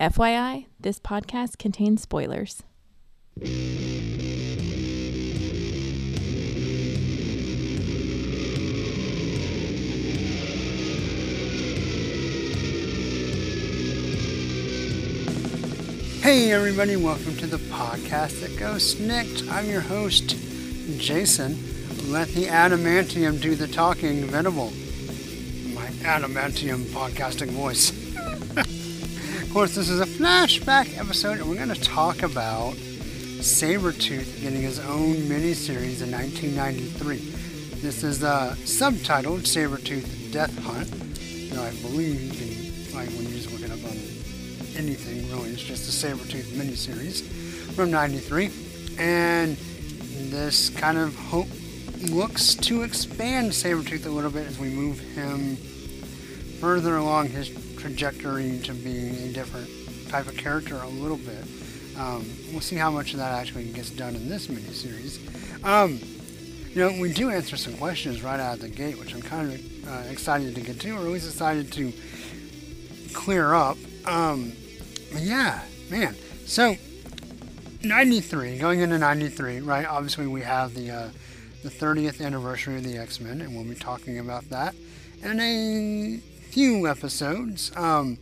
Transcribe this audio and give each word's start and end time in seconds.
FYI, 0.00 0.64
this 0.80 0.98
podcast 0.98 1.58
contains 1.58 2.00
spoilers. 2.00 2.62
Hey, 16.22 16.50
everybody, 16.50 16.96
welcome 16.96 17.36
to 17.36 17.46
the 17.46 17.58
podcast 17.58 18.40
that 18.40 18.56
goes 18.58 18.94
SNIKT. 18.94 19.52
I'm 19.52 19.68
your 19.68 19.82
host, 19.82 20.30
Jason. 20.98 21.58
Let 22.10 22.28
the 22.28 22.46
adamantium 22.46 23.38
do 23.38 23.54
the 23.54 23.68
talking, 23.68 24.24
Venable. 24.24 24.70
My 25.74 25.88
adamantium 26.08 26.84
podcasting 26.84 27.48
voice. 27.48 27.99
Of 29.50 29.54
course, 29.54 29.74
this 29.74 29.88
is 29.88 29.98
a 29.98 30.06
flashback 30.06 30.96
episode, 30.96 31.40
and 31.40 31.48
we're 31.48 31.56
going 31.56 31.74
to 31.74 31.80
talk 31.80 32.22
about 32.22 32.74
Sabretooth 32.74 34.40
getting 34.40 34.62
his 34.62 34.78
own 34.78 35.16
miniseries 35.26 36.02
in 36.02 36.12
1993. 36.12 37.16
This 37.80 38.04
is 38.04 38.22
uh, 38.22 38.54
subtitled 38.58 39.40
Sabretooth 39.40 40.32
Death 40.32 40.56
Hunt. 40.62 40.88
Now, 41.52 41.64
I 41.64 41.72
believe 41.82 42.22
you 42.22 42.30
can, 42.30 42.94
like, 42.94 43.08
when 43.08 43.26
you 43.26 43.40
just 43.40 43.50
look 43.50 43.62
it 43.62 43.72
up 43.72 43.84
on 43.90 43.98
anything 44.78 45.28
really. 45.32 45.50
It's 45.50 45.62
just 45.62 45.88
a 45.88 46.06
Sabretooth 46.06 46.52
miniseries 46.52 47.22
from 47.74 47.90
93. 47.90 48.52
And 49.00 49.56
this 50.30 50.70
kind 50.70 50.96
of 50.96 51.16
hope 51.16 51.48
looks 52.08 52.54
to 52.54 52.84
expand 52.84 53.50
Sabretooth 53.50 54.06
a 54.06 54.10
little 54.10 54.30
bit 54.30 54.46
as 54.46 54.60
we 54.60 54.68
move 54.68 55.00
him 55.00 55.56
further 56.60 56.98
along 56.98 57.30
his 57.30 57.48
trajectory 57.80 58.58
to 58.60 58.74
being 58.74 59.14
a 59.16 59.32
different 59.32 59.68
type 60.08 60.26
of 60.26 60.36
character 60.36 60.76
a 60.76 60.88
little 60.88 61.16
bit. 61.16 61.44
Um, 61.98 62.26
we'll 62.52 62.60
see 62.60 62.76
how 62.76 62.90
much 62.90 63.12
of 63.12 63.18
that 63.18 63.32
actually 63.32 63.64
gets 63.72 63.90
done 63.90 64.14
in 64.14 64.28
this 64.28 64.46
miniseries. 64.46 65.18
Um, 65.64 65.98
you 66.70 66.76
know, 66.76 67.00
we 67.00 67.12
do 67.12 67.30
answer 67.30 67.56
some 67.56 67.76
questions 67.76 68.22
right 68.22 68.38
out 68.38 68.54
of 68.54 68.60
the 68.60 68.68
gate, 68.68 68.98
which 68.98 69.14
I'm 69.14 69.22
kind 69.22 69.52
of 69.52 69.88
uh, 69.88 70.10
excited 70.10 70.54
to 70.54 70.60
get 70.60 70.80
to, 70.80 70.90
or 70.92 71.00
at 71.00 71.04
least 71.04 71.26
excited 71.26 71.72
to 71.72 71.92
clear 73.12 73.54
up. 73.54 73.76
Um, 74.06 74.52
yeah, 75.16 75.62
man. 75.90 76.14
So, 76.46 76.76
93, 77.82 78.58
going 78.58 78.80
into 78.80 78.98
93, 78.98 79.60
right? 79.60 79.86
Obviously, 79.86 80.26
we 80.26 80.42
have 80.42 80.74
the 80.74 80.90
uh, 80.90 81.10
the 81.62 81.68
30th 81.68 82.24
anniversary 82.24 82.76
of 82.76 82.84
the 82.84 82.96
X 82.96 83.20
Men, 83.20 83.40
and 83.40 83.54
we'll 83.54 83.64
be 83.64 83.74
talking 83.74 84.18
about 84.18 84.48
that 84.48 84.74
And 85.22 85.40
a 85.40 86.20
few 86.50 86.88
episodes 86.88 87.70
um, 87.76 88.18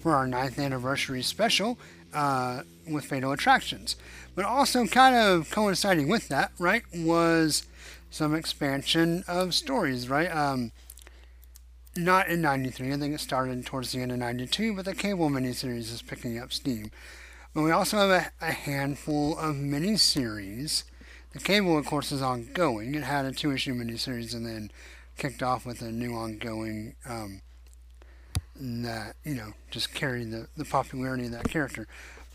for 0.00 0.14
our 0.14 0.26
9th 0.26 0.58
anniversary 0.58 1.22
special 1.22 1.78
uh, 2.12 2.62
with 2.86 3.06
Fatal 3.06 3.32
Attractions. 3.32 3.96
But 4.34 4.44
also, 4.44 4.86
kind 4.86 5.16
of 5.16 5.50
coinciding 5.50 6.08
with 6.08 6.28
that, 6.28 6.52
right, 6.58 6.82
was 6.94 7.66
some 8.10 8.34
expansion 8.34 9.24
of 9.26 9.54
stories, 9.54 10.10
right? 10.10 10.28
Um, 10.28 10.72
not 11.96 12.28
in 12.28 12.42
93, 12.42 12.92
I 12.92 12.96
think 12.98 13.14
it 13.14 13.20
started 13.20 13.64
towards 13.64 13.92
the 13.92 14.00
end 14.00 14.12
of 14.12 14.18
92, 14.18 14.76
but 14.76 14.84
the 14.84 14.94
cable 14.94 15.30
miniseries 15.30 15.92
is 15.92 16.02
picking 16.02 16.38
up 16.38 16.52
steam. 16.52 16.90
But 17.54 17.62
we 17.62 17.70
also 17.70 17.96
have 17.96 18.10
a, 18.10 18.46
a 18.46 18.52
handful 18.52 19.38
of 19.38 19.56
miniseries. 19.56 20.84
The 21.32 21.40
cable, 21.40 21.78
of 21.78 21.86
course, 21.86 22.12
is 22.12 22.20
ongoing. 22.20 22.94
It 22.94 23.04
had 23.04 23.24
a 23.24 23.32
two 23.32 23.52
issue 23.52 23.74
miniseries 23.74 24.34
and 24.34 24.44
then 24.44 24.70
kicked 25.16 25.42
off 25.42 25.64
with 25.64 25.80
a 25.80 25.90
new 25.90 26.14
ongoing 26.14 26.94
um, 27.08 27.40
that, 28.60 29.16
you 29.24 29.34
know, 29.34 29.54
just 29.70 29.94
carried 29.94 30.30
the, 30.30 30.48
the 30.56 30.64
popularity 30.64 31.26
of 31.26 31.32
that 31.32 31.48
character. 31.48 31.86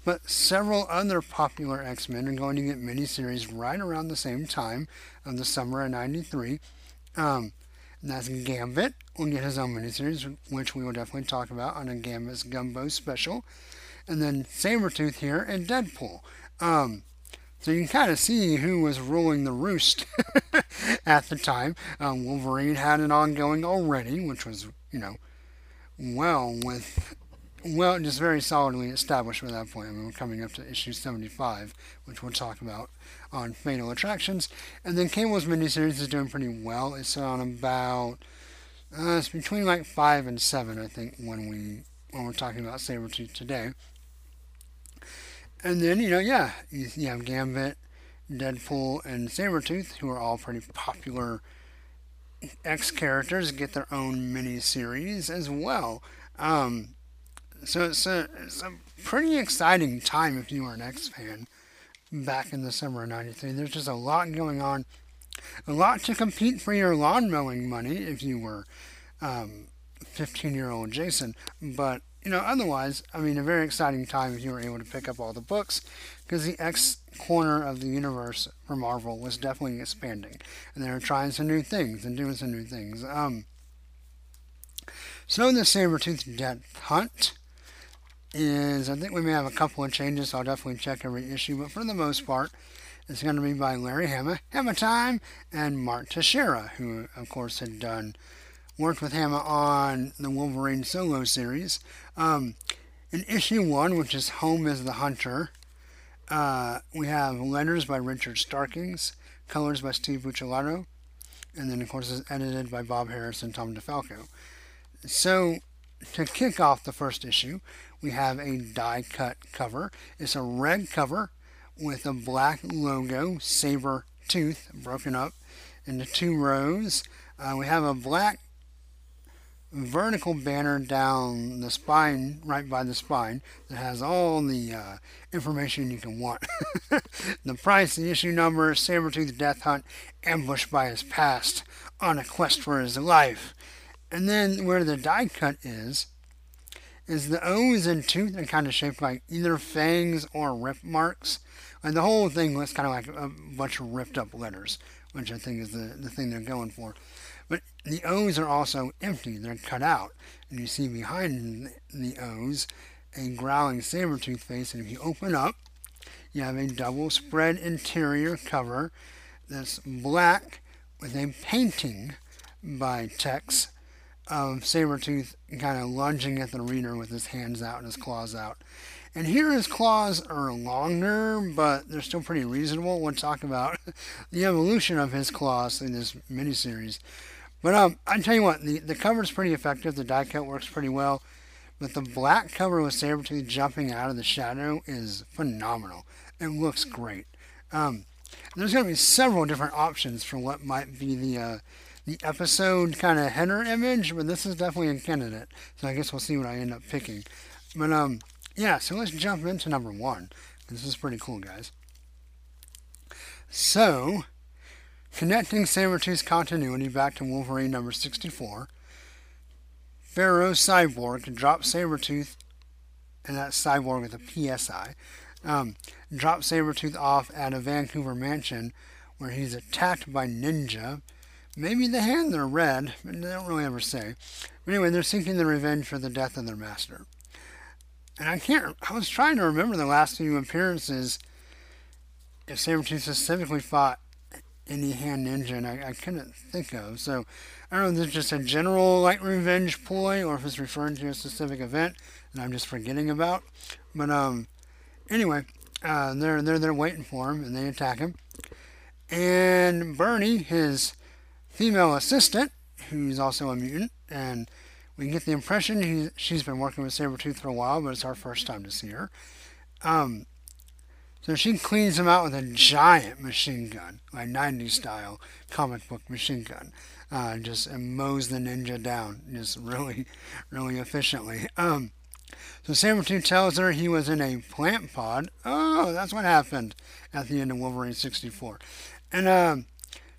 But 0.03 0.29
several 0.29 0.85
other 0.89 1.21
popular 1.21 1.81
X 1.81 2.07
Men 2.09 2.27
are 2.27 2.33
going 2.33 2.55
to 2.57 2.61
get 2.61 2.81
miniseries 2.81 3.49
right 3.51 3.79
around 3.79 4.07
the 4.07 4.15
same 4.15 4.45
time 4.45 4.87
of 5.25 5.37
the 5.37 5.45
summer 5.45 5.83
of 5.83 5.91
93. 5.91 6.59
Um, 7.17 7.53
and 8.01 8.11
that's 8.11 8.27
Gambit 8.29 8.93
will 9.17 9.25
get 9.27 9.43
his 9.43 9.57
own 9.57 9.73
miniseries, 9.73 10.37
which 10.51 10.75
we 10.75 10.83
will 10.83 10.91
definitely 10.91 11.27
talk 11.27 11.49
about 11.49 11.75
on 11.75 11.89
a 11.89 11.95
Gambit's 11.95 12.43
Gumbo 12.43 12.87
special. 12.87 13.43
And 14.07 14.21
then 14.21 14.43
Sabretooth 14.43 15.15
here 15.15 15.39
and 15.41 15.67
Deadpool. 15.67 16.19
Um, 16.59 17.01
so 17.59 17.71
you 17.71 17.79
can 17.79 17.87
kind 17.87 18.11
of 18.11 18.19
see 18.19 18.57
who 18.57 18.81
was 18.81 18.99
ruling 18.99 19.43
the 19.43 19.51
roost 19.51 20.05
at 21.05 21.29
the 21.29 21.35
time. 21.35 21.75
Um, 21.99 22.25
Wolverine 22.25 22.75
had 22.75 22.99
an 22.99 23.11
ongoing 23.11 23.65
already, 23.65 24.23
which 24.23 24.45
was, 24.45 24.67
you 24.91 24.99
know, 24.99 25.15
well 25.97 26.57
with 26.63 27.15
well, 27.67 27.99
just 27.99 28.19
very 28.19 28.41
solidly 28.41 28.89
established 28.89 29.41
by 29.41 29.49
that 29.49 29.71
point. 29.71 29.87
I 29.87 29.91
mean, 29.91 30.05
we're 30.05 30.11
coming 30.11 30.43
up 30.43 30.53
to 30.53 30.69
issue 30.69 30.93
75, 30.93 31.73
which 32.05 32.21
we'll 32.21 32.31
talk 32.31 32.61
about 32.61 32.91
on 33.31 33.53
Fatal 33.53 33.89
Attractions. 33.89 34.49
And 34.83 34.95
then 34.95 35.09
Cable's 35.09 35.45
miniseries 35.45 35.99
is 35.99 36.07
doing 36.07 36.29
pretty 36.29 36.47
well. 36.47 36.93
It's 36.93 37.17
on 37.17 37.41
about, 37.41 38.19
uh, 38.95 39.17
it's 39.17 39.29
between 39.29 39.65
like 39.65 39.85
5 39.85 40.27
and 40.27 40.39
7, 40.39 40.79
I 40.79 40.87
think, 40.87 41.15
when, 41.17 41.49
we, 41.49 41.81
when 42.11 42.25
we're 42.25 42.33
talking 42.33 42.59
about 42.59 42.79
Sabretooth 42.79 43.33
today. 43.33 43.71
And 45.63 45.81
then, 45.81 45.99
you 45.99 46.11
know, 46.11 46.19
yeah, 46.19 46.51
you, 46.69 46.89
you 46.95 47.07
have 47.07 47.25
Gambit, 47.25 47.79
Deadpool, 48.31 49.03
and 49.05 49.29
Sabretooth, 49.29 49.97
who 49.97 50.09
are 50.11 50.19
all 50.19 50.37
pretty 50.37 50.61
popular 50.73 51.41
X 52.63 52.91
characters, 52.91 53.51
get 53.51 53.73
their 53.73 53.87
own 53.91 54.33
miniseries 54.33 55.29
as 55.29 55.49
well. 55.49 56.03
Um, 56.37 56.95
so 57.63 57.85
it's 57.85 58.05
a, 58.05 58.27
it's 58.43 58.61
a 58.61 58.71
pretty 59.03 59.37
exciting 59.37 60.01
time 60.01 60.37
if 60.37 60.51
you 60.51 60.65
are 60.65 60.73
an 60.73 60.81
X 60.81 61.07
fan 61.07 61.47
back 62.11 62.53
in 62.53 62.63
the 62.63 62.71
summer 62.71 63.03
of 63.03 63.09
93. 63.09 63.51
There's 63.51 63.71
just 63.71 63.87
a 63.87 63.93
lot 63.93 64.31
going 64.31 64.61
on. 64.61 64.85
A 65.67 65.73
lot 65.73 66.01
to 66.03 66.15
compete 66.15 66.61
for 66.61 66.73
your 66.73 66.95
lawn 66.95 67.29
mowing 67.29 67.69
money 67.69 67.97
if 67.97 68.23
you 68.23 68.39
were 68.39 68.65
15 69.19 70.51
um, 70.51 70.55
year 70.55 70.69
old 70.69 70.91
Jason. 70.91 71.35
But, 71.61 72.01
you 72.25 72.31
know, 72.31 72.39
otherwise, 72.39 73.03
I 73.13 73.19
mean, 73.19 73.37
a 73.37 73.43
very 73.43 73.63
exciting 73.63 74.07
time 74.07 74.33
if 74.33 74.43
you 74.43 74.51
were 74.51 74.59
able 74.59 74.79
to 74.79 74.83
pick 74.83 75.07
up 75.07 75.19
all 75.19 75.31
the 75.31 75.41
books 75.41 75.81
because 76.23 76.43
the 76.43 76.59
X 76.59 76.97
corner 77.19 77.63
of 77.63 77.81
the 77.81 77.87
universe 77.87 78.47
for 78.65 78.75
Marvel 78.75 79.19
was 79.19 79.37
definitely 79.37 79.79
expanding. 79.79 80.41
And 80.73 80.83
they 80.83 80.89
were 80.89 80.99
trying 80.99 81.31
some 81.31 81.47
new 81.47 81.61
things 81.61 82.03
and 82.03 82.17
doing 82.17 82.33
some 82.33 82.51
new 82.51 82.63
things. 82.63 83.03
Um, 83.03 83.45
so 85.27 85.51
the 85.51 85.61
Sabretooth 85.61 86.35
Death 86.35 86.79
Hunt 86.83 87.33
is 88.33 88.89
I 88.89 88.95
think 88.95 89.13
we 89.13 89.21
may 89.21 89.31
have 89.31 89.45
a 89.45 89.51
couple 89.51 89.83
of 89.83 89.93
changes. 89.93 90.33
I'll 90.33 90.43
definitely 90.43 90.79
check 90.79 91.05
every 91.05 91.31
issue, 91.31 91.61
but 91.61 91.71
for 91.71 91.83
the 91.83 91.93
most 91.93 92.25
part, 92.25 92.51
it's 93.07 93.21
going 93.21 93.35
to 93.35 93.41
be 93.41 93.53
by 93.53 93.75
Larry 93.75 94.07
Hama, 94.07 94.39
Hama 94.51 94.73
Time, 94.73 95.21
and 95.53 95.77
Mark 95.77 96.09
Texeira, 96.09 96.71
who 96.71 97.07
of 97.15 97.29
course 97.29 97.59
had 97.59 97.79
done 97.79 98.15
worked 98.77 99.01
with 99.01 99.13
him 99.13 99.33
on 99.33 100.13
the 100.19 100.29
Wolverine 100.29 100.83
solo 100.83 101.23
series. 101.23 101.79
Um, 102.17 102.55
in 103.11 103.23
issue 103.29 103.63
one, 103.63 103.97
which 103.97 104.13
is 104.13 104.29
Home 104.29 104.67
is 104.67 104.83
the 104.83 104.93
Hunter, 104.93 105.51
uh, 106.29 106.79
we 106.93 107.07
have 107.07 107.39
letters 107.39 107.85
by 107.85 107.97
Richard 107.97 108.37
Starkings, 108.37 109.13
colors 109.47 109.81
by 109.81 109.91
Steve 109.91 110.21
Buccellato, 110.21 110.85
and 111.55 111.69
then 111.69 111.81
of 111.81 111.89
course 111.89 112.11
it's 112.11 112.29
edited 112.29 112.69
by 112.71 112.81
Bob 112.81 113.09
Harras 113.09 113.43
and 113.43 113.53
Tom 113.53 113.75
DeFalco. 113.75 114.27
So 115.05 115.57
to 116.13 116.25
kick 116.25 116.59
off 116.59 116.83
the 116.83 116.91
first 116.91 117.23
issue, 117.23 117.59
we 118.01 118.11
have 118.11 118.39
a 118.39 118.57
die 118.57 119.03
cut 119.07 119.37
cover. 119.51 119.91
It's 120.19 120.35
a 120.35 120.41
red 120.41 120.89
cover 120.89 121.29
with 121.79 122.05
a 122.05 122.13
black 122.13 122.59
logo, 122.63 123.37
saber 123.39 124.05
tooth, 124.27 124.71
broken 124.73 125.15
up 125.15 125.33
into 125.85 126.05
two 126.05 126.35
rows. 126.35 127.03
Uh, 127.37 127.55
we 127.57 127.65
have 127.67 127.83
a 127.83 127.93
black 127.93 128.39
vertical 129.71 130.33
banner 130.33 130.79
down 130.79 131.61
the 131.61 131.69
spine, 131.69 132.41
right 132.45 132.69
by 132.69 132.83
the 132.83 132.93
spine, 132.93 133.41
that 133.69 133.77
has 133.77 134.01
all 134.01 134.41
the 134.41 134.73
uh, 134.73 134.97
information 135.33 135.91
you 135.91 135.97
can 135.97 136.19
want. 136.19 136.45
the 137.43 137.55
price, 137.55 137.95
the 137.95 138.09
issue 138.09 138.31
number, 138.31 138.73
Sabretooth 138.73 139.37
Death 139.37 139.61
Hunt, 139.61 139.85
ambushed 140.23 140.71
by 140.71 140.87
his 140.87 141.03
past, 141.03 141.63
on 141.99 142.17
a 142.17 142.23
quest 142.23 142.61
for 142.61 142.79
his 142.79 142.97
life. 142.97 143.53
And 144.11 144.29
then 144.29 144.65
where 144.65 144.83
the 144.83 144.97
die 144.97 145.27
cut 145.27 145.57
is, 145.63 146.07
is 147.07 147.29
the 147.29 147.45
O's 147.45 147.85
and 147.85 148.07
tooth 148.07 148.37
are 148.37 148.45
kind 148.45 148.67
of 148.67 148.73
shaped 148.73 149.01
like 149.01 149.23
either 149.29 149.57
fangs 149.57 150.25
or 150.33 150.55
rip 150.55 150.83
marks. 150.83 151.39
And 151.83 151.95
the 151.95 152.01
whole 152.01 152.29
thing 152.29 152.57
looks 152.57 152.73
kind 152.73 152.87
of 152.87 152.93
like 152.93 153.07
a 153.07 153.29
bunch 153.55 153.79
of 153.79 153.87
ripped 153.91 154.17
up 154.17 154.33
letters, 154.33 154.79
which 155.11 155.31
I 155.31 155.37
think 155.37 155.61
is 155.61 155.71
the, 155.71 155.95
the 155.97 156.09
thing 156.09 156.29
they're 156.29 156.39
going 156.39 156.71
for. 156.71 156.95
But 157.47 157.61
the 157.83 158.01
O's 158.03 158.39
are 158.39 158.47
also 158.47 158.91
empty, 159.01 159.37
they're 159.37 159.55
cut 159.55 159.81
out. 159.81 160.11
And 160.49 160.59
you 160.59 160.67
see 160.67 160.87
behind 160.87 161.69
the 161.93 162.17
O's 162.19 162.67
a 163.15 163.29
growling 163.29 163.81
saber 163.81 164.17
tooth 164.17 164.43
face. 164.43 164.73
And 164.73 164.85
if 164.85 164.91
you 164.91 164.99
open 164.99 165.35
up, 165.35 165.55
you 166.33 166.41
have 166.41 166.57
a 166.57 166.67
double 166.67 167.09
spread 167.09 167.57
interior 167.57 168.37
cover 168.37 168.91
that's 169.49 169.79
black 169.79 170.61
with 170.99 171.15
a 171.15 171.33
painting 171.43 172.15
by 172.63 173.07
Tex 173.07 173.69
of 174.27 174.61
Sabretooth 174.61 175.35
kind 175.59 175.81
of 175.81 175.89
lunging 175.89 176.39
at 176.39 176.51
the 176.51 176.61
reader 176.61 176.95
with 176.95 177.09
his 177.09 177.27
hands 177.27 177.61
out 177.61 177.77
and 177.77 177.85
his 177.85 177.95
claws 177.95 178.33
out. 178.33 178.57
And 179.13 179.27
here 179.27 179.53
his 179.53 179.67
claws 179.67 180.21
are 180.25 180.51
longer, 180.51 181.39
but 181.39 181.87
they're 181.87 182.01
still 182.01 182.21
pretty 182.21 182.43
reasonable. 182.43 182.99
We'll 182.99 183.13
talk 183.13 183.43
about 183.43 183.77
the 184.31 184.45
evolution 184.45 184.97
of 184.97 185.13
his 185.13 185.31
claws 185.31 185.81
in 185.81 185.93
this 185.93 186.13
miniseries. 186.29 186.99
But 187.65 187.73
um, 187.73 187.97
I 188.05 188.19
tell 188.19 188.35
you 188.35 188.43
what, 188.43 188.61
the, 188.61 188.77
the 188.77 188.93
cover's 188.93 189.31
pretty 189.31 189.51
effective. 189.51 189.95
The 189.95 190.03
die 190.03 190.25
cut 190.25 190.45
works 190.45 190.69
pretty 190.69 190.87
well. 190.87 191.23
But 191.79 191.95
the 191.95 192.03
black 192.03 192.51
cover 192.51 192.79
with 192.79 192.93
Sabretooth 192.93 193.47
jumping 193.47 193.91
out 193.91 194.11
of 194.11 194.17
the 194.17 194.23
shadow 194.23 194.83
is 194.85 195.25
phenomenal. 195.33 196.05
It 196.39 196.49
looks 196.49 196.83
great. 196.83 197.25
Um, 197.71 198.05
there's 198.55 198.71
going 198.71 198.85
to 198.85 198.91
be 198.91 198.95
several 198.95 199.45
different 199.45 199.73
options 199.73 200.23
for 200.23 200.37
what 200.37 200.63
might 200.63 200.99
be 200.99 201.15
the 201.15 201.39
uh, 201.39 201.57
the 202.05 202.19
episode 202.21 202.99
kind 202.99 203.17
of 203.17 203.31
header 203.31 203.63
image, 203.63 204.15
but 204.15 204.27
this 204.27 204.45
is 204.45 204.53
definitely 204.53 204.95
a 204.95 204.99
candidate. 204.99 205.47
So 205.77 205.87
I 205.87 205.95
guess 205.95 206.13
we'll 206.13 206.19
see 206.19 206.37
what 206.37 206.45
I 206.45 206.57
end 206.57 206.71
up 206.71 206.83
picking. 206.87 207.23
But 207.75 207.91
um, 207.91 208.19
yeah. 208.55 208.77
So 208.77 208.93
let's 208.93 209.09
jump 209.09 209.43
into 209.43 209.69
number 209.69 209.91
one. 209.91 210.29
This 210.67 210.85
is 210.85 210.95
pretty 210.95 211.17
cool, 211.19 211.39
guys. 211.39 211.71
So, 213.49 214.25
connecting 215.15 215.63
Sabretooth's 215.63 216.21
continuity 216.21 216.89
back 216.89 217.15
to 217.15 217.23
Wolverine 217.23 217.71
number 217.71 217.93
64, 217.93 218.67
Pharaoh 220.01 220.53
Psi-Borg 220.53 221.33
drops 221.35 221.73
Sabretooth, 221.73 222.35
and 223.25 223.37
that's 223.37 223.55
Psi-Borg 223.55 224.01
with 224.01 224.13
a 224.13 224.57
PSI, 224.57 224.95
um, 225.45 225.75
drops 226.13 226.51
Sabretooth 226.51 226.97
off 226.97 227.31
at 227.33 227.53
a 227.53 227.59
Vancouver 227.59 228.13
mansion 228.13 228.73
where 229.17 229.31
he's 229.31 229.53
attacked 229.53 230.11
by 230.11 230.27
Ninja. 230.27 231.01
Maybe 231.55 231.87
the 231.87 232.01
hand 232.01 232.33
they're 232.33 232.45
red, 232.45 232.95
but 233.03 233.21
they 233.21 233.29
don't 233.29 233.47
really 233.47 233.63
ever 233.63 233.79
say. 233.79 234.15
But 234.65 234.73
anyway, 234.73 234.89
they're 234.89 235.03
seeking 235.03 235.37
the 235.37 235.45
revenge 235.45 235.87
for 235.87 235.97
the 235.97 236.09
death 236.09 236.35
of 236.35 236.45
their 236.45 236.57
master. 236.57 237.05
And 238.19 238.27
I 238.27 238.39
can't, 238.39 238.75
I 238.89 238.93
was 238.93 239.07
trying 239.07 239.37
to 239.37 239.45
remember 239.45 239.77
the 239.77 239.85
last 239.85 240.17
few 240.17 240.35
appearances 240.35 241.19
if 242.47 242.57
Sabretooth 242.57 243.01
specifically 243.01 243.61
fought 243.61 243.99
any 244.67 244.91
hand 244.91 245.27
ninja, 245.27 245.51
and 245.51 245.67
I, 245.67 245.89
I 245.89 245.93
couldn't 245.93 246.33
think 246.35 246.73
of. 246.73 246.99
So 246.99 247.25
I 247.71 247.75
don't 247.75 247.83
know 247.83 247.89
if 247.91 247.95
this 247.95 248.07
is 248.07 248.13
just 248.13 248.31
a 248.31 248.39
general 248.39 249.01
like 249.01 249.23
revenge 249.23 249.83
ploy 249.85 250.23
or 250.23 250.35
if 250.35 250.45
it's 250.45 250.59
referring 250.59 250.95
to 250.97 251.07
a 251.07 251.13
specific 251.13 251.59
event 251.59 251.95
and 252.35 252.43
I'm 252.43 252.51
just 252.51 252.67
forgetting 252.67 253.09
about. 253.09 253.43
But 253.95 254.09
um, 254.09 254.47
anyway, 255.09 255.45
uh, 255.83 256.13
they're 256.13 256.41
they're 256.41 256.73
waiting 256.73 257.03
for 257.03 257.31
him 257.31 257.43
and 257.43 257.55
they 257.55 257.67
attack 257.67 257.99
him. 257.99 258.15
And 259.09 259.97
Birdie, 259.97 260.39
his 260.39 260.93
female 261.49 261.95
assistant, 261.95 262.51
who's 262.89 263.19
also 263.19 263.49
a 263.49 263.55
mutant, 263.55 263.91
and 264.09 264.49
we 264.97 265.09
get 265.09 265.25
the 265.25 265.31
impression 265.31 265.83
he, 265.83 266.09
she's 266.17 266.43
been 266.43 266.59
working 266.59 266.83
with 266.83 266.93
Sabretooth 266.93 267.37
for 267.37 267.49
a 267.49 267.53
while, 267.53 267.81
but 267.81 267.89
it's 267.89 268.05
our 268.05 268.15
first 268.15 268.47
time 268.47 268.63
to 268.63 268.71
see 268.71 268.89
her. 268.89 269.09
Um, 269.83 270.25
so 271.25 271.33
she 271.33 271.57
cleans 271.57 271.97
him 271.97 272.07
out 272.07 272.23
with 272.23 272.35
a 272.35 272.43
giant 272.43 273.19
machine 273.19 273.69
gun, 273.69 273.99
like 274.13 274.29
90s 274.29 274.71
style 274.71 275.19
comic 275.49 275.87
book 275.89 276.07
machine 276.07 276.43
gun. 276.43 276.71
Uh, 277.11 277.37
just 277.37 277.65
and 277.65 277.95
mows 277.95 278.27
the 278.27 278.37
ninja 278.37 278.81
down, 278.81 279.21
just 279.31 279.57
really, 279.57 280.05
really 280.51 280.77
efficiently. 280.77 281.47
Um, 281.57 281.89
so 282.63 282.73
Sabretooth 282.73 283.25
tells 283.25 283.57
her 283.57 283.71
he 283.71 283.87
was 283.87 284.07
in 284.07 284.21
a 284.21 284.37
plant 284.37 284.93
pod. 284.93 285.31
Oh, 285.43 285.93
that's 285.93 286.13
what 286.13 286.25
happened 286.25 286.75
at 287.11 287.27
the 287.27 287.41
end 287.41 287.51
of 287.51 287.57
Wolverine 287.57 287.93
64. 287.93 288.59
And 289.11 289.27
um, 289.27 289.65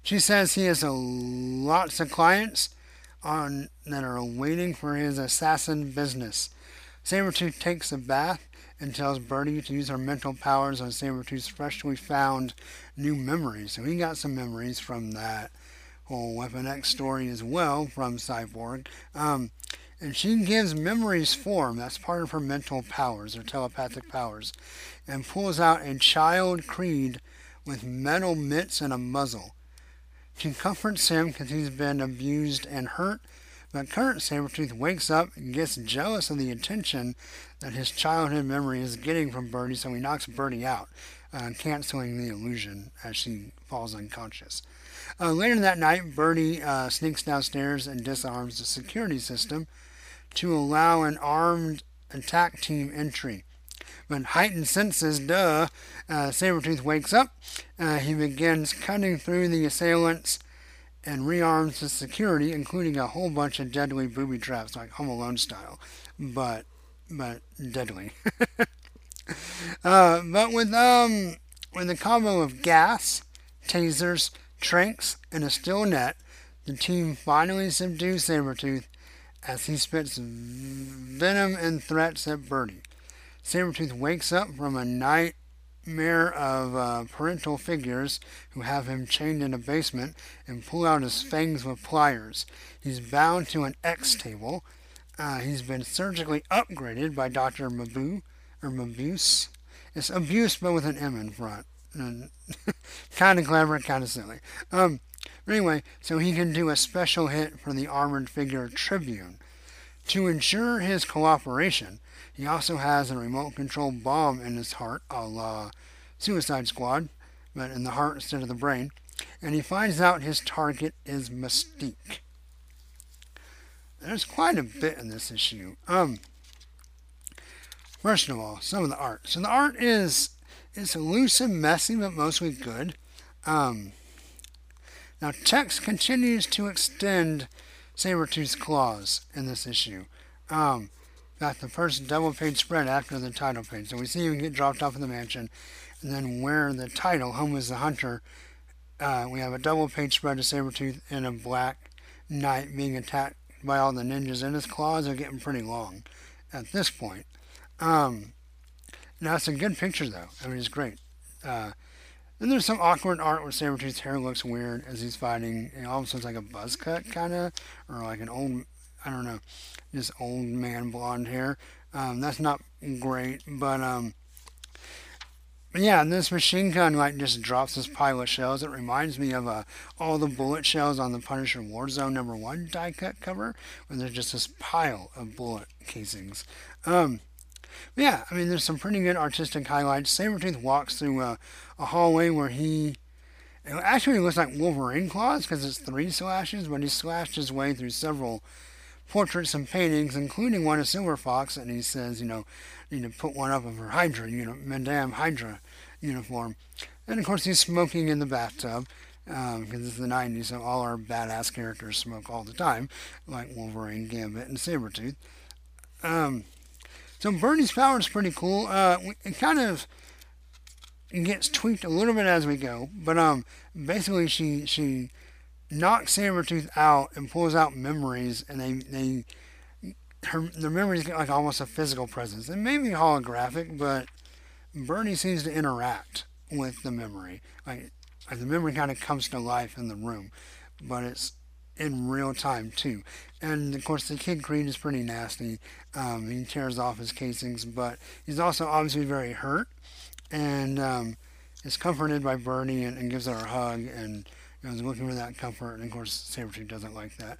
she 0.02 0.18
says 0.18 0.54
he 0.54 0.64
has 0.64 0.82
a 0.82 0.90
lots 0.90 2.00
of 2.00 2.10
clients 2.10 2.70
on 3.22 3.68
that 3.84 4.02
are 4.02 4.24
waiting 4.24 4.74
for 4.74 4.96
his 4.96 5.18
assassin 5.18 5.92
business. 5.92 6.50
Sabretooth 7.04 7.60
takes 7.60 7.92
a 7.92 7.98
bath 7.98 8.48
and 8.80 8.94
tells 8.94 9.18
Birdie 9.18 9.62
to 9.62 9.72
use 9.72 9.88
her 9.88 9.98
mental 9.98 10.34
powers 10.34 10.80
on 10.80 10.88
Sabretooth's 10.88 11.48
freshly 11.48 11.96
found 11.96 12.54
new 12.96 13.14
memories. 13.14 13.72
So 13.72 13.82
he 13.82 13.96
got 13.96 14.16
some 14.16 14.34
memories 14.34 14.78
from 14.78 15.12
that 15.12 15.50
whole 16.04 16.34
Weapon 16.34 16.66
X 16.66 16.90
story 16.90 17.28
as 17.28 17.42
well 17.42 17.86
from 17.86 18.18
Psi-Borg. 18.18 18.88
Um, 19.14 19.50
and 20.00 20.14
she 20.14 20.44
gives 20.44 20.74
memories 20.74 21.34
form. 21.34 21.78
That's 21.78 21.98
part 21.98 22.22
of 22.22 22.30
her 22.32 22.40
mental 22.40 22.82
powers, 22.82 23.34
her 23.34 23.42
telepathic 23.42 24.08
powers. 24.10 24.52
And 25.08 25.26
pulls 25.26 25.58
out 25.58 25.86
a 25.86 25.98
child 25.98 26.66
Creed 26.66 27.20
with 27.64 27.82
metal 27.82 28.34
mitts 28.34 28.80
and 28.80 28.92
a 28.92 28.98
muzzle. 28.98 29.54
She 30.36 30.52
comforts 30.52 31.08
him 31.08 31.28
because 31.28 31.48
he's 31.48 31.70
been 31.70 32.00
abused 32.00 32.66
and 32.66 32.88
hurt, 32.88 33.20
but 33.76 33.90
current 33.90 34.20
Sabretooth 34.20 34.72
wakes 34.72 35.10
up 35.10 35.36
and 35.36 35.52
gets 35.52 35.76
jealous 35.76 36.30
of 36.30 36.38
the 36.38 36.50
attention 36.50 37.14
that 37.60 37.74
his 37.74 37.90
childhood 37.90 38.46
memory 38.46 38.80
is 38.80 38.96
getting 38.96 39.30
from 39.30 39.50
Birdie, 39.50 39.74
so 39.74 39.92
he 39.92 40.00
knocks 40.00 40.24
Birdie 40.24 40.64
out, 40.64 40.88
uh, 41.30 41.50
canceling 41.58 42.16
the 42.16 42.32
illusion 42.32 42.90
as 43.04 43.18
she 43.18 43.52
falls 43.66 43.94
unconscious. 43.94 44.62
Uh, 45.20 45.32
later 45.32 45.60
that 45.60 45.76
night, 45.76 46.14
Birdie 46.14 46.62
uh, 46.62 46.88
sneaks 46.88 47.22
downstairs 47.22 47.86
and 47.86 48.02
disarms 48.02 48.58
the 48.58 48.64
security 48.64 49.18
system 49.18 49.66
to 50.32 50.56
allow 50.56 51.02
an 51.02 51.18
armed 51.18 51.82
attack 52.14 52.62
team 52.62 52.90
entry. 52.94 53.44
But 54.08 54.22
heightened 54.22 54.68
senses, 54.68 55.20
duh, 55.20 55.68
uh, 56.08 56.28
Sabretooth 56.28 56.80
wakes 56.80 57.12
up. 57.12 57.36
Uh, 57.78 57.98
he 57.98 58.14
begins 58.14 58.72
cutting 58.72 59.18
through 59.18 59.48
the 59.48 59.66
assailants 59.66 60.38
and 61.06 61.22
rearms 61.22 61.80
the 61.80 61.88
security, 61.88 62.52
including 62.52 62.96
a 62.98 63.06
whole 63.06 63.30
bunch 63.30 63.60
of 63.60 63.72
deadly 63.72 64.06
booby 64.06 64.38
traps, 64.38 64.76
like 64.76 64.90
Home 64.90 65.08
Alone 65.08 65.36
style, 65.38 65.78
but 66.18 66.66
but 67.10 67.40
deadly. 67.70 68.12
uh, 69.84 70.22
but 70.24 70.52
with 70.52 70.74
um 70.74 71.36
with 71.74 71.88
a 71.88 71.96
combo 71.96 72.40
of 72.40 72.62
gas, 72.62 73.22
tasers, 73.68 74.30
tranks, 74.60 75.16
and 75.30 75.44
a 75.44 75.50
steel 75.50 75.84
net, 75.84 76.16
the 76.64 76.74
team 76.74 77.14
finally 77.14 77.70
subdues 77.70 78.26
Sabretooth 78.26 78.84
as 79.46 79.66
he 79.66 79.76
spits 79.76 80.18
venom 80.18 81.54
and 81.54 81.82
threats 81.82 82.26
at 82.26 82.48
Birdie. 82.48 82.82
Sabretooth 83.44 83.92
wakes 83.92 84.32
up 84.32 84.48
from 84.56 84.74
a 84.74 84.84
nightmare 85.86 86.32
of 86.32 86.74
uh, 86.74 87.04
parental 87.10 87.56
figures 87.56 88.18
who 88.50 88.62
have 88.62 88.86
him 88.86 89.06
chained 89.06 89.42
in 89.42 89.54
a 89.54 89.58
basement 89.58 90.16
and 90.46 90.66
pull 90.66 90.84
out 90.84 91.02
his 91.02 91.22
fangs 91.22 91.64
with 91.64 91.82
pliers. 91.82 92.44
He's 92.80 93.00
bound 93.00 93.48
to 93.48 93.64
an 93.64 93.76
X 93.84 94.14
table. 94.14 94.64
Uh, 95.18 95.38
he's 95.38 95.62
been 95.62 95.84
surgically 95.84 96.42
upgraded 96.50 97.14
by 97.14 97.28
Dr. 97.28 97.70
Mabu, 97.70 98.22
or 98.62 98.70
Mabuse. 98.70 99.48
It's 99.94 100.10
abuse, 100.10 100.56
but 100.56 100.72
with 100.72 100.84
an 100.84 100.98
M 100.98 101.18
in 101.18 101.30
front. 101.30 101.66
kind 103.16 103.38
of 103.38 103.46
clever, 103.46 103.78
kind 103.78 104.02
of 104.02 104.10
silly. 104.10 104.40
Um, 104.70 105.00
anyway, 105.48 105.82
so 106.00 106.18
he 106.18 106.34
can 106.34 106.52
do 106.52 106.68
a 106.68 106.76
special 106.76 107.28
hit 107.28 107.58
for 107.58 107.72
the 107.72 107.86
armored 107.86 108.28
figure 108.28 108.68
Tribune. 108.68 109.38
To 110.08 110.28
ensure 110.28 110.78
his 110.78 111.04
cooperation, 111.04 112.00
he 112.32 112.46
also 112.46 112.76
has 112.76 113.10
a 113.10 113.16
remote 113.16 113.56
control 113.56 113.90
bomb 113.90 114.40
in 114.40 114.56
his 114.56 114.74
heart, 114.74 115.02
a 115.10 115.26
la 115.26 115.70
Suicide 116.18 116.68
Squad, 116.68 117.08
but 117.54 117.70
in 117.70 117.84
the 117.84 117.92
heart 117.92 118.16
instead 118.16 118.42
of 118.42 118.48
the 118.48 118.54
brain. 118.54 118.90
And 119.42 119.54
he 119.54 119.60
finds 119.60 120.00
out 120.00 120.22
his 120.22 120.40
target 120.40 120.94
is 121.04 121.30
Mystique. 121.30 122.20
There's 124.00 124.24
quite 124.24 124.58
a 124.58 124.62
bit 124.62 124.98
in 124.98 125.08
this 125.08 125.32
issue. 125.32 125.76
Um, 125.88 126.20
first 128.00 128.28
of 128.28 128.38
all, 128.38 128.60
some 128.60 128.84
of 128.84 128.90
the 128.90 128.98
art. 128.98 129.22
So 129.24 129.40
the 129.40 129.48
art 129.48 129.74
is 129.76 130.30
it's 130.74 130.94
loose 130.94 131.40
and 131.40 131.60
messy, 131.60 131.96
but 131.96 132.12
mostly 132.12 132.52
good. 132.52 132.94
Um, 133.46 133.92
now 135.20 135.32
Tex 135.44 135.80
continues 135.80 136.46
to 136.46 136.66
extend 136.66 137.48
Sabretooth's 137.96 138.54
claws 138.54 139.22
in 139.34 139.46
this 139.46 139.66
issue. 139.66 140.04
Um, 140.50 140.90
got 141.40 141.60
the 141.60 141.68
first 141.68 142.06
double 142.06 142.32
page 142.32 142.58
spread 142.58 142.88
after 142.88 143.18
the 143.18 143.30
title 143.30 143.64
page. 143.64 143.88
So 143.88 143.96
we 143.96 144.06
see 144.06 144.26
him 144.26 144.38
get 144.38 144.52
dropped 144.52 144.82
off 144.82 144.94
in 144.94 145.00
the 145.00 145.06
mansion, 145.06 145.50
and 146.02 146.12
then 146.12 146.42
where 146.42 146.72
the 146.72 146.88
title, 146.88 147.32
Home 147.32 147.56
is 147.56 147.68
the 147.68 147.76
Hunter, 147.76 148.22
uh, 149.00 149.26
we 149.30 149.40
have 149.40 149.52
a 149.52 149.58
double 149.58 149.88
page 149.88 150.14
spread 150.14 150.38
of 150.38 150.44
Sabretooth 150.44 151.00
and 151.10 151.26
a 151.26 151.32
black 151.32 151.90
knight 152.28 152.76
being 152.76 152.96
attacked 152.96 153.36
by 153.62 153.78
all 153.78 153.92
the 153.92 154.02
ninjas, 154.02 154.42
and 154.42 154.54
his 154.54 154.66
claws 154.66 155.08
are 155.08 155.14
getting 155.14 155.40
pretty 155.40 155.62
long 155.62 156.02
at 156.52 156.72
this 156.72 156.90
point. 156.90 157.26
Um, 157.80 158.32
now, 159.20 159.36
it's 159.36 159.48
a 159.48 159.52
good 159.52 159.76
picture, 159.76 160.08
though. 160.08 160.28
I 160.44 160.48
mean, 160.48 160.58
it's 160.58 160.68
great. 160.68 160.98
Uh, 161.44 161.72
then 162.38 162.48
there's 162.48 162.66
some 162.66 162.80
awkward 162.80 163.20
art 163.20 163.42
where 163.42 163.50
Sabretooth's 163.50 164.00
hair 164.00 164.18
looks 164.18 164.44
weird 164.44 164.84
as 164.86 165.00
he's 165.00 165.16
fighting. 165.16 165.70
It 165.76 165.86
almost 165.86 166.14
looks 166.14 166.26
like 166.26 166.36
a 166.36 166.42
buzz 166.42 166.76
cut, 166.76 167.10
kind 167.10 167.32
of, 167.32 167.52
or 167.88 168.02
like 168.02 168.20
an 168.20 168.28
old, 168.28 168.62
I 169.04 169.10
don't 169.10 169.24
know, 169.24 169.40
just 169.94 170.12
old 170.20 170.44
man 170.44 170.90
blonde 170.90 171.28
hair. 171.28 171.58
Um, 171.94 172.20
that's 172.20 172.40
not 172.40 172.60
great, 173.00 173.42
but 173.46 173.80
um, 173.80 174.14
yeah, 175.74 176.00
and 176.00 176.12
this 176.12 176.32
machine 176.32 176.70
gun 176.70 176.94
like 176.94 177.16
just 177.16 177.42
drops 177.42 177.74
this 177.74 177.86
pile 177.86 178.20
of 178.20 178.28
shells. 178.28 178.62
It 178.62 178.70
reminds 178.70 179.18
me 179.18 179.32
of 179.32 179.46
uh, 179.46 179.64
all 179.98 180.18
the 180.18 180.26
bullet 180.26 180.64
shells 180.64 180.98
on 180.98 181.12
the 181.12 181.18
Punisher 181.18 181.60
Warzone 181.60 182.12
number 182.12 182.36
one 182.36 182.68
die 182.70 182.92
cut 182.92 183.20
cover, 183.20 183.54
where 183.86 183.98
there's 183.98 184.12
just 184.12 184.32
this 184.32 184.48
pile 184.58 185.10
of 185.16 185.36
bullet 185.36 185.68
casings. 185.86 186.44
Um, 186.84 187.20
yeah, 187.96 188.24
I 188.30 188.34
mean, 188.34 188.48
there's 188.48 188.64
some 188.64 188.78
pretty 188.78 189.00
good 189.00 189.16
artistic 189.16 189.66
highlights. 189.66 190.16
Sabretooth 190.16 190.62
walks 190.62 190.98
through 190.98 191.20
a, 191.20 191.38
a 191.78 191.86
hallway 191.86 192.30
where 192.30 192.48
he 192.48 192.96
it 193.66 193.74
actually 193.82 194.20
looks 194.20 194.36
like 194.36 194.50
Wolverine 194.54 195.08
claws 195.08 195.42
because 195.42 195.64
it's 195.64 195.78
three 195.78 196.10
slashes, 196.10 196.68
but 196.68 196.82
he 196.82 196.88
slashed 196.88 197.34
his 197.34 197.50
way 197.50 197.74
through 197.74 197.90
several 197.90 198.44
portraits 199.08 199.54
and 199.54 199.68
paintings, 199.68 200.14
including 200.14 200.64
one 200.64 200.78
of 200.78 200.86
Silver 200.86 201.16
Fox, 201.16 201.56
and 201.56 201.68
he 201.68 201.82
says, 201.82 202.20
you 202.20 202.28
know, 202.28 202.44
you 202.90 203.00
need 203.00 203.12
to 203.12 203.18
put 203.18 203.34
one 203.34 203.50
up 203.50 203.66
of 203.66 203.76
her 203.76 203.88
Hydra, 203.88 204.30
you 204.30 204.44
know, 204.44 204.54
Madame 204.54 205.12
Hydra 205.12 205.60
uniform. 206.00 206.54
And 207.08 207.18
of 207.18 207.26
course, 207.26 207.44
he's 207.44 207.58
smoking 207.58 208.08
in 208.08 208.20
the 208.20 208.26
bathtub 208.26 208.86
because 209.24 209.56
um, 209.56 209.68
it's 209.72 209.96
the 209.96 210.06
90s, 210.06 210.46
so 210.46 210.62
all 210.62 210.82
our 210.82 210.96
badass 210.96 211.52
characters 211.52 211.98
smoke 211.98 212.30
all 212.30 212.44
the 212.44 212.52
time, 212.52 212.88
like 213.26 213.48
Wolverine, 213.56 214.06
Gambit, 214.06 214.46
and 214.46 214.58
Sabretooth. 214.58 215.16
Um, 216.04 216.44
so 217.18 217.32
Birdie's 217.32 217.72
power 217.72 217.98
is 217.98 218.08
pretty 218.08 218.30
cool. 218.30 218.66
Uh, 218.66 218.98
it 219.24 219.38
kind 219.38 219.58
of 219.58 219.86
gets 221.10 221.48
tweaked 221.48 221.84
a 221.84 221.88
little 221.88 222.14
bit 222.14 222.26
as 222.26 222.46
we 222.46 222.56
go, 222.56 222.90
but 222.94 223.18
um, 223.18 223.44
basically 223.74 224.26
she 224.26 224.66
she 224.66 225.10
knocks 225.70 226.16
Sabretooth 226.16 226.68
out 226.76 227.10
and 227.16 227.30
pulls 227.30 227.54
out 227.54 227.76
memories, 227.76 228.44
and 228.48 228.60
they 228.60 228.72
they 228.72 229.24
her 230.26 230.40
the 230.40 230.70
memories 230.70 231.04
get 231.04 231.16
like 231.16 231.30
almost 231.30 231.60
a 231.60 231.66
physical 231.66 232.06
presence. 232.06 232.48
It 232.48 232.56
may 232.56 232.78
be 232.78 232.88
holographic, 232.90 233.78
but 233.78 234.06
Birdie 234.74 235.14
seems 235.14 235.42
to 235.44 235.52
interact 235.52 236.26
with 236.50 236.82
the 236.82 236.90
memory. 236.90 237.42
Like, 237.66 237.90
like 238.30 238.40
the 238.40 238.46
memory 238.46 238.72
kind 238.72 238.90
of 238.90 239.00
comes 239.00 239.28
to 239.28 239.38
life 239.38 239.78
in 239.78 239.88
the 239.88 239.96
room, 239.96 240.30
but 240.82 241.04
it's 241.04 241.32
in 241.76 242.08
real 242.08 242.34
time 242.34 242.72
too. 242.74 243.02
And 243.42 243.74
of 243.74 243.84
course, 243.84 244.08
the 244.08 244.16
Kid 244.16 244.42
Creed 244.42 244.66
is 244.66 244.76
pretty 244.76 245.02
nasty. 245.02 245.58
Um, 245.94 246.30
he 246.30 246.44
tears 246.44 246.78
off 246.78 246.98
his 246.98 247.12
casings, 247.12 247.64
but 247.64 247.98
he's 248.24 248.38
also 248.38 248.66
obviously 248.66 249.04
very 249.04 249.32
hurt, 249.32 249.68
and 250.30 250.78
um, 250.78 251.16
is 251.64 251.76
comforted 251.76 252.22
by 252.22 252.36
Birdie 252.36 252.84
and, 252.84 252.96
and 252.96 253.10
gives 253.10 253.26
her 253.26 253.34
a 253.34 253.48
hug 253.48 253.86
and 253.86 254.28
you 254.62 254.68
know, 254.68 254.74
is 254.74 254.82
looking 254.82 255.08
for 255.08 255.14
that 255.14 255.36
comfort. 255.36 255.74
And 255.74 255.84
of 255.84 255.90
course, 255.90 256.34
Sabretooth 256.34 256.68
doesn't 256.68 256.94
like 256.94 257.16
that. 257.18 257.38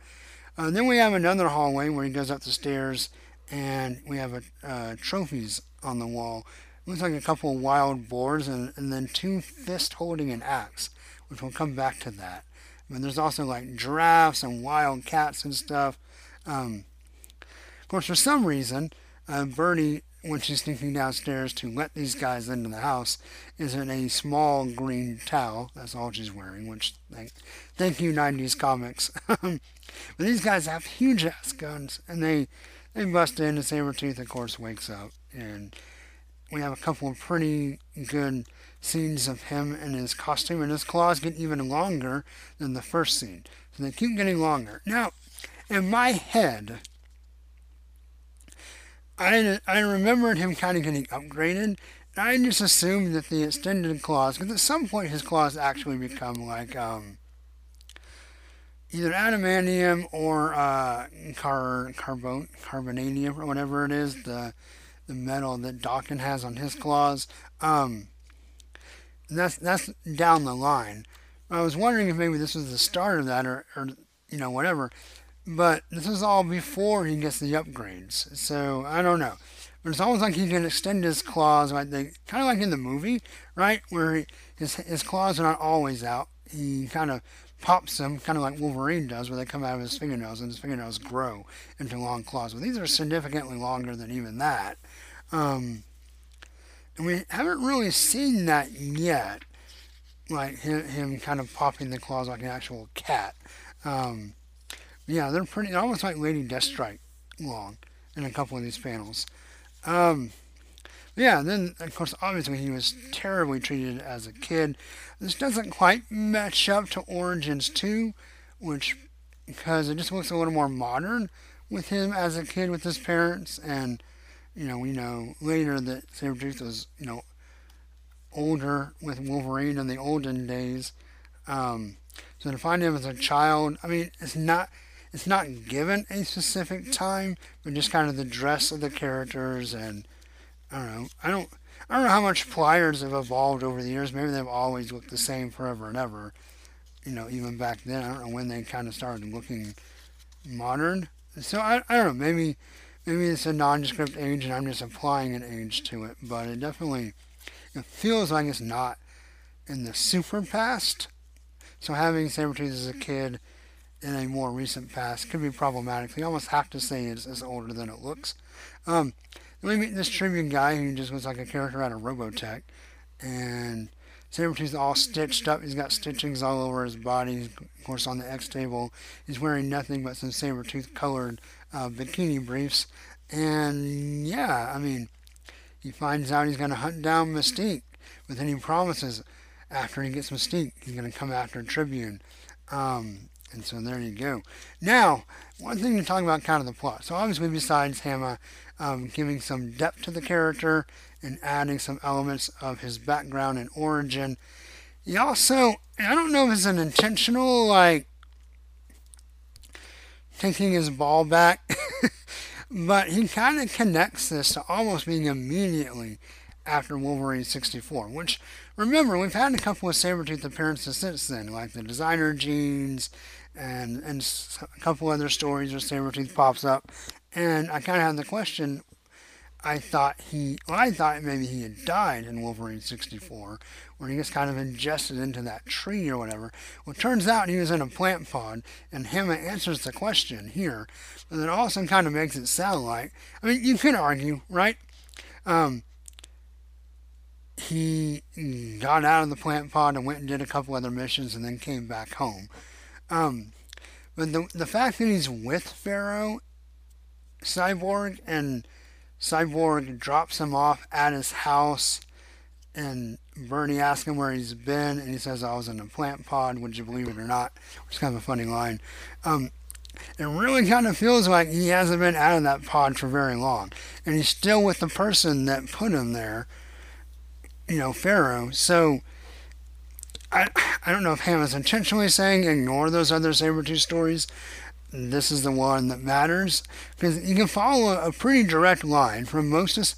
Uh, 0.59 0.71
then 0.71 0.87
we 0.87 0.97
have 0.97 1.13
another 1.13 1.49
hallway 1.49 1.89
where 1.89 2.05
he 2.05 2.11
goes 2.11 2.31
up 2.31 2.41
the 2.41 2.51
stairs, 2.51 3.11
and 3.51 4.01
we 4.07 4.17
have 4.17 4.33
a, 4.33 4.43
uh, 4.67 4.97
trophies 5.01 5.61
on 5.83 5.99
the 5.99 6.07
wall. 6.07 6.47
It 6.87 6.91
Looks 6.91 7.03
like 7.03 7.13
a 7.13 7.21
couple 7.21 7.53
of 7.53 7.61
wild 7.61 8.09
boars, 8.09 8.49
and, 8.49 8.73
and 8.77 8.93
then 8.93 9.09
two 9.13 9.41
fists 9.41 9.95
holding 9.95 10.31
an 10.31 10.43
axe, 10.43 10.91
which 11.29 11.43
we'll 11.43 11.53
come 11.53 11.75
back 11.75 12.01
to 12.01 12.11
that. 12.13 12.46
But 12.89 13.03
there's 13.03 13.19
also 13.19 13.45
like 13.45 13.77
giraffes 13.77 14.43
and 14.43 14.63
wild 14.63 15.05
cats 15.05 15.45
and 15.45 15.55
stuff. 15.55 15.99
Um, 16.47 16.85
of 17.43 17.89
course, 17.89 18.07
for 18.07 18.15
some 18.15 18.45
reason, 18.47 18.93
uh, 19.29 19.45
Birdie, 19.45 20.03
when 20.23 20.41
she's 20.41 20.63
sneaking 20.63 20.93
downstairs 20.93 21.53
to 21.55 21.71
let 21.71 21.95
these 21.95 22.15
guys 22.15 22.49
into 22.49 22.69
the 22.69 22.79
house, 22.79 23.19
is 23.59 23.75
in 23.75 23.91
a 23.91 24.09
small 24.09 24.67
green 24.67 25.21
towel. 25.25 25.71
That's 25.75 25.95
all 25.95 26.11
she's 26.11 26.33
wearing, 26.33 26.69
which, 26.69 26.95
thank, 27.13 27.31
thank 27.77 28.01
you, 28.01 28.13
90s 28.13 28.59
comics. 28.59 29.11
But 30.17 30.27
these 30.27 30.45
guys 30.45 30.67
have 30.67 30.85
huge 30.85 31.25
ass 31.25 31.53
guns, 31.53 32.01
and 32.09 32.23
they 32.23 32.49
they 32.95 33.05
bust 33.05 33.39
in, 33.39 33.57
and 33.57 33.59
Sabretooth, 33.59 34.19
of 34.19 34.29
course, 34.29 34.59
wakes 34.59 34.89
up, 34.89 35.11
and 35.33 35.75
we 36.51 36.61
have 36.61 36.73
a 36.73 36.77
couple 36.77 37.09
of 37.09 37.19
pretty 37.19 37.79
good 38.09 38.47
scenes 38.87 39.29
of 39.29 39.45
him 39.45 39.75
in 39.75 39.93
his 39.95 40.15
costume, 40.15 40.63
and 40.63 40.71
his 40.71 40.85
claws 40.85 41.21
get 41.21 41.37
even 41.37 41.69
longer 41.69 42.25
than 42.59 42.75
the 42.75 42.83
first 42.83 43.19
scene. 43.19 43.45
So 43.73 43.83
they 43.83 43.91
keep 43.91 44.17
getting 44.17 44.39
longer. 44.39 44.81
Now, 44.87 45.13
in 45.69 45.91
my 45.91 46.13
head, 46.13 46.79
I, 49.19 49.59
I 49.67 49.81
remembered 49.81 50.39
him 50.39 50.55
kind 50.55 50.77
of 50.77 50.85
getting 50.85 51.07
upgraded. 51.07 51.65
And 51.65 51.79
I 52.17 52.37
just 52.39 52.61
assumed 52.61 53.15
that 53.15 53.29
the 53.29 53.43
extended 53.43 54.03
claws, 54.03 54.39
because 54.39 54.53
at 54.53 54.61
some 54.61 54.89
point 54.89 55.11
his 55.11 55.23
claws 55.23 55.57
actually 55.57 55.99
become 55.99 56.47
like 56.47 56.77
um, 56.77 57.19
either 58.91 59.13
adamantium 59.13 60.07
or 60.13 60.55
uh, 60.55 61.07
car 61.35 61.93
carbon 61.97 62.49
carbonadium 62.63 63.39
or 63.39 63.47
whatever 63.47 63.85
it 63.85 63.93
is 63.93 64.23
the 64.23 64.55
the 65.07 65.15
metal 65.15 65.57
that 65.59 65.81
Daken 65.81 66.19
has 66.19 66.45
on 66.45 66.57
his 66.57 66.75
claws. 66.75 67.29
Um, 67.61 68.09
that's 69.29 69.57
that's 69.57 69.89
down 70.15 70.45
the 70.45 70.55
line. 70.55 71.05
I 71.51 71.61
was 71.61 71.77
wondering 71.77 72.09
if 72.09 72.17
maybe 72.17 72.39
this 72.39 72.55
was 72.55 72.71
the 72.71 72.79
start 72.79 73.21
of 73.21 73.27
that 73.27 73.47
or, 73.47 73.65
or 73.77 73.89
you 74.29 74.39
know 74.39 74.51
whatever. 74.51 74.91
But 75.47 75.83
this 75.91 76.09
is 76.09 76.23
all 76.23 76.43
before 76.43 77.07
he 77.07 77.17
gets 77.17 77.39
the 77.39 77.53
upgrades, 77.53 78.37
so 78.37 78.85
I 78.85 79.01
don't 79.01 79.21
know. 79.21 79.35
But 79.85 79.91
it's 79.91 80.01
almost 80.01 80.23
like 80.23 80.35
he 80.35 80.49
can 80.49 80.65
extend 80.65 81.05
his 81.05 81.23
claws, 81.23 81.73
like 81.73 81.91
they 81.91 82.11
kind 82.27 82.43
of 82.43 82.49
like 82.49 82.61
in 82.61 82.71
the 82.71 82.77
movie, 82.77 83.23
right, 83.55 83.81
where 83.91 84.17
he, 84.17 84.27
his 84.57 84.75
his 84.75 85.05
claws 85.05 85.39
are 85.39 85.45
not 85.45 85.61
always 85.61 86.03
out. 86.03 86.29
He 86.51 86.89
kind 86.89 87.13
of 87.13 87.21
pops 87.61 87.99
them, 87.99 88.19
kind 88.19 88.37
of 88.37 88.43
like 88.43 88.59
Wolverine 88.59 89.07
does, 89.07 89.31
where 89.31 89.37
they 89.37 89.45
come 89.45 89.63
out 89.63 89.77
of 89.77 89.81
his 89.81 89.97
fingernails 89.97 90.41
and 90.41 90.51
his 90.51 90.59
fingernails 90.59 90.99
grow 90.99 91.47
into 91.79 91.99
long 91.99 92.25
claws. 92.25 92.53
But 92.53 92.63
these 92.63 92.79
are 92.79 92.87
significantly 92.87 93.57
longer 93.57 93.95
than 93.95 94.11
even 94.11 94.39
that. 94.39 94.79
Um, 95.33 95.85
we 96.99 97.23
haven't 97.29 97.63
really 97.63 97.91
seen 97.91 98.47
that 98.47 98.73
yet, 98.73 99.43
like 100.31 100.59
him, 100.59 100.87
him, 100.87 101.19
kind 101.19 101.41
of 101.41 101.53
popping 101.55 101.91
the 101.91 101.99
claws 101.99 102.29
like 102.29 102.41
an 102.41 102.49
actual 102.49 102.89
cat. 102.95 103.35
Um, 103.85 104.35
yeah, 105.07 105.31
they're 105.31 105.45
pretty, 105.45 105.75
almost 105.75 106.03
like 106.03 106.17
Lady 106.17 106.47
Deathstrike 106.47 106.99
long 107.41 107.79
in 108.17 108.25
a 108.25 108.31
couple 108.31 108.57
of 108.57 108.63
these 108.63 108.79
panels. 108.79 109.27
Um, 109.85 110.33
yeah, 111.15 111.43
then 111.43 111.75
of 111.81 111.95
course, 111.95 112.15
obviously, 112.21 112.59
he 112.59 112.71
was 112.71 112.95
terribly 113.13 113.61
treated 113.61 114.01
as 114.01 114.27
a 114.27 114.33
kid. 114.33 114.77
This 115.21 115.35
doesn't 115.35 115.71
quite 115.71 116.11
match 116.11 116.69
up 116.69 116.91
to 116.91 117.01
Origins 117.01 117.69
2, 117.71 118.13
which 118.59 118.97
because 119.47 119.89
it 119.89 119.95
just 119.97 120.13
looks 120.13 120.31
a 120.31 120.37
little 120.37 120.53
more 120.53 120.69
modern 120.69 121.31
with 121.71 121.89
him 121.89 122.13
as 122.13 122.37
a 122.37 122.45
kid 122.45 122.71
with 122.71 122.83
his 122.83 122.99
parents, 122.99 123.59
and 123.59 124.03
you 124.57 124.67
know 124.67 124.79
we 124.79 124.93
know 124.93 125.35
later 125.41 125.81
that 125.81 126.11
Sabretooth 126.13 126.61
was 126.61 126.87
you 126.99 127.07
know 127.07 127.23
older 128.33 128.93
with 129.01 129.21
Wolverine 129.21 129.79
in 129.79 129.87
the 129.87 129.97
olden 129.97 130.47
days. 130.47 130.93
Um, 131.47 131.97
so 132.39 132.51
to 132.51 132.59
find 132.59 132.83
him 132.83 132.95
as 132.95 133.05
a 133.05 133.15
child, 133.15 133.79
I 133.83 133.87
mean, 133.87 134.11
it's 134.21 134.37
not 134.37 134.69
it's 135.13 135.27
not 135.27 135.47
given 135.69 136.07
a 136.11 136.25
specific 136.25 136.93
time, 136.93 137.37
but 137.63 137.75
just 137.75 137.91
kind 137.91 138.09
of 138.09 138.17
the 138.17 138.25
dress 138.25 138.73
of 138.73 138.81
the 138.81 138.91
characters 138.91 139.73
and 139.73 140.07
I 140.71 140.79
don't 140.79 140.95
know. 140.95 141.09
I 141.23 141.31
don't. 141.31 141.49
I 141.89 141.95
don't 141.95 142.05
know 142.05 142.11
how 142.11 142.21
much 142.21 142.51
pliers 142.51 143.03
have 143.03 143.13
evolved 143.13 143.63
over 143.63 143.81
the 143.81 143.91
years. 143.91 144.13
Maybe 144.13 144.31
they've 144.31 144.47
always 144.47 144.91
looked 144.91 145.11
the 145.11 145.19
same 145.19 145.51
forever 145.51 145.89
and 145.89 145.97
ever. 145.97 146.33
You 147.05 147.13
know, 147.13 147.29
even 147.31 147.57
back 147.57 147.83
then. 147.85 148.03
I 148.03 148.09
don't 148.09 148.27
know 148.27 148.35
when 148.35 148.49
they 148.49 148.63
kind 148.63 148.89
of 148.89 148.95
started 148.95 149.33
looking 149.33 149.75
modern. 150.45 151.09
So 151.41 151.61
I, 151.61 151.83
I 151.89 151.97
don't 151.97 152.07
know. 152.07 152.25
Maybe 152.25 152.57
maybe 153.07 153.27
it's 153.27 153.47
a 153.47 153.53
nondescript 153.53 154.17
age, 154.17 154.45
and 154.45 154.53
I'm 154.53 154.67
just 154.67 154.83
applying 154.83 155.35
an 155.35 155.45
age 155.45 155.85
to 155.85 156.05
it. 156.05 156.17
But 156.23 156.49
it 156.49 156.61
definitely 156.61 157.15
it 157.75 157.85
feels 157.85 158.33
like 158.33 158.47
it's 158.47 158.61
not 158.61 158.99
in 159.67 159.85
the 159.85 159.95
super 159.95 160.43
past. 160.43 161.09
So 161.79 161.95
having 161.95 162.29
Sabretooth 162.29 162.71
as 162.71 162.89
a 162.89 162.93
kid 162.93 163.39
in 164.03 164.15
a 164.15 164.29
more 164.29 164.51
recent 164.51 164.93
past 164.93 165.31
could 165.31 165.43
be 165.43 165.51
problematic. 165.51 166.17
You 166.17 166.25
almost 166.25 166.49
have 166.49 166.71
to 166.71 166.81
say 166.81 167.07
it's, 167.07 167.27
it's 167.27 167.43
older 167.43 167.73
than 167.73 167.89
it 167.89 168.01
looks. 168.01 168.35
Um, 168.87 169.13
we 169.63 169.77
meet 169.77 169.95
this 169.95 170.09
Tribune 170.09 170.49
guy 170.49 170.77
who 170.77 170.95
just 170.95 171.13
looks 171.13 171.25
like 171.25 171.39
a 171.39 171.47
character 171.47 171.83
out 171.83 171.93
of 171.93 172.03
Robotech, 172.03 172.63
and 173.21 173.89
Sabretooth's 174.31 174.75
all 174.75 174.95
stitched 174.95 175.49
up. 175.49 175.63
He's 175.63 175.75
got 175.75 175.91
stitchings 175.91 176.43
all 176.43 176.63
over 176.63 176.85
his 176.85 176.97
body. 176.97 177.43
Of 177.45 177.85
course, 177.85 178.07
on 178.07 178.19
the 178.19 178.31
X 178.31 178.49
table, 178.49 178.93
he's 179.27 179.41
wearing 179.41 179.69
nothing 179.69 180.03
but 180.03 180.17
some 180.17 180.31
Sabretooth 180.31 180.95
colored 180.95 181.41
uh, 181.73 181.89
bikini 181.89 182.45
briefs. 182.45 182.87
And 183.31 184.27
yeah, 184.27 184.73
I 184.75 184.79
mean, 184.79 185.09
he 185.79 185.91
finds 185.91 186.31
out 186.31 186.47
he's 186.47 186.57
going 186.57 186.71
to 186.71 186.77
hunt 186.77 187.03
down 187.03 187.33
Mystique, 187.35 187.83
then 188.29 188.49
he 188.49 188.55
promises 188.57 189.23
after 189.71 190.03
he 190.03 190.11
gets 190.11 190.31
Mystique, 190.31 190.73
he's 190.83 190.95
going 190.95 191.11
to 191.11 191.17
come 191.17 191.33
after 191.33 191.63
Tribune. 191.63 192.21
Um, 192.71 193.29
and 193.53 193.65
so 193.65 193.81
there 193.81 193.99
you 193.99 194.13
go. 194.13 194.43
Now, 194.81 195.25
one 195.59 195.79
thing 195.79 195.97
to 195.97 196.05
talk 196.05 196.23
about 196.23 196.43
kind 196.43 196.61
of 196.61 196.67
the 196.67 196.73
plot. 196.73 197.05
So 197.05 197.15
obviously, 197.15 197.49
besides 197.49 198.01
Hama 198.01 198.39
um, 198.79 199.07
giving 199.07 199.41
some 199.41 199.73
depth 199.73 200.03
to 200.03 200.11
the 200.11 200.21
character 200.21 200.87
and 201.23 201.39
adding 201.43 201.79
some 201.79 201.99
elements 202.03 202.51
of 202.61 202.81
his 202.81 202.99
background 202.99 203.59
and 203.59 203.71
origin. 203.75 204.37
He 205.05 205.17
also, 205.17 205.77
I 205.99 206.15
don't 206.15 206.33
know 206.33 206.47
if 206.47 206.53
it's 206.53 206.67
an 206.67 206.79
intentional, 206.79 207.67
like, 207.67 208.07
taking 210.39 210.73
his 210.73 210.91
ball 210.91 211.25
back, 211.25 211.69
but 212.71 213.09
he 213.09 213.29
kind 213.29 213.61
of 213.61 213.73
connects 213.73 214.29
this 214.29 214.55
to 214.55 214.63
almost 214.69 215.07
being 215.07 215.27
immediately 215.27 216.19
after 216.67 216.99
Wolverine 216.99 217.45
64, 217.45 218.09
which, 218.09 218.41
remember, 218.77 219.17
we've 219.17 219.33
had 219.33 219.55
a 219.55 219.59
couple 219.59 219.89
of 219.89 219.95
Sabretooth 219.95 220.45
appearances 220.45 220.97
since 220.97 221.29
then, 221.29 221.49
like 221.49 221.73
the 221.73 221.83
designer 221.83 222.35
jeans 222.35 223.11
and, 223.55 224.03
and 224.03 224.27
a 224.61 224.81
couple 224.81 225.09
other 225.09 225.29
stories 225.29 225.71
where 225.71 225.81
Sabretooth 225.81 226.35
pops 226.35 226.65
up. 226.65 226.91
And 227.35 227.71
I 227.71 227.81
kind 227.81 227.99
of 227.99 228.07
had 228.07 228.17
the 228.17 228.25
question, 228.25 228.83
I 229.67 229.79
thought 229.79 230.21
he, 230.31 230.59
well, 230.69 230.79
I 230.79 230.93
thought 230.93 231.25
maybe 231.25 231.45
he 231.45 231.63
had 231.63 231.85
died 231.85 232.25
in 232.25 232.41
Wolverine 232.41 232.81
64, 232.81 233.59
where 233.99 234.09
he 234.09 234.15
gets 234.15 234.31
kind 234.31 234.49
of 234.49 234.57
ingested 234.57 235.19
into 235.19 235.43
that 235.43 235.67
tree 235.67 236.09
or 236.09 236.17
whatever. 236.17 236.53
Well, 236.85 236.95
it 236.95 237.01
turns 237.01 237.27
out 237.27 237.49
he 237.49 237.57
was 237.57 237.73
in 237.73 237.81
a 237.81 237.89
plant 237.89 238.31
pod, 238.31 238.63
and 238.93 239.09
Hama 239.09 239.35
answers 239.35 239.83
the 239.83 239.93
question 239.93 240.51
here, 240.51 240.87
and 241.31 241.41
then 241.41 241.49
also 241.49 241.85
kind 241.85 242.07
of 242.07 242.13
makes 242.13 242.37
it 242.37 242.47
sound 242.47 242.87
like, 242.87 243.13
I 243.43 243.47
mean, 243.47 243.65
you 243.65 243.77
could 243.77 243.97
argue, 243.97 244.43
right? 244.49 244.77
Um, 245.45 245.83
he 247.57 248.23
got 248.81 249.05
out 249.05 249.25
of 249.25 249.31
the 249.31 249.37
plant 249.37 249.73
pod 249.73 249.97
and 249.97 250.07
went 250.07 250.21
and 250.21 250.29
did 250.29 250.43
a 250.43 250.47
couple 250.47 250.77
other 250.77 250.93
missions 250.93 251.35
and 251.35 251.45
then 251.45 251.59
came 251.59 251.89
back 251.89 252.15
home. 252.15 252.49
Um, 253.11 253.53
but 254.15 254.33
the, 254.33 254.47
the 254.55 254.67
fact 254.67 254.99
that 254.99 255.07
he's 255.07 255.29
with 255.29 255.65
Pharaoh, 255.65 256.39
Psi-Borg, 257.43 258.21
and 258.27 258.67
Psi-Borg 259.19 259.99
drops 259.99 260.41
him 260.41 260.55
off 260.55 260.87
at 260.93 261.13
his 261.13 261.33
house, 261.33 262.01
and 262.75 263.19
Birdie 263.37 263.81
asks 263.81 264.07
him 264.07 264.17
where 264.17 264.33
he's 264.33 264.55
been, 264.55 264.99
and 264.99 265.09
he 265.09 265.19
says, 265.19 265.43
I 265.43 265.57
was 265.57 265.69
in 265.69 265.81
a 265.81 265.87
plant 265.87 266.27
pod, 266.27 266.59
would 266.59 266.77
you 266.77 266.85
believe 266.85 267.09
it 267.09 267.17
or 267.17 267.27
not? 267.27 267.53
Which 267.87 267.95
is 267.97 267.99
kind 267.99 268.15
of 268.15 268.21
a 268.21 268.25
funny 268.25 268.45
line. 268.45 268.81
Um, 269.25 269.51
it 270.19 270.25
really 270.25 270.67
kind 270.67 270.87
of 270.87 270.97
feels 270.97 271.27
like 271.27 271.49
he 271.49 271.69
hasn't 271.69 272.01
been 272.01 272.17
out 272.17 272.37
of 272.37 272.43
that 272.43 272.63
pod 272.63 272.99
for 272.99 273.09
very 273.09 273.35
long. 273.35 273.73
And 274.05 274.15
he's 274.15 274.29
still 274.29 274.63
with 274.63 274.81
the 274.81 274.89
person 274.89 275.47
that 275.47 275.71
put 275.71 275.93
him 275.93 276.13
there, 276.13 276.47
you 277.69 277.79
know, 277.79 277.93
Pharaoh. 277.93 278.51
So 278.51 279.01
I, 280.31 280.49
I 280.85 280.93
don't 280.93 281.03
know 281.03 281.13
if 281.13 281.21
Ham 281.21 281.41
is 281.43 281.55
intentionally 281.55 282.09
saying 282.09 282.45
ignore 282.45 282.91
those 282.91 283.11
other 283.11 283.31
Sabretooth 283.31 283.81
stories. 283.81 284.27
This 284.97 285.31
is 285.31 285.43
the 285.43 285.53
one 285.53 285.89
that 285.89 286.03
matters. 286.03 286.63
Because 286.97 287.29
you 287.29 287.37
can 287.37 287.47
follow 287.47 287.99
a, 288.01 288.13
pretty 288.13 288.45
direct 288.45 288.83
line 288.83 289.27
from 289.27 289.51
most 289.51 289.77
of 289.77 289.95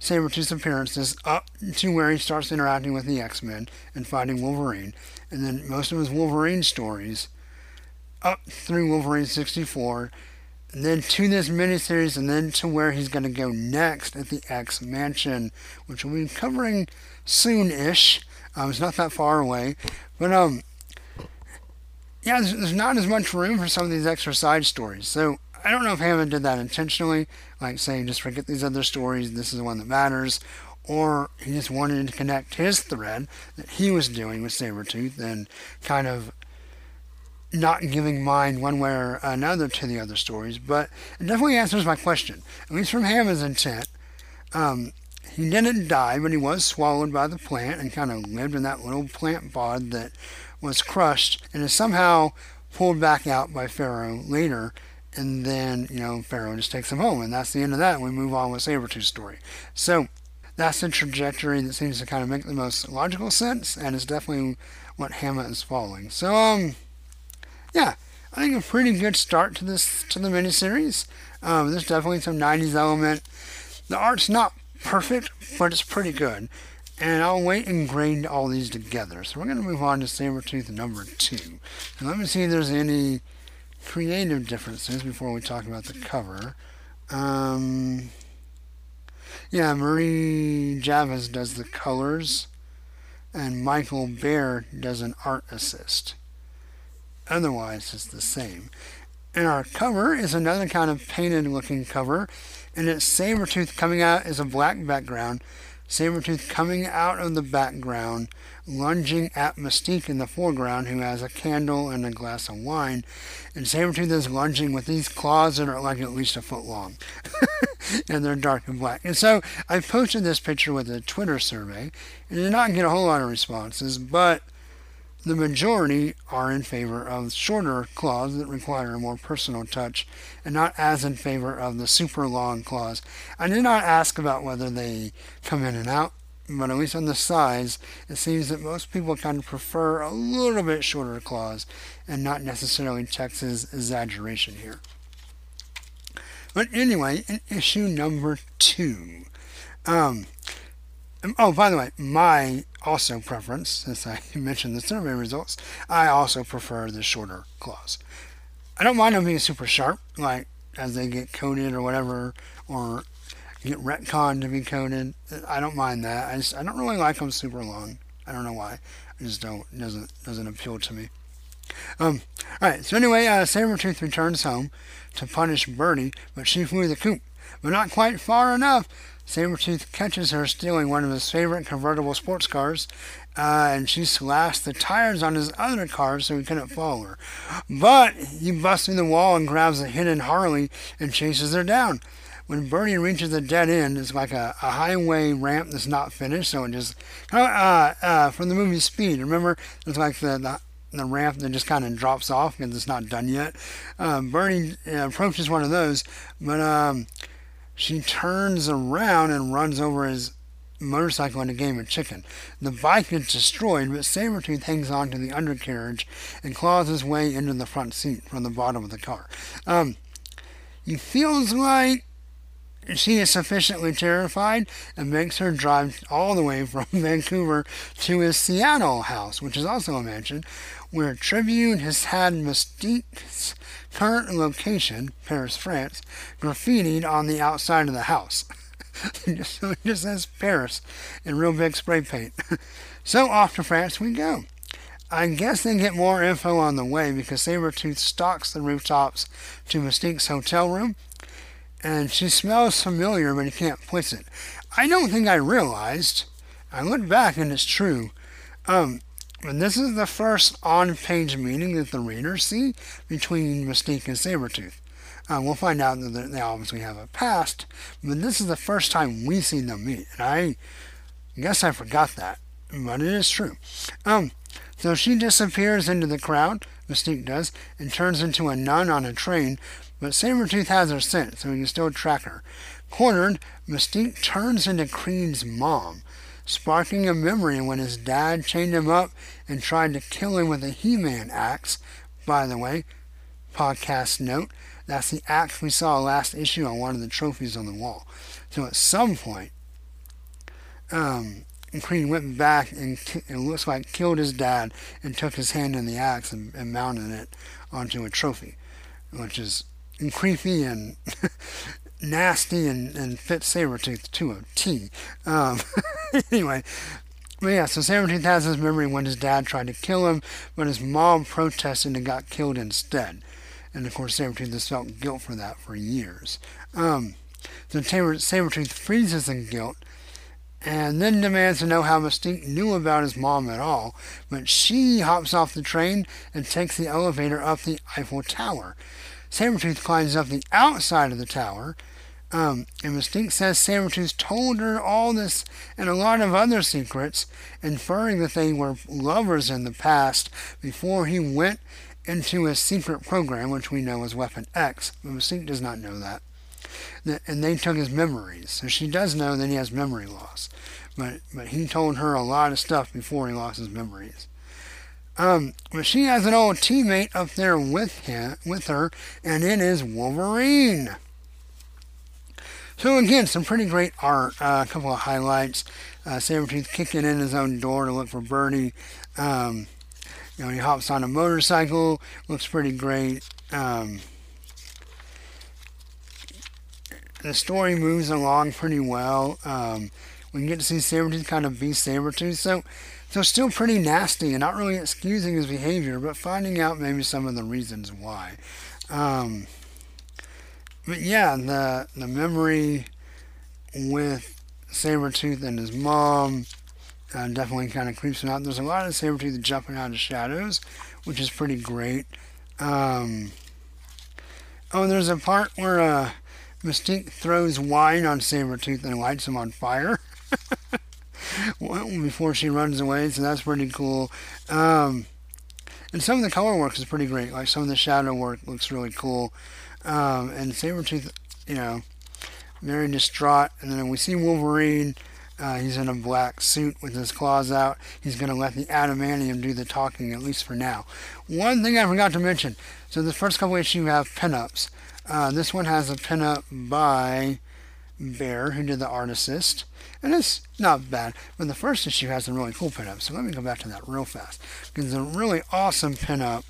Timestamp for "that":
18.96-19.12, 26.42-26.58, 29.78-29.86, 33.56-33.70, 48.64-48.84, 49.90-50.12, 57.80-57.96, 61.60-61.74, 115.58-115.68, 128.36-128.46, 138.48-138.60, 166.04-166.32, 201.38-201.50, 261.74-261.90, 266.00-266.30, 272.16-272.38, 325.34-325.58, 348.20-348.32, 355.98-356.22, 359.36-359.48, 453.68-453.88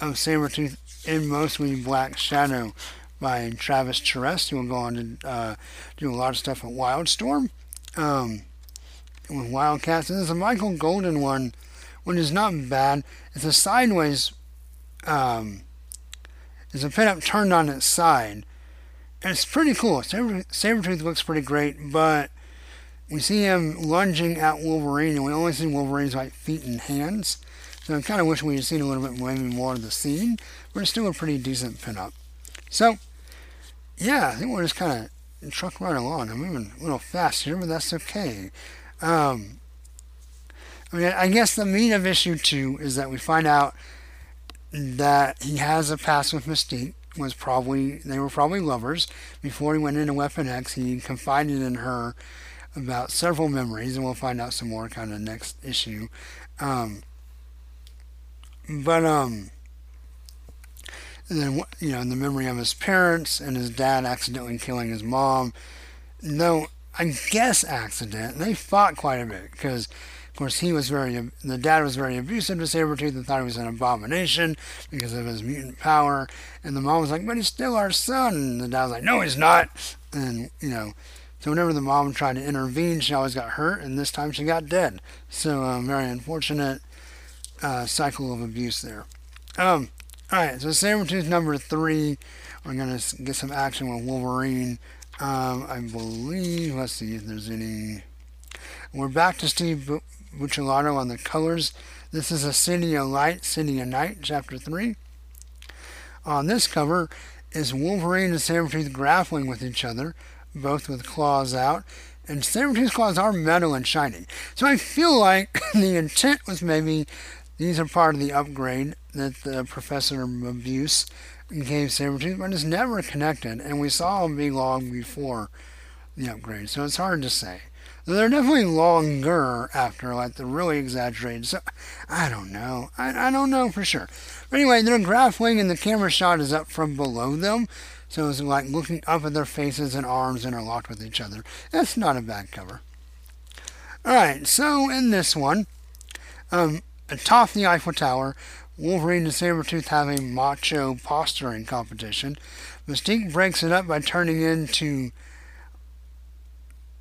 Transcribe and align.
of 0.00 0.14
Sabretooth 0.14 0.76
in 1.04 1.26
mostly 1.26 1.76
black 1.76 2.16
shadow 2.16 2.74
by 3.20 3.50
Travis 3.50 4.00
Charest, 4.00 4.50
who 4.50 4.56
will 4.56 4.68
go 4.68 4.76
on 4.76 5.18
to 5.20 5.28
uh, 5.28 5.54
do 5.96 6.12
a 6.12 6.16
lot 6.16 6.30
of 6.30 6.38
stuff 6.38 6.64
at 6.64 6.70
Wildstorm. 6.70 7.50
Um, 7.96 8.42
with 9.36 9.50
Wildcats. 9.50 10.10
And 10.10 10.18
there's 10.18 10.30
a 10.30 10.34
Michael 10.34 10.76
Golden 10.76 11.20
one, 11.20 11.54
which 12.04 12.18
is 12.18 12.32
not 12.32 12.68
bad. 12.68 13.04
It's 13.34 13.44
a 13.44 13.52
sideways, 13.52 14.32
um, 15.06 15.62
it's 16.72 16.84
a 16.84 16.88
pinup 16.88 17.24
turned 17.24 17.52
on 17.52 17.68
its 17.68 17.86
side. 17.86 18.44
And 19.22 19.32
it's 19.32 19.44
pretty 19.44 19.74
cool. 19.74 20.02
Saber, 20.02 20.42
Sabretooth 20.44 21.02
looks 21.02 21.22
pretty 21.22 21.42
great, 21.42 21.76
but 21.92 22.30
we 23.10 23.20
see 23.20 23.42
him 23.42 23.80
lunging 23.80 24.38
at 24.38 24.58
Wolverine, 24.58 25.16
and 25.16 25.24
we 25.24 25.32
only 25.32 25.52
see 25.52 25.66
Wolverine's 25.66 26.14
like 26.14 26.32
feet 26.32 26.64
and 26.64 26.80
hands. 26.80 27.38
So 27.84 27.96
I 27.96 28.02
kind 28.02 28.20
of 28.20 28.26
wish 28.26 28.42
we 28.42 28.56
had 28.56 28.64
seen 28.64 28.80
a 28.80 28.86
little 28.86 29.02
bit 29.02 29.18
more 29.18 29.72
of 29.72 29.82
the 29.82 29.90
scene, 29.90 30.38
it's 30.80 30.90
still 30.90 31.06
a 31.06 31.12
pretty 31.12 31.38
decent 31.38 31.78
pinup. 31.78 32.12
So, 32.70 32.98
yeah, 33.98 34.28
I 34.28 34.36
think 34.36 34.50
we're 34.50 34.62
just 34.62 34.76
kind 34.76 35.10
of 35.42 35.52
truck 35.52 35.80
right 35.80 35.96
along. 35.96 36.30
I'm 36.30 36.38
moving 36.38 36.72
a 36.78 36.82
little 36.82 36.98
fast 36.98 37.44
here, 37.44 37.56
but 37.56 37.68
that's 37.68 37.92
okay. 37.92 38.50
Um, 39.00 39.60
I 40.92 40.96
mean, 40.96 41.12
I 41.12 41.28
guess 41.28 41.54
the 41.54 41.64
meat 41.64 41.92
of 41.92 42.06
issue 42.06 42.36
two 42.36 42.78
is 42.80 42.96
that 42.96 43.10
we 43.10 43.18
find 43.18 43.46
out 43.46 43.74
that 44.72 45.42
he 45.42 45.56
has 45.58 45.90
a 45.90 45.98
past 45.98 46.32
with 46.32 46.46
Mystique. 46.46 46.94
Was 47.18 47.34
probably 47.34 47.98
they 47.98 48.18
were 48.18 48.30
probably 48.30 48.60
lovers 48.60 49.06
before 49.42 49.74
he 49.74 49.78
went 49.78 49.98
into 49.98 50.14
Weapon 50.14 50.48
X. 50.48 50.72
He 50.74 50.98
confided 50.98 51.60
in 51.60 51.74
her 51.74 52.14
about 52.74 53.10
several 53.10 53.50
memories, 53.50 53.96
and 53.96 54.04
we'll 54.04 54.14
find 54.14 54.40
out 54.40 54.54
some 54.54 54.70
more 54.70 54.88
kind 54.88 55.12
of 55.12 55.20
next 55.20 55.62
issue. 55.62 56.08
Um, 56.58 57.02
but 58.66 59.04
um, 59.04 59.50
and 61.32 61.42
then 61.42 61.64
you 61.80 61.92
know, 61.92 62.00
in 62.00 62.08
the 62.08 62.16
memory 62.16 62.46
of 62.46 62.56
his 62.56 62.74
parents 62.74 63.40
and 63.40 63.56
his 63.56 63.70
dad 63.70 64.04
accidentally 64.04 64.58
killing 64.58 64.90
his 64.90 65.02
mom. 65.02 65.52
No, 66.20 66.66
I 66.98 67.14
guess 67.30 67.64
accident. 67.64 68.38
They 68.38 68.54
fought 68.54 68.96
quite 68.96 69.16
a 69.16 69.26
bit 69.26 69.50
because, 69.50 69.86
of 69.86 70.36
course, 70.36 70.60
he 70.60 70.72
was 70.72 70.88
very 70.88 71.30
the 71.42 71.58
dad 71.58 71.82
was 71.82 71.96
very 71.96 72.16
abusive 72.16 72.58
to 72.58 72.64
Sabretooth 72.64 73.14
and 73.14 73.26
thought 73.26 73.40
he 73.40 73.44
was 73.44 73.56
an 73.56 73.66
abomination 73.66 74.56
because 74.90 75.14
of 75.14 75.26
his 75.26 75.42
mutant 75.42 75.78
power, 75.78 76.28
and 76.62 76.76
the 76.76 76.80
mom 76.80 77.00
was 77.00 77.10
like, 77.10 77.26
"But 77.26 77.36
he's 77.36 77.48
still 77.48 77.76
our 77.76 77.90
son." 77.90 78.34
And 78.34 78.60
the 78.60 78.68
dad 78.68 78.84
was 78.84 78.92
like, 78.92 79.02
"No, 79.02 79.20
he's 79.20 79.36
not." 79.36 79.96
And 80.12 80.50
you 80.60 80.68
know, 80.68 80.92
so 81.40 81.50
whenever 81.50 81.72
the 81.72 81.80
mom 81.80 82.12
tried 82.12 82.36
to 82.36 82.44
intervene, 82.44 83.00
she 83.00 83.14
always 83.14 83.34
got 83.34 83.50
hurt, 83.50 83.80
and 83.80 83.98
this 83.98 84.12
time 84.12 84.30
she 84.32 84.44
got 84.44 84.68
dead. 84.68 85.00
So 85.28 85.64
um, 85.64 85.86
very 85.86 86.08
unfortunate 86.08 86.82
uh, 87.62 87.86
cycle 87.86 88.32
of 88.32 88.40
abuse 88.40 88.82
there. 88.82 89.06
Um, 89.58 89.88
all 90.32 90.38
right, 90.38 90.58
so 90.58 90.68
Sabretooth 90.68 91.28
number 91.28 91.58
three. 91.58 92.16
We're 92.64 92.72
gonna 92.72 92.98
get 93.22 93.36
some 93.36 93.52
action 93.52 93.94
with 93.94 94.02
Wolverine. 94.02 94.78
Um, 95.20 95.66
I 95.68 95.80
believe. 95.80 96.74
Let's 96.74 96.94
see 96.94 97.14
if 97.14 97.26
there's 97.26 97.50
any. 97.50 98.02
We're 98.94 99.08
back 99.08 99.36
to 99.38 99.48
Steve 99.48 100.00
Buccellato 100.34 100.96
on 100.96 101.08
the 101.08 101.18
colors. 101.18 101.74
This 102.12 102.32
is 102.32 102.44
a 102.44 102.54
City 102.54 102.94
of 102.94 103.08
Light, 103.08 103.44
City 103.44 103.78
of 103.80 103.88
Night, 103.88 104.18
chapter 104.22 104.56
three. 104.56 104.96
On 106.24 106.46
this 106.46 106.66
cover 106.66 107.10
is 107.50 107.74
Wolverine 107.74 108.30
and 108.30 108.40
Sabretooth 108.40 108.90
grappling 108.90 109.46
with 109.46 109.62
each 109.62 109.84
other, 109.84 110.14
both 110.54 110.88
with 110.88 111.04
claws 111.04 111.54
out. 111.54 111.84
And 112.26 112.40
Sabretooth's 112.40 112.94
claws 112.94 113.18
are 113.18 113.34
metal 113.34 113.74
and 113.74 113.86
shiny. 113.86 114.24
So 114.54 114.66
I 114.66 114.78
feel 114.78 115.14
like 115.14 115.60
the 115.74 115.96
intent 115.96 116.46
was 116.46 116.62
maybe 116.62 117.06
these 117.62 117.78
are 117.78 117.86
part 117.86 118.16
of 118.16 118.20
the 118.20 118.32
upgrade 118.32 118.96
that 119.14 119.36
the 119.44 119.64
Professor 119.64 120.22
of 120.22 120.42
Abuse 120.42 121.06
gave 121.48 121.90
Sabretooth, 121.90 122.38
but 122.38 122.52
it's 122.52 122.64
never 122.64 123.00
connected, 123.02 123.60
and 123.60 123.78
we 123.78 123.88
saw 123.88 124.22
them 124.22 124.36
be 124.36 124.50
long 124.50 124.90
before 124.90 125.48
the 126.16 126.28
upgrade, 126.28 126.68
so 126.68 126.84
it's 126.84 126.96
hard 126.96 127.22
to 127.22 127.30
say. 127.30 127.60
They're 128.04 128.28
definitely 128.28 128.64
longer 128.64 129.70
after, 129.72 130.12
like 130.12 130.34
the 130.34 130.44
really 130.44 130.78
exaggerated. 130.78 131.46
So 131.46 131.60
I 132.08 132.28
don't 132.28 132.50
know. 132.50 132.90
I, 132.98 133.28
I 133.28 133.30
don't 133.30 133.50
know 133.50 133.70
for 133.70 133.84
sure. 133.84 134.08
But 134.50 134.58
anyway, 134.58 134.82
they're 134.82 134.98
grappling, 134.98 135.60
and 135.60 135.70
the 135.70 135.76
camera 135.76 136.10
shot 136.10 136.40
is 136.40 136.52
up 136.52 136.66
from 136.66 136.96
below 136.96 137.36
them, 137.36 137.68
so 138.08 138.28
it's 138.28 138.40
like 138.40 138.68
looking 138.68 139.04
up 139.06 139.24
at 139.24 139.34
their 139.34 139.44
faces 139.44 139.94
and 139.94 140.04
arms 140.04 140.44
interlocked 140.44 140.88
with 140.88 141.04
each 141.04 141.20
other. 141.20 141.44
That's 141.70 141.96
not 141.96 142.16
a 142.16 142.22
bad 142.22 142.50
cover. 142.50 142.80
All 144.04 144.14
right, 144.14 144.44
so 144.48 144.90
in 144.90 145.10
this 145.10 145.36
one, 145.36 145.68
um, 146.50 146.82
atop 147.12 147.50
the 147.50 147.66
Eiffel 147.66 147.92
Tower, 147.92 148.34
Wolverine 148.78 149.24
and 149.24 149.32
Sabretooth 149.32 149.88
have 149.88 150.08
a 150.08 150.22
macho 150.22 150.94
posturing 150.94 151.66
competition. 151.66 152.38
Mystique 152.88 153.32
breaks 153.32 153.62
it 153.62 153.70
up 153.70 153.86
by 153.86 154.00
turning 154.00 154.40
into 154.40 155.10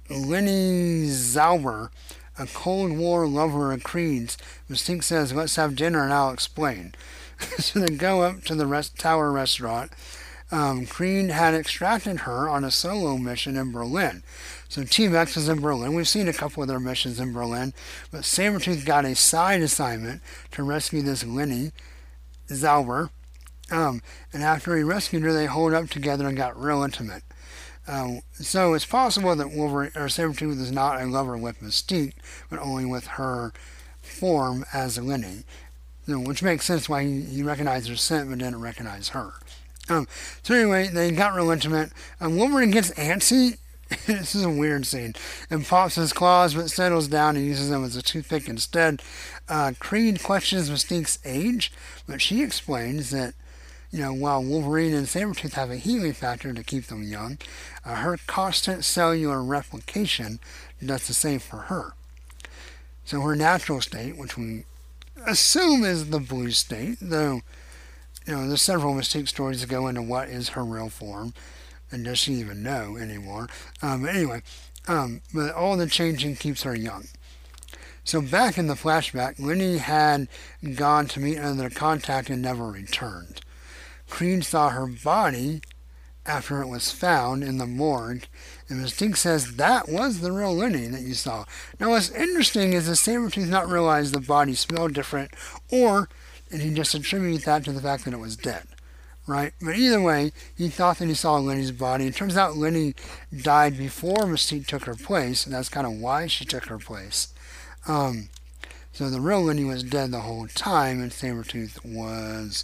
Leni 0.10 1.06
Zauber, 1.08 1.90
a 2.38 2.46
Cold 2.48 2.98
War 2.98 3.26
lover 3.26 3.72
of 3.72 3.84
Creed's. 3.84 4.38
Mystique 4.70 5.04
says, 5.04 5.34
Let's 5.34 5.56
have 5.56 5.76
dinner 5.76 6.04
and 6.04 6.14
I'll 6.14 6.32
explain. 6.32 6.94
so 7.58 7.80
they 7.80 7.96
go 7.96 8.22
up 8.22 8.44
to 8.44 8.56
the 8.56 8.68
rest- 8.68 9.00
Tower 9.00 9.32
restaurant. 9.32 9.92
Um, 10.52 10.86
had 10.86 11.54
extracted 11.54 12.22
her 12.22 12.50
on 12.50 12.66
a 12.66 12.72
solo 12.72 13.18
mission 13.18 13.56
in 13.56 13.72
Berlin. 13.72 14.22
So 14.68 14.84
Team 14.84 15.16
X 15.16 15.38
is 15.38 15.48
in 15.48 15.62
Berlin. 15.62 15.94
We've 15.94 16.08
seen 16.08 16.28
a 16.28 16.34
couple 16.34 16.62
of 16.62 16.68
their 16.68 16.80
missions 16.80 17.20
in 17.20 17.32
Berlin, 17.32 17.74
but 18.12 18.22
Sabretooth 18.22 18.86
got 18.86 19.06
a 19.06 19.16
side 19.16 19.62
assignment 19.62 20.22
to 20.52 20.64
rescue 20.64 21.02
this 21.02 21.26
Leni 21.26 21.72
Zauber. 22.48 23.10
Um, 23.72 24.02
and 24.34 24.44
after 24.44 24.76
he 24.76 24.84
rescued 24.84 25.24
her, 25.24 25.34
they 25.34 25.46
holed 25.46 25.74
up 25.74 25.90
together 25.90 26.28
and 26.28 26.38
got 26.38 26.62
real 26.62 26.84
intimate. 26.84 27.24
Um, 27.88 28.22
so 28.34 28.74
it's 28.74 28.86
possible 28.86 29.36
that 29.36 29.52
Wolverine 29.52 29.92
or 29.96 30.08
Sabretooth 30.08 30.60
is 30.60 30.72
not 30.72 31.02
a 31.02 31.06
lover 31.06 31.38
with 31.38 31.62
Mystique, 31.62 32.14
but 32.50 32.60
only 32.60 32.86
with 32.86 33.08
her 33.08 33.54
form 34.02 34.66
as 34.74 34.98
Leni. 34.98 35.44
You 36.06 36.16
know, 36.16 36.20
which 36.20 36.44
makes 36.44 36.66
sense 36.66 36.90
why 36.90 37.04
he, 37.04 37.22
he 37.22 37.44
recognized 37.44 37.90
her 37.90 37.96
scent 37.96 38.30
but 38.30 38.40
didn't 38.40 38.62
recognize 38.62 39.10
her. 39.10 39.34
Um, 39.92 40.08
so 40.44 40.56
anyway, 40.56 40.88
they 40.88 41.12
got 41.12 41.34
real 41.34 41.52
intimate. 41.52 41.92
Um, 42.20 42.38
Wolverine 42.38 42.72
gets 42.72 42.92
antsy 42.92 43.58
this 44.08 44.36
is 44.36 44.44
a 44.44 44.50
weird 44.50 44.86
scene. 44.86 45.14
And 45.50 45.66
pops 45.66 45.96
his 45.96 46.14
claws 46.14 46.56
but 46.56 46.70
settles 46.70 47.08
down 47.08 47.36
and 47.36 47.46
uses 47.46 47.70
them 47.70 47.84
as 47.84 47.96
a 47.96 48.02
toothpick 48.02 48.48
instead. 48.48 49.02
Uh, 49.50 49.74
Creed 49.80 50.24
questions 50.24 50.70
Mystique's 50.70 51.20
age, 51.26 51.74
but 52.08 52.22
she 52.22 52.42
explains 52.42 53.10
that, 53.10 53.34
you 53.92 54.00
know, 54.00 54.14
while 54.14 54.42
Wolverine 54.42 54.94
and 54.94 55.08
Sabretooth 55.08 55.54
have 55.54 55.70
a 55.70 55.76
healing 55.76 56.14
factor 56.14 56.54
to 56.54 56.64
keep 56.64 56.86
them 56.86 57.04
young, 57.04 57.38
uh, 57.84 57.96
her 57.96 58.18
constant 58.28 58.86
cellular 58.86 59.44
replication 59.44 60.40
does 60.84 61.08
the 61.08 61.14
same 61.14 61.40
for 61.40 61.58
her. 61.64 61.94
So 63.04 63.20
her 63.22 63.36
natural 63.36 63.82
state, 63.82 64.16
which 64.16 64.38
we 64.38 64.64
assume 65.28 65.84
is 65.84 66.10
the 66.10 66.20
blue 66.20 66.52
state, 66.52 66.98
though, 67.02 67.42
you 68.26 68.36
know, 68.36 68.48
there's 68.48 68.62
several 68.62 68.94
Mystique 68.94 69.28
stories 69.28 69.62
that 69.62 69.70
go 69.70 69.88
into 69.88 70.02
what 70.02 70.30
is 70.30 70.50
her 70.50 70.64
real 70.64 70.90
form 70.90 71.34
and 71.92 72.06
does 72.06 72.20
she 72.20 72.34
even 72.34 72.64
know 72.64 72.98
anymore? 72.98 73.48
Um, 73.82 74.04
but 74.04 74.16
anyway, 74.16 74.42
um, 74.88 75.22
but 75.34 75.54
all 75.54 75.78
the 75.78 75.88
changing 75.88 76.38
keeps 76.38 76.64
her 76.64 76.76
young. 76.76 77.06
So 78.04 78.22
back 78.22 78.58
in 78.58 78.68
the 78.68 78.74
flashback, 78.74 79.40
Leni 79.40 79.78
had 79.78 80.28
gone 80.76 81.06
to 81.08 81.20
meet 81.20 81.38
another 81.38 81.70
contact 81.70 82.30
and 82.30 82.42
never 82.42 82.66
returned. 82.66 83.42
Creed 84.10 84.44
saw 84.44 84.70
her 84.70 84.88
body 84.88 85.62
after 86.26 86.62
it 86.62 86.68
was 86.68 86.92
found 86.92 87.44
in 87.44 87.58
the 87.58 87.66
morgue, 87.66 88.28
and 88.70 88.84
Mystique 88.84 89.18
says 89.18 89.56
that 89.56 89.90
was 89.90 90.20
the 90.20 90.32
real 90.32 90.56
Leni 90.56 90.88
that 90.88 91.02
you 91.02 91.14
saw. 91.14 91.46
Now, 91.80 91.90
what's 91.92 92.12
interesting 92.12 92.74
is 92.74 92.88
that 92.88 92.94
Sabretooth 92.94 93.50
not 93.50 93.70
realize 93.70 94.12
the 94.12 94.20
body 94.20 94.54
smelled 94.54 94.94
different, 94.94 95.32
or 95.72 96.10
did 96.52 96.62
he 96.62 96.74
just 96.74 96.94
attributed 96.94 97.46
that 97.46 97.64
to 97.66 97.72
the 97.72 97.82
fact 97.82 98.06
that 98.06 98.14
it 98.14 98.20
was 98.20 98.36
dead? 98.36 98.68
right? 99.28 99.54
But 99.62 99.78
either 99.78 100.02
way, 100.02 100.32
he 100.56 100.70
thought 100.70 100.98
that 101.00 101.08
he 101.08 101.14
saw 101.14 101.38
Leni's 101.38 101.72
body. 101.72 102.08
It 102.08 102.16
turns 102.16 102.38
out 102.38 102.58
Leni 102.58 102.96
died 103.36 103.78
before 103.78 104.26
Mystique 104.26 104.68
took 104.68 104.86
her 104.86 104.96
place, 104.96 105.46
and 105.46 105.54
that's 105.54 105.70
kind 105.70 105.88
of 105.88 105.94
why 105.94 106.28
she 106.28 106.46
took 106.46 106.66
her 106.66 106.78
place. 106.78 107.34
Um, 107.88 108.30
so 108.92 109.10
the 109.10 109.22
real 109.22 109.44
Leni 109.44 109.64
was 109.64 109.84
dead 109.84 110.12
the 110.12 110.22
whole 110.22 110.48
time, 110.48 111.02
and 111.02 111.12
Sabretooth 111.12 111.84
was 111.86 112.64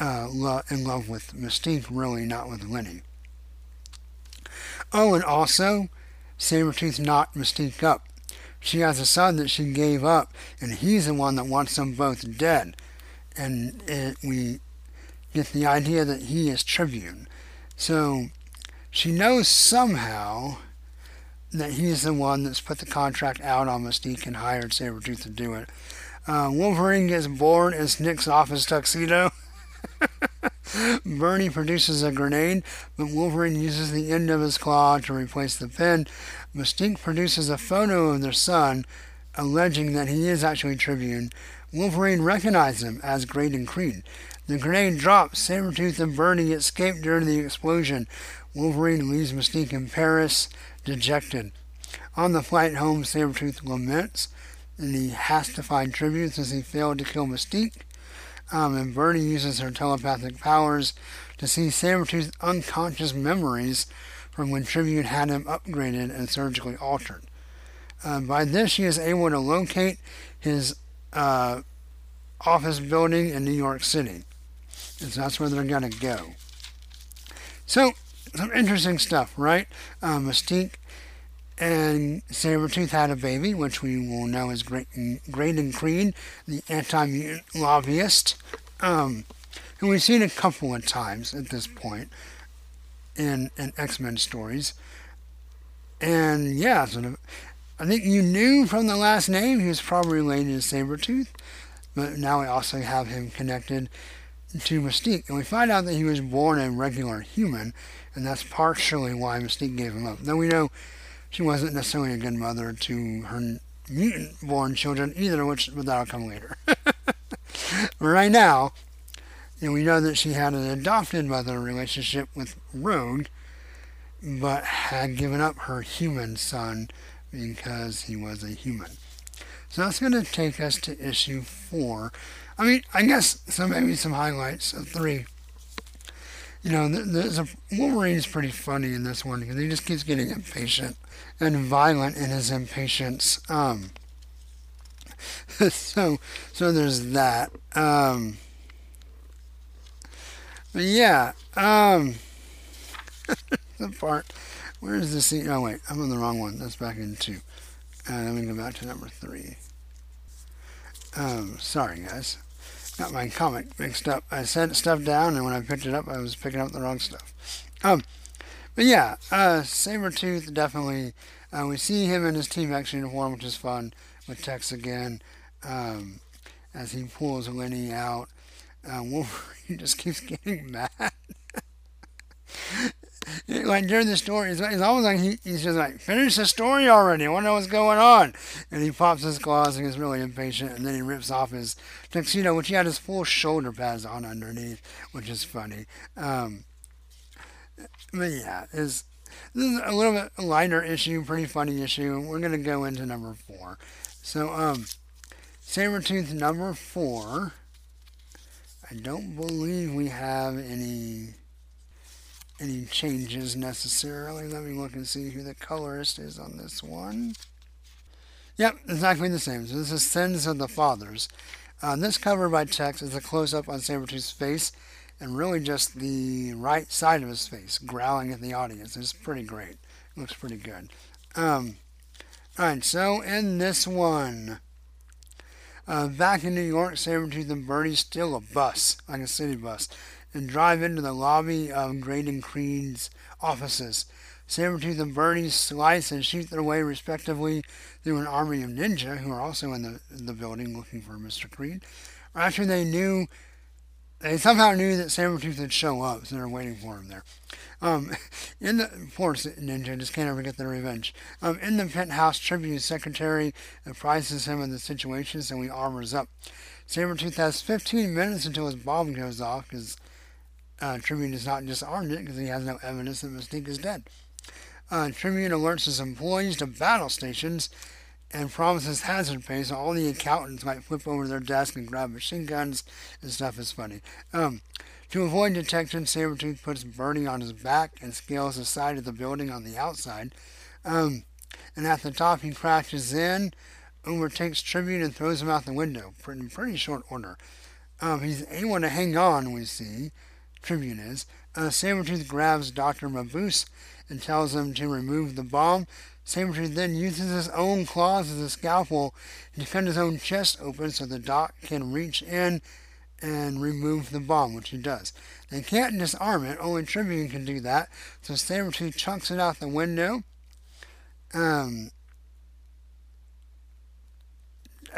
uh, 0.00 0.28
lo- 0.30 0.62
in 0.70 0.84
love 0.84 1.08
with 1.08 1.34
Mystique, 1.34 1.86
really, 1.90 2.24
not 2.24 2.48
with 2.48 2.64
Leni. 2.64 3.02
Oh, 4.92 5.14
and 5.14 5.24
also, 5.24 5.88
Sabretooth 6.38 6.98
knocked 6.98 7.36
Mystique 7.36 7.82
up. 7.82 8.08
She 8.60 8.80
has 8.80 8.98
a 8.98 9.06
son 9.06 9.36
that 9.36 9.48
she 9.48 9.72
gave 9.72 10.04
up, 10.04 10.32
and 10.60 10.72
he's 10.72 11.06
the 11.06 11.14
one 11.14 11.36
that 11.36 11.46
wants 11.46 11.76
them 11.76 11.92
both 11.94 12.36
dead. 12.36 12.76
And 13.36 13.82
it, 13.86 14.16
we 14.22 14.60
get 15.32 15.48
the 15.48 15.66
idea 15.66 16.04
that 16.04 16.22
he 16.22 16.50
is 16.50 16.64
Tribune. 16.64 17.28
So 17.76 18.26
she 18.90 19.12
knows 19.12 19.46
somehow 19.46 20.56
that 21.52 21.72
he's 21.72 22.02
the 22.02 22.12
one 22.12 22.42
that's 22.42 22.60
put 22.60 22.78
the 22.78 22.86
contract 22.86 23.40
out 23.40 23.68
on 23.68 23.84
Mystique 23.84 24.26
and 24.26 24.36
hired 24.36 24.72
Sabretooth 24.72 25.22
to 25.22 25.30
do 25.30 25.54
it. 25.54 25.68
Uh, 26.26 26.50
Wolverine 26.52 27.06
gets 27.06 27.26
bored 27.26 27.72
in 27.72 27.86
Nick's 28.00 28.28
office 28.28 28.66
tuxedo. 28.66 29.30
Birdie 31.06 31.48
produces 31.48 32.02
a 32.02 32.12
grenade, 32.12 32.62
but 32.96 33.08
Wolverine 33.08 33.60
uses 33.60 33.92
the 33.92 34.12
end 34.12 34.28
of 34.28 34.40
his 34.40 34.58
claw 34.58 34.98
to 34.98 35.14
replace 35.14 35.56
the 35.56 35.68
pin. 35.68 36.06
Mystique 36.54 37.00
produces 37.00 37.50
a 37.50 37.58
photo 37.58 38.10
of 38.10 38.22
their 38.22 38.32
son, 38.32 38.84
alleging 39.34 39.92
that 39.92 40.08
he 40.08 40.28
is 40.28 40.42
actually 40.42 40.76
Tribune. 40.76 41.30
Wolverine 41.72 42.22
recognizes 42.22 42.82
him 42.82 43.00
as 43.02 43.26
Graydon 43.26 43.66
Creed. 43.66 44.02
The 44.46 44.56
grenade 44.56 44.98
drops. 44.98 45.46
Sabretooth 45.46 46.00
and 46.00 46.16
Birdie 46.16 46.54
escape 46.54 47.02
during 47.02 47.26
the 47.26 47.38
explosion. 47.38 48.08
Wolverine 48.54 49.10
leaves 49.10 49.34
Mystique 49.34 49.74
in 49.74 49.90
Paris, 49.90 50.48
dejected. 50.84 51.52
On 52.16 52.32
the 52.32 52.42
flight 52.42 52.76
home, 52.76 53.04
Sabretooth 53.04 53.62
laments, 53.62 54.28
and 54.78 54.94
he 54.94 55.10
has 55.10 55.52
to 55.52 55.62
find 55.62 55.92
Tribune 55.92 56.30
since 56.30 56.50
he 56.50 56.62
failed 56.62 56.98
to 56.98 57.04
kill 57.04 57.26
Mystique. 57.26 57.82
Um, 58.50 58.74
and 58.74 58.94
Birdie 58.94 59.20
uses 59.20 59.58
her 59.58 59.70
telepathic 59.70 60.38
powers 60.40 60.94
to 61.36 61.46
see 61.46 61.68
Sabretooth's 61.68 62.32
unconscious 62.40 63.12
memories 63.12 63.86
from 64.38 64.52
when 64.52 64.62
Tribune 64.62 65.02
had 65.02 65.30
him 65.30 65.42
upgraded 65.46 66.16
and 66.16 66.30
surgically 66.30 66.76
altered. 66.76 67.22
Uh, 68.04 68.20
by 68.20 68.44
this, 68.44 68.76
he 68.76 68.84
is 68.84 68.96
able 68.96 69.28
to 69.30 69.38
locate 69.40 69.98
his 70.38 70.76
uh, 71.12 71.62
office 72.42 72.78
building 72.78 73.30
in 73.30 73.44
New 73.44 73.50
York 73.50 73.82
City. 73.82 74.22
And 75.00 75.10
so 75.10 75.22
that's 75.22 75.40
where 75.40 75.48
they're 75.48 75.64
going 75.64 75.90
to 75.90 75.98
go. 75.98 76.34
So, 77.66 77.94
some 78.32 78.52
interesting 78.52 79.00
stuff, 79.00 79.34
right? 79.36 79.66
Uh, 80.00 80.18
Mystique 80.18 80.74
and 81.58 82.24
Sabretooth 82.28 82.90
had 82.90 83.10
a 83.10 83.16
baby, 83.16 83.54
which 83.54 83.82
we 83.82 83.98
will 84.08 84.28
know 84.28 84.50
as 84.50 84.62
Graydon 84.62 85.72
Creed, 85.72 86.14
the 86.46 86.62
anti-mutant 86.68 87.42
lobbyist. 87.56 88.36
Um, 88.78 89.24
who 89.78 89.88
we've 89.88 90.00
seen 90.00 90.22
a 90.22 90.28
couple 90.28 90.76
of 90.76 90.86
times 90.86 91.34
at 91.34 91.48
this 91.48 91.66
point 91.66 92.12
in, 93.18 93.50
in 93.56 93.72
X 93.76 94.00
Men 94.00 94.16
stories. 94.16 94.74
And 96.00 96.56
yeah, 96.58 96.84
sort 96.84 97.04
of, 97.04 97.16
I 97.78 97.86
think 97.86 98.04
you 98.04 98.22
knew 98.22 98.66
from 98.66 98.86
the 98.86 98.96
last 98.96 99.28
name 99.28 99.60
he 99.60 99.68
was 99.68 99.82
probably 99.82 100.18
related 100.18 100.60
to 100.60 100.66
Sabretooth, 100.76 101.28
but 101.94 102.16
now 102.16 102.40
we 102.40 102.46
also 102.46 102.80
have 102.80 103.08
him 103.08 103.30
connected 103.30 103.88
to 104.60 104.80
Mystique. 104.80 105.28
And 105.28 105.36
we 105.36 105.44
find 105.44 105.70
out 105.70 105.84
that 105.84 105.94
he 105.94 106.04
was 106.04 106.20
born 106.20 106.60
a 106.60 106.70
regular 106.70 107.20
human, 107.20 107.74
and 108.14 108.24
that's 108.24 108.44
partially 108.44 109.12
why 109.12 109.40
Mystique 109.40 109.76
gave 109.76 109.92
him 109.92 110.06
up. 110.06 110.18
Though 110.20 110.36
we 110.36 110.48
know 110.48 110.70
she 111.30 111.42
wasn't 111.42 111.74
necessarily 111.74 112.12
a 112.12 112.18
good 112.18 112.34
mother 112.34 112.72
to 112.72 113.22
her 113.22 113.58
mutant 113.90 114.36
born 114.42 114.74
children 114.74 115.12
either, 115.16 115.44
which 115.44 115.74
but 115.74 115.86
that'll 115.86 116.06
come 116.06 116.26
later. 116.26 116.56
right 117.98 118.30
now, 118.30 118.72
know, 119.60 119.72
we 119.72 119.82
know 119.82 120.00
that 120.00 120.16
she 120.16 120.32
had 120.32 120.54
an 120.54 120.68
adopted 120.68 121.26
mother 121.26 121.60
relationship 121.60 122.28
with 122.34 122.56
Rogue, 122.72 123.26
but 124.22 124.64
had 124.64 125.16
given 125.16 125.40
up 125.40 125.56
her 125.60 125.82
human 125.82 126.36
son 126.36 126.88
because 127.32 128.02
he 128.02 128.16
was 128.16 128.44
a 128.44 128.48
human. 128.48 128.90
So 129.68 129.82
that's 129.82 130.00
going 130.00 130.12
to 130.12 130.24
take 130.24 130.60
us 130.60 130.80
to 130.82 130.98
issue 130.98 131.42
four. 131.42 132.12
I 132.56 132.64
mean, 132.64 132.82
I 132.94 133.02
guess 133.02 133.42
so. 133.48 133.68
Maybe 133.68 133.94
some 133.94 134.12
highlights 134.12 134.72
of 134.72 134.88
three. 134.88 135.26
You 136.62 136.72
know, 136.72 136.88
there's 136.88 137.38
a 137.38 137.46
Wolverine's 137.72 138.26
pretty 138.26 138.50
funny 138.50 138.92
in 138.94 139.04
this 139.04 139.24
one 139.24 139.40
because 139.40 139.56
he 139.56 139.68
just 139.68 139.86
keeps 139.86 140.02
getting 140.02 140.30
impatient 140.30 140.96
and 141.38 141.56
violent 141.58 142.16
in 142.16 142.30
his 142.30 142.50
impatience. 142.50 143.40
Um, 143.48 143.90
so, 145.70 146.18
so 146.52 146.72
there's 146.72 147.10
that. 147.10 147.50
Um, 147.74 148.38
yeah, 150.74 151.32
um, 151.56 152.16
the 153.78 153.88
part. 153.98 154.26
Where 154.80 154.94
is 154.94 155.12
the 155.12 155.20
scene? 155.20 155.48
Oh 155.48 155.62
wait, 155.62 155.80
I'm 155.90 156.00
on 156.00 156.10
the 156.10 156.18
wrong 156.18 156.38
one. 156.38 156.58
That's 156.58 156.76
back 156.76 156.96
in 156.96 157.16
two. 157.16 157.38
Uh, 158.08 158.22
let 158.22 158.34
me 158.34 158.42
go 158.42 158.54
back 158.54 158.74
to 158.74 158.86
number 158.86 159.08
three. 159.08 159.56
Um, 161.16 161.58
sorry 161.58 162.00
guys, 162.00 162.38
got 162.96 163.12
my 163.12 163.28
comic 163.28 163.78
mixed 163.78 164.08
up. 164.08 164.24
I 164.30 164.44
set 164.44 164.76
stuff 164.76 165.04
down, 165.04 165.34
and 165.34 165.44
when 165.44 165.54
I 165.54 165.60
picked 165.60 165.86
it 165.86 165.94
up, 165.94 166.06
I 166.06 166.18
was 166.18 166.36
picking 166.36 166.60
up 166.60 166.72
the 166.72 166.80
wrong 166.80 166.98
stuff. 167.00 167.32
Um, 167.82 168.02
but 168.74 168.84
yeah, 168.84 169.16
uh, 169.32 169.62
Sabretooth 169.62 170.52
definitely. 170.54 171.12
Uh, 171.52 171.66
we 171.66 171.76
see 171.76 172.04
him 172.04 172.26
in 172.26 172.34
his 172.34 172.48
Team 172.48 172.72
X 172.72 172.92
uniform, 172.92 173.32
which 173.32 173.44
is 173.44 173.56
fun 173.56 173.92
with 174.28 174.42
Tex 174.42 174.70
again. 174.70 175.20
Um, 175.64 176.20
as 176.74 176.92
he 176.92 177.04
pulls 177.04 177.48
Leni 177.48 177.90
out, 177.92 178.28
uh, 178.86 179.02
Wolverine 179.02 179.78
just 179.78 179.98
keeps 179.98 180.20
getting 180.20 180.70
mad. 180.70 180.90
like 183.48 183.86
during 183.86 184.06
the 184.06 184.16
story, 184.16 184.50
it's, 184.50 184.60
it's 184.60 184.82
almost 184.82 185.04
like 185.04 185.18
he, 185.18 185.38
he's 185.44 185.62
just 185.62 185.76
like, 185.76 186.00
finish 186.00 186.36
the 186.36 186.46
story 186.46 186.88
already. 186.88 187.26
I 187.26 187.28
want 187.28 187.44
to 187.44 187.48
know 187.48 187.54
what's 187.54 187.66
going 187.66 187.98
on. 187.98 188.34
And 188.70 188.82
he 188.82 188.90
pops 188.90 189.22
his 189.22 189.38
claws 189.38 189.76
and 189.76 189.86
gets 189.86 189.98
really 189.98 190.20
impatient. 190.20 190.72
And 190.76 190.86
then 190.86 190.94
he 190.94 191.02
rips 191.02 191.30
off 191.30 191.50
his 191.50 191.76
tuxedo, 192.10 192.54
which 192.54 192.68
he 192.68 192.74
had 192.74 192.86
his 192.86 192.98
full 192.98 193.24
shoulder 193.24 193.72
pads 193.72 194.04
on 194.06 194.24
underneath, 194.24 194.80
which 195.12 195.28
is 195.28 195.44
funny. 195.44 195.86
Um, 196.16 196.64
but 198.12 198.30
yeah, 198.30 198.66
is 198.72 199.04
this 199.54 199.64
is 199.64 199.80
a 199.84 199.92
little 199.92 200.12
bit 200.12 200.32
lighter 200.38 200.82
issue, 200.82 201.24
pretty 201.24 201.46
funny 201.46 201.82
issue. 201.82 202.20
We're 202.20 202.40
gonna 202.40 202.58
go 202.58 202.84
into 202.84 203.06
number 203.06 203.34
four. 203.34 203.78
So, 204.22 204.50
um, 204.52 204.86
Sabretooth 205.64 206.32
number 206.32 206.72
four. 206.74 207.52
I 208.90 208.94
don't 208.94 209.36
believe 209.36 209.92
we 209.92 210.08
have 210.08 210.56
any 210.56 211.34
any 212.60 212.86
changes 212.86 213.54
necessarily. 213.54 214.48
Let 214.48 214.64
me 214.64 214.74
look 214.74 214.94
and 214.94 215.06
see 215.06 215.30
who 215.30 215.42
the 215.42 215.54
colorist 215.54 216.18
is 216.18 216.38
on 216.38 216.56
this 216.56 216.82
one. 216.82 217.34
Yep, 218.56 218.78
exactly 218.88 219.28
the 219.28 219.38
same. 219.38 219.66
So 219.66 219.76
this 219.76 219.92
is 219.92 220.02
Sins 220.02 220.46
of 220.46 220.58
the 220.58 220.66
Fathers. 220.66 221.28
Uh, 221.80 221.94
this 221.94 222.18
cover 222.18 222.48
by 222.48 222.64
Tex 222.64 223.00
is 223.00 223.14
a 223.14 223.20
close-up 223.20 223.68
on 223.68 223.78
Sabretooth's 223.78 224.32
face 224.32 224.72
and 225.20 225.36
really 225.36 225.60
just 225.60 225.94
the 226.00 226.54
right 226.54 226.90
side 226.90 227.22
of 227.22 227.28
his 227.28 227.46
face, 227.46 227.78
growling 227.78 228.32
at 228.32 228.40
the 228.40 228.54
audience. 228.54 228.96
It's 228.96 229.12
pretty 229.12 229.44
great. 229.44 229.76
It 230.16 230.16
looks 230.16 230.34
pretty 230.34 230.56
good. 230.56 230.90
Um, 231.36 231.76
Alright, 232.58 232.82
so 232.82 233.20
in 233.20 233.58
this 233.58 233.86
one, 233.86 234.58
uh, 235.88 236.06
back 236.06 236.44
in 236.44 236.54
New 236.54 236.60
York, 236.60 236.94
Sabretooth 236.94 237.50
and 237.50 237.66
Birdie 237.66 237.94
steal 237.94 238.36
a 238.36 238.40
bus, 238.40 238.98
like 239.08 239.22
a 239.22 239.26
city 239.26 239.56
bus, 239.56 239.88
and 240.34 240.46
drive 240.46 240.82
into 240.82 241.00
the 241.00 241.14
lobby 241.14 241.72
of 241.72 242.00
Graydon 242.02 242.42
Creed's 242.42 243.08
offices. 243.40 244.04
Sabretooth 244.46 245.00
and 245.00 245.14
Birdie 245.14 245.48
slice 245.48 246.12
and 246.12 246.24
shoot 246.24 246.50
their 246.50 246.62
way 246.62 246.82
respectively 246.82 247.64
through 248.04 248.18
an 248.18 248.26
army 248.26 248.62
of 248.62 248.70
ninja 248.70 249.18
who 249.18 249.32
are 249.32 249.40
also 249.40 249.72
in 249.72 249.82
the, 249.82 250.00
in 250.14 250.26
the 250.26 250.34
building 250.34 250.76
looking 250.76 251.00
for 251.00 251.14
Mr. 251.14 251.50
Creed. 251.50 251.80
After 252.34 252.66
they 252.66 252.84
knew 252.84 253.26
they 254.20 254.36
somehow 254.36 254.72
knew 254.72 254.96
that 254.96 255.08
Sabretooth 255.08 255.58
would 255.60 255.72
show 255.72 256.02
up, 256.02 256.26
so 256.26 256.36
they're 256.36 256.48
waiting 256.48 256.76
for 256.76 256.96
him 256.96 257.08
there. 257.08 257.24
Um, 257.80 258.12
in 258.60 258.78
the 258.78 258.90
poor 259.14 259.34
ninja 259.34 259.96
just 259.96 260.12
can't 260.12 260.28
ever 260.28 260.42
get 260.42 260.56
their 260.56 260.68
revenge. 260.68 261.14
Um, 261.40 261.58
in 261.60 261.76
the 261.76 261.86
penthouse, 261.86 262.38
Tribune's 262.38 262.84
secretary 262.84 263.54
apprises 263.86 264.46
him 264.46 264.60
of 264.60 264.70
the 264.70 264.78
situation, 264.78 265.42
so 265.42 265.60
he 265.60 265.70
armors 265.70 266.14
up. 266.14 266.28
Sabretooth 266.88 267.36
has 267.36 267.60
15 267.60 268.12
minutes 268.14 268.44
until 268.44 268.66
his 268.66 268.76
bomb 268.76 269.12
goes 269.12 269.40
off, 269.40 269.68
because 269.68 269.96
uh, 270.80 270.98
Tribune 270.98 271.32
has 271.32 271.46
not 271.46 271.66
disarmed 271.66 272.10
it, 272.10 272.20
because 272.20 272.36
he 272.36 272.46
has 272.46 272.64
no 272.64 272.78
evidence 272.82 273.20
that 273.20 273.32
Mystique 273.32 273.68
is 273.68 273.78
dead. 273.78 274.04
Uh, 274.90 275.10
Tribune 275.10 275.52
alerts 275.52 275.84
his 275.84 276.00
employees 276.00 276.56
to 276.56 276.66
battle 276.66 277.10
stations 277.10 277.68
and 278.30 278.50
promises 278.50 279.02
hazard 279.02 279.44
pay 279.44 279.62
so 279.62 279.76
all 279.76 279.92
the 279.92 280.08
accountants 280.08 280.64
might 280.64 280.84
flip 280.84 281.06
over 281.06 281.26
their 281.26 281.40
desk 281.40 281.76
and 281.76 281.88
grab 281.88 282.10
machine 282.10 282.44
guns 282.44 282.84
and 283.22 283.30
stuff 283.30 283.58
is 283.58 283.72
funny. 283.72 284.00
Um, 284.32 284.60
to 285.10 285.22
avoid 285.22 285.54
detection, 285.54 286.04
Sabretooth 286.04 286.62
puts 286.62 286.84
Birdie 286.84 287.26
on 287.26 287.40
his 287.40 287.54
back 287.54 287.92
and 288.02 288.12
scales 288.12 288.56
the 288.56 288.66
side 288.66 288.98
of 288.98 289.04
the 289.04 289.12
building 289.12 289.50
on 289.50 289.64
the 289.64 289.78
outside. 289.78 290.34
Um, 290.84 291.24
and 291.74 291.86
at 291.86 292.02
the 292.02 292.10
top, 292.10 292.42
he 292.42 292.50
crashes 292.50 293.14
in, 293.14 293.54
overtakes 294.04 294.60
Tribune, 294.60 295.02
and 295.02 295.14
throws 295.16 295.40
him 295.40 295.48
out 295.48 295.64
the 295.64 295.72
window 295.72 296.12
in 296.28 296.50
pretty 296.50 296.76
short 296.76 297.04
order. 297.08 297.38
Um, 298.02 298.20
he's 298.20 298.46
able 298.50 298.80
to 298.80 298.88
hang 298.90 299.16
on, 299.16 299.52
we 299.52 299.64
see. 299.64 300.10
Tribune 300.60 300.98
is. 300.98 301.24
Uh, 301.54 301.68
Sabretooth 301.68 302.28
grabs 302.28 302.70
Dr. 302.70 303.08
Mabuse 303.08 303.64
and 304.08 304.20
tells 304.20 304.54
him 304.54 304.74
to 304.74 304.88
remove 304.88 305.36
the 305.36 305.42
bomb 305.42 305.86
Sabretooth 306.28 306.74
then 306.74 306.94
uses 306.94 307.32
his 307.32 307.48
own 307.48 307.86
claws 307.86 308.30
as 308.30 308.38
a 308.38 308.50
scalpel 308.50 309.14
to 309.54 309.60
defend 309.60 309.86
his 309.86 309.96
own 309.96 310.18
chest 310.18 310.58
open 310.60 310.90
so 310.90 311.06
the 311.06 311.18
doc 311.18 311.54
can 311.62 311.90
reach 311.90 312.20
in 312.20 312.60
and 313.22 313.62
remove 313.62 314.10
the 314.10 314.20
bomb, 314.20 314.52
which 314.52 314.68
he 314.68 314.76
does. 314.76 315.14
They 315.50 315.62
can't 315.62 315.98
disarm 315.98 316.44
it, 316.44 316.58
only 316.60 316.84
Tribune 316.84 317.30
can 317.30 317.46
do 317.46 317.60
that, 317.60 317.88
so 318.20 318.34
Sabretooth 318.34 318.94
chunks 318.94 319.30
it 319.30 319.40
out 319.40 319.58
the 319.58 319.68
window. 319.68 320.22
Um, 321.32 321.92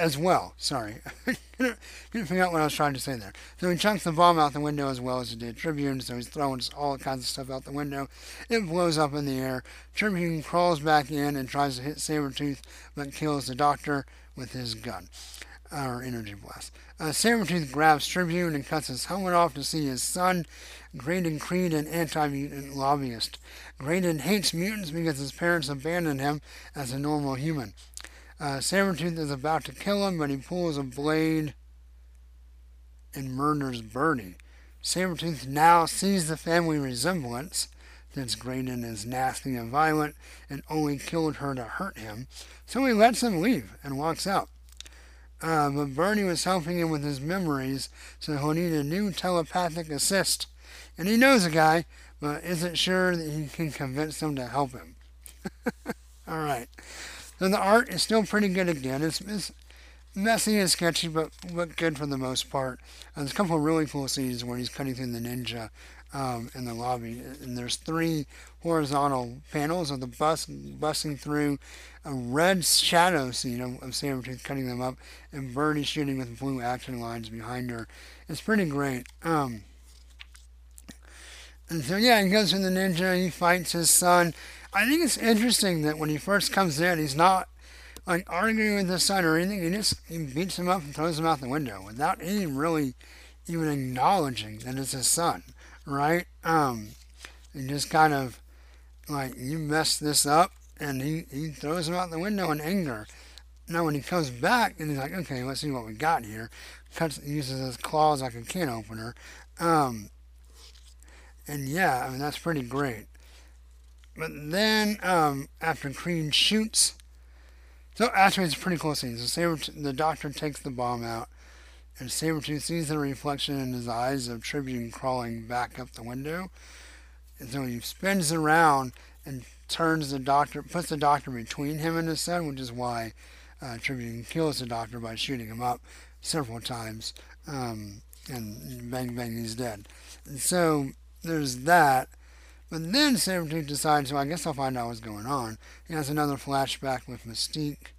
as 0.01 0.17
well. 0.17 0.55
Sorry. 0.57 0.97
couldn't, 1.57 2.27
figure 2.27 2.43
out 2.43 2.53
what 2.53 2.63
I 2.63 2.65
was 2.65 2.75
trying 2.75 2.95
to 2.95 3.01
say 3.01 3.17
there. 3.17 3.33
So 3.59 3.71
he 3.71 3.77
chunks 3.77 4.05
the 4.05 4.13
bomb 4.13 4.39
out 4.39 4.53
the 4.53 4.61
window 4.61 4.89
as 4.89 5.01
well 5.01 5.21
as 5.21 5.31
he 5.31 5.37
did 5.37 5.57
Tribune, 5.57 6.01
so 6.01 6.17
he's 6.17 6.29
throwing 6.29 6.63
all 6.77 6.97
kinds 6.99 7.23
of 7.23 7.27
stuff 7.27 7.51
out 7.51 7.65
the 7.65 7.73
window. 7.73 8.09
It 8.49 8.67
blows 8.67 8.97
up 8.99 9.15
in 9.15 9.27
the 9.27 9.39
air. 9.39 9.63
Tribune 9.95 10.43
crawls 10.43 10.81
back 10.81 11.11
in 11.11 11.37
and 11.37 11.49
tries 11.49 11.77
to 11.77 11.83
hit 11.83 11.97
Sabretooth, 11.99 12.61
but 12.95 13.13
kills 13.13 13.47
the 13.47 13.55
doctor 13.55 14.07
with 14.37 14.53
his 14.53 14.75
gun. 14.75 15.09
Or 15.73 16.03
energy 16.03 16.35
blast. 16.35 16.73
Uh, 16.99 17.11
Sabretooth 17.11 17.71
grabs 17.71 18.09
Tribune 18.09 18.55
and 18.55 18.67
cuts 18.67 18.89
his 18.89 19.05
helmet 19.05 19.35
off 19.35 19.55
to 19.55 19.63
see 19.63 19.87
his 19.87 20.03
son, 20.03 20.45
Graydon 20.97 21.39
Creed, 21.39 21.73
an 21.73 21.87
anti-mutant 21.87 22.75
lobbyist. 22.75 23.39
Graydon 23.79 24.19
hates 24.19 24.53
mutants 24.53 24.91
because 24.91 25.19
his 25.19 25.31
parents 25.31 25.69
abandoned 25.69 26.21
him 26.21 26.41
as 26.75 26.91
a 26.91 26.99
normal 26.99 27.37
human. 27.37 27.75
Uh, 28.41 28.57
Sabretooth 28.57 29.19
is 29.19 29.31
about 29.31 29.65
to 29.65 29.73
kill 29.73 30.09
him, 30.09 30.17
but 30.17 30.31
he 30.31 30.39
pulls 30.39 30.79
a 30.79 30.83
blade 30.83 31.53
and 33.15 33.35
murders 33.35 33.83
Birdie. 33.83 34.37
Sabretooth 34.83 35.47
now 35.47 35.85
sees 35.85 36.27
the 36.27 36.39
family 36.39 36.79
resemblance, 36.79 37.69
since 38.15 38.35
Graydon 38.35 38.83
is 38.83 39.05
nasty 39.05 39.57
and 39.57 39.71
violent 39.71 40.17
and 40.49 40.63
only 40.71 40.97
killed 40.97 41.37
her 41.37 41.55
to 41.55 41.65
hurt 41.65 41.99
him, 41.99 42.29
so 42.65 42.85
he 42.87 42.95
lets 42.95 43.23
him 43.23 43.43
leave 43.43 43.77
and 43.83 43.99
walks 43.99 44.27
out. 44.27 44.49
Uh, 45.43 45.69
but 45.69 45.95
Birdie 45.95 46.25
was 46.25 46.45
helping 46.45 46.79
him 46.79 46.91
with 46.91 47.05
his 47.05 47.21
memories, 47.21 47.91
so 48.19 48.37
he'll 48.37 48.55
need 48.55 48.73
a 48.73 48.83
new 48.83 49.11
telepathic 49.11 49.91
assist. 49.91 50.47
And 50.97 51.09
he 51.09 51.17
knows 51.17 51.45
a 51.45 51.51
guy, 51.51 51.85
but 52.21 52.45
isn't 52.45 52.79
sure 52.79 53.17
that 53.17 53.31
he 53.31 53.49
can 53.49 53.71
convince 53.71 54.23
him 54.23 54.35
to 54.37 54.47
help 54.47 54.73
him. 54.73 54.97
All 56.29 56.39
right. 56.39 56.69
So 57.41 57.49
the 57.49 57.59
art 57.59 57.89
is 57.89 58.03
still 58.03 58.23
pretty 58.23 58.49
good 58.49 58.69
again. 58.69 59.01
It's, 59.01 59.23
it's 59.23 59.51
messy 60.15 60.59
and 60.59 60.71
sketchy, 60.71 61.09
but 61.09 61.31
but 61.55 61.75
good 61.75 61.97
for 61.97 62.05
the 62.05 62.19
most 62.19 62.51
part. 62.51 62.81
And 63.17 63.25
there's 63.25 63.33
a 63.33 63.35
couple 63.35 63.57
of 63.57 63.63
really 63.63 63.87
cool 63.87 64.09
scenes 64.09 64.45
where 64.45 64.59
he's 64.59 64.69
cutting 64.69 64.95
through 64.95 65.13
the 65.13 65.21
ninja 65.21 65.71
um, 66.13 66.51
in 66.55 66.67
the 66.67 66.75
lobby, 66.75 67.23
and 67.41 67.57
there's 67.57 67.77
three 67.77 68.27
horizontal 68.63 69.39
panels 69.53 69.91
of 69.91 70.01
the 70.01 70.07
bus 70.07 70.45
busting 70.45 71.17
through 71.17 71.59
a 72.05 72.13
red 72.13 72.63
shadow 72.63 73.31
scene 73.31 73.63
of, 73.63 73.83
of 73.83 73.91
Sabretooth 73.93 74.45
cutting 74.45 74.69
them 74.69 74.83
up, 74.83 74.97
and 75.33 75.55
Birdie 75.55 75.83
shooting 75.83 76.19
with 76.19 76.39
blue 76.39 76.61
action 76.61 77.01
lines 77.01 77.31
behind 77.31 77.71
her. 77.71 77.89
It's 78.29 78.43
pretty 78.43 78.67
great. 78.67 79.07
Um, 79.23 79.63
and 81.71 81.83
so 81.83 81.97
yeah, 81.97 82.23
he 82.23 82.29
goes 82.29 82.51
to 82.51 82.59
the 82.59 82.69
ninja. 82.69 83.17
He 83.17 83.31
fights 83.31 83.73
his 83.73 83.89
son. 83.89 84.35
I 84.73 84.87
think 84.87 85.03
it's 85.03 85.19
interesting 85.19 85.83
that 85.83 85.99
when 85.99 86.11
he 86.11 86.17
first 86.17 86.53
comes 86.53 86.81
in, 86.81 86.99
he's 86.99 87.17
not 87.17 87.49
like 88.07 88.25
arguing 88.29 88.77
with 88.77 88.89
his 88.89 89.03
son 89.03 89.25
or 89.25 89.37
anything. 89.37 89.63
He 89.63 89.71
just 89.71 90.01
he 90.09 90.19
beats 90.19 90.59
him 90.59 90.69
up 90.69 90.83
and 90.83 90.95
throws 90.95 91.19
him 91.19 91.27
out 91.27 91.41
the 91.41 91.49
window 91.49 91.83
without 91.85 92.19
any 92.23 92.47
really 92.47 92.95
even 93.47 93.69
acknowledging 93.69 94.59
that 94.59 94.77
it's 94.77 94.93
his 94.93 95.09
son, 95.09 95.43
right? 95.87 96.27
Um, 96.45 96.91
he 97.53 97.67
just 97.67 97.91
kind 97.91 98.15
of 98.15 98.41
like 99.09 99.33
you 99.37 99.59
messed 99.59 100.01
this 100.01 100.25
up, 100.25 100.53
and 100.79 101.03
he 101.03 101.25
he 101.31 101.49
throws 101.49 101.89
him 101.89 101.95
out 101.95 102.11
the 102.11 102.19
window 102.19 102.51
in 102.51 102.61
anger. 102.61 103.07
Now 103.69 103.85
when 103.85 103.95
he 103.95 104.01
comes 104.01 104.31
back 104.31 104.81
and 104.81 104.91
he's 104.91 104.99
like, 104.99 105.13
okay, 105.13 105.45
let's 105.45 105.61
see 105.61 105.71
what 105.71 105.87
we 105.87 105.93
got 105.93 106.25
here. 106.25 106.51
Cuts 106.95 107.21
uses 107.25 107.61
his 107.61 107.77
claws 107.77 108.21
like 108.21 108.35
a 108.35 108.43
can 108.43 108.69
opener. 108.69 109.15
Um, 109.61 110.11
and 111.47 111.69
yeah, 111.69 112.05
I 112.05 112.11
mean 112.11 112.19
that's 112.19 112.39
pretty 112.39 112.63
great. 112.63 113.07
But 114.21 114.33
then 114.35 114.99
um, 115.03 115.49
after 115.63 115.89
Creed 115.91 116.35
shoots, 116.35 116.95
so 117.95 118.11
actually 118.15 118.45
it's 118.45 118.55
a 118.55 118.59
pretty 118.59 118.77
cool 118.77 118.95
scene. 118.95 119.17
So 119.17 119.57
the 119.57 119.95
doctor 119.95 120.29
takes 120.29 120.61
the 120.61 120.71
bomb 120.71 121.03
out, 121.03 121.31
and 121.99 122.11
Sabretooth 122.11 122.61
sees 122.61 122.89
the 122.89 122.99
reflection 122.99 123.59
in 123.59 123.73
his 123.73 123.89
eyes 123.89 124.29
of 124.29 124.45
Tribune 124.45 124.91
crawling 124.91 125.47
back 125.47 125.79
up 125.79 125.93
the 125.93 126.03
window. 126.03 126.51
And 127.39 127.49
so 127.49 127.63
he 127.63 127.81
spins 127.81 128.31
around 128.31 128.93
and 129.25 129.45
turns 129.69 130.11
the 130.11 130.19
doctor, 130.19 130.63
puts 130.63 130.91
the 130.91 130.99
doctor 130.99 131.31
between 131.31 131.79
him 131.79 131.97
and 131.97 132.07
his 132.07 132.21
son, 132.21 132.47
which 132.47 132.61
is 132.61 132.71
why 132.71 133.15
uh, 133.63 133.79
Tribune 133.81 134.27
kills 134.29 134.59
the 134.59 134.67
doctor 134.67 135.01
by 135.01 135.15
shooting 135.15 135.47
him 135.47 135.63
up 135.63 135.81
several 136.21 136.61
times. 136.61 137.15
Um, 137.49 138.03
and 138.31 138.91
bang, 138.91 139.17
bang, 139.17 139.35
he's 139.35 139.55
dead. 139.55 139.89
And 140.27 140.39
so 140.39 140.91
there's 141.25 141.61
that. 141.61 142.11
But 142.71 142.93
then 142.93 143.17
Sabretooth 143.17 143.67
decides, 143.67 144.13
well, 144.13 144.23
I 144.23 144.27
guess 144.27 144.47
I'll 144.47 144.55
find 144.55 144.79
out 144.79 144.87
what's 144.87 145.01
going 145.01 145.27
on. 145.27 145.59
He 145.89 145.95
has 145.95 146.09
another 146.09 146.37
flashback 146.37 147.09
with 147.09 147.25
Mystique 147.25 147.93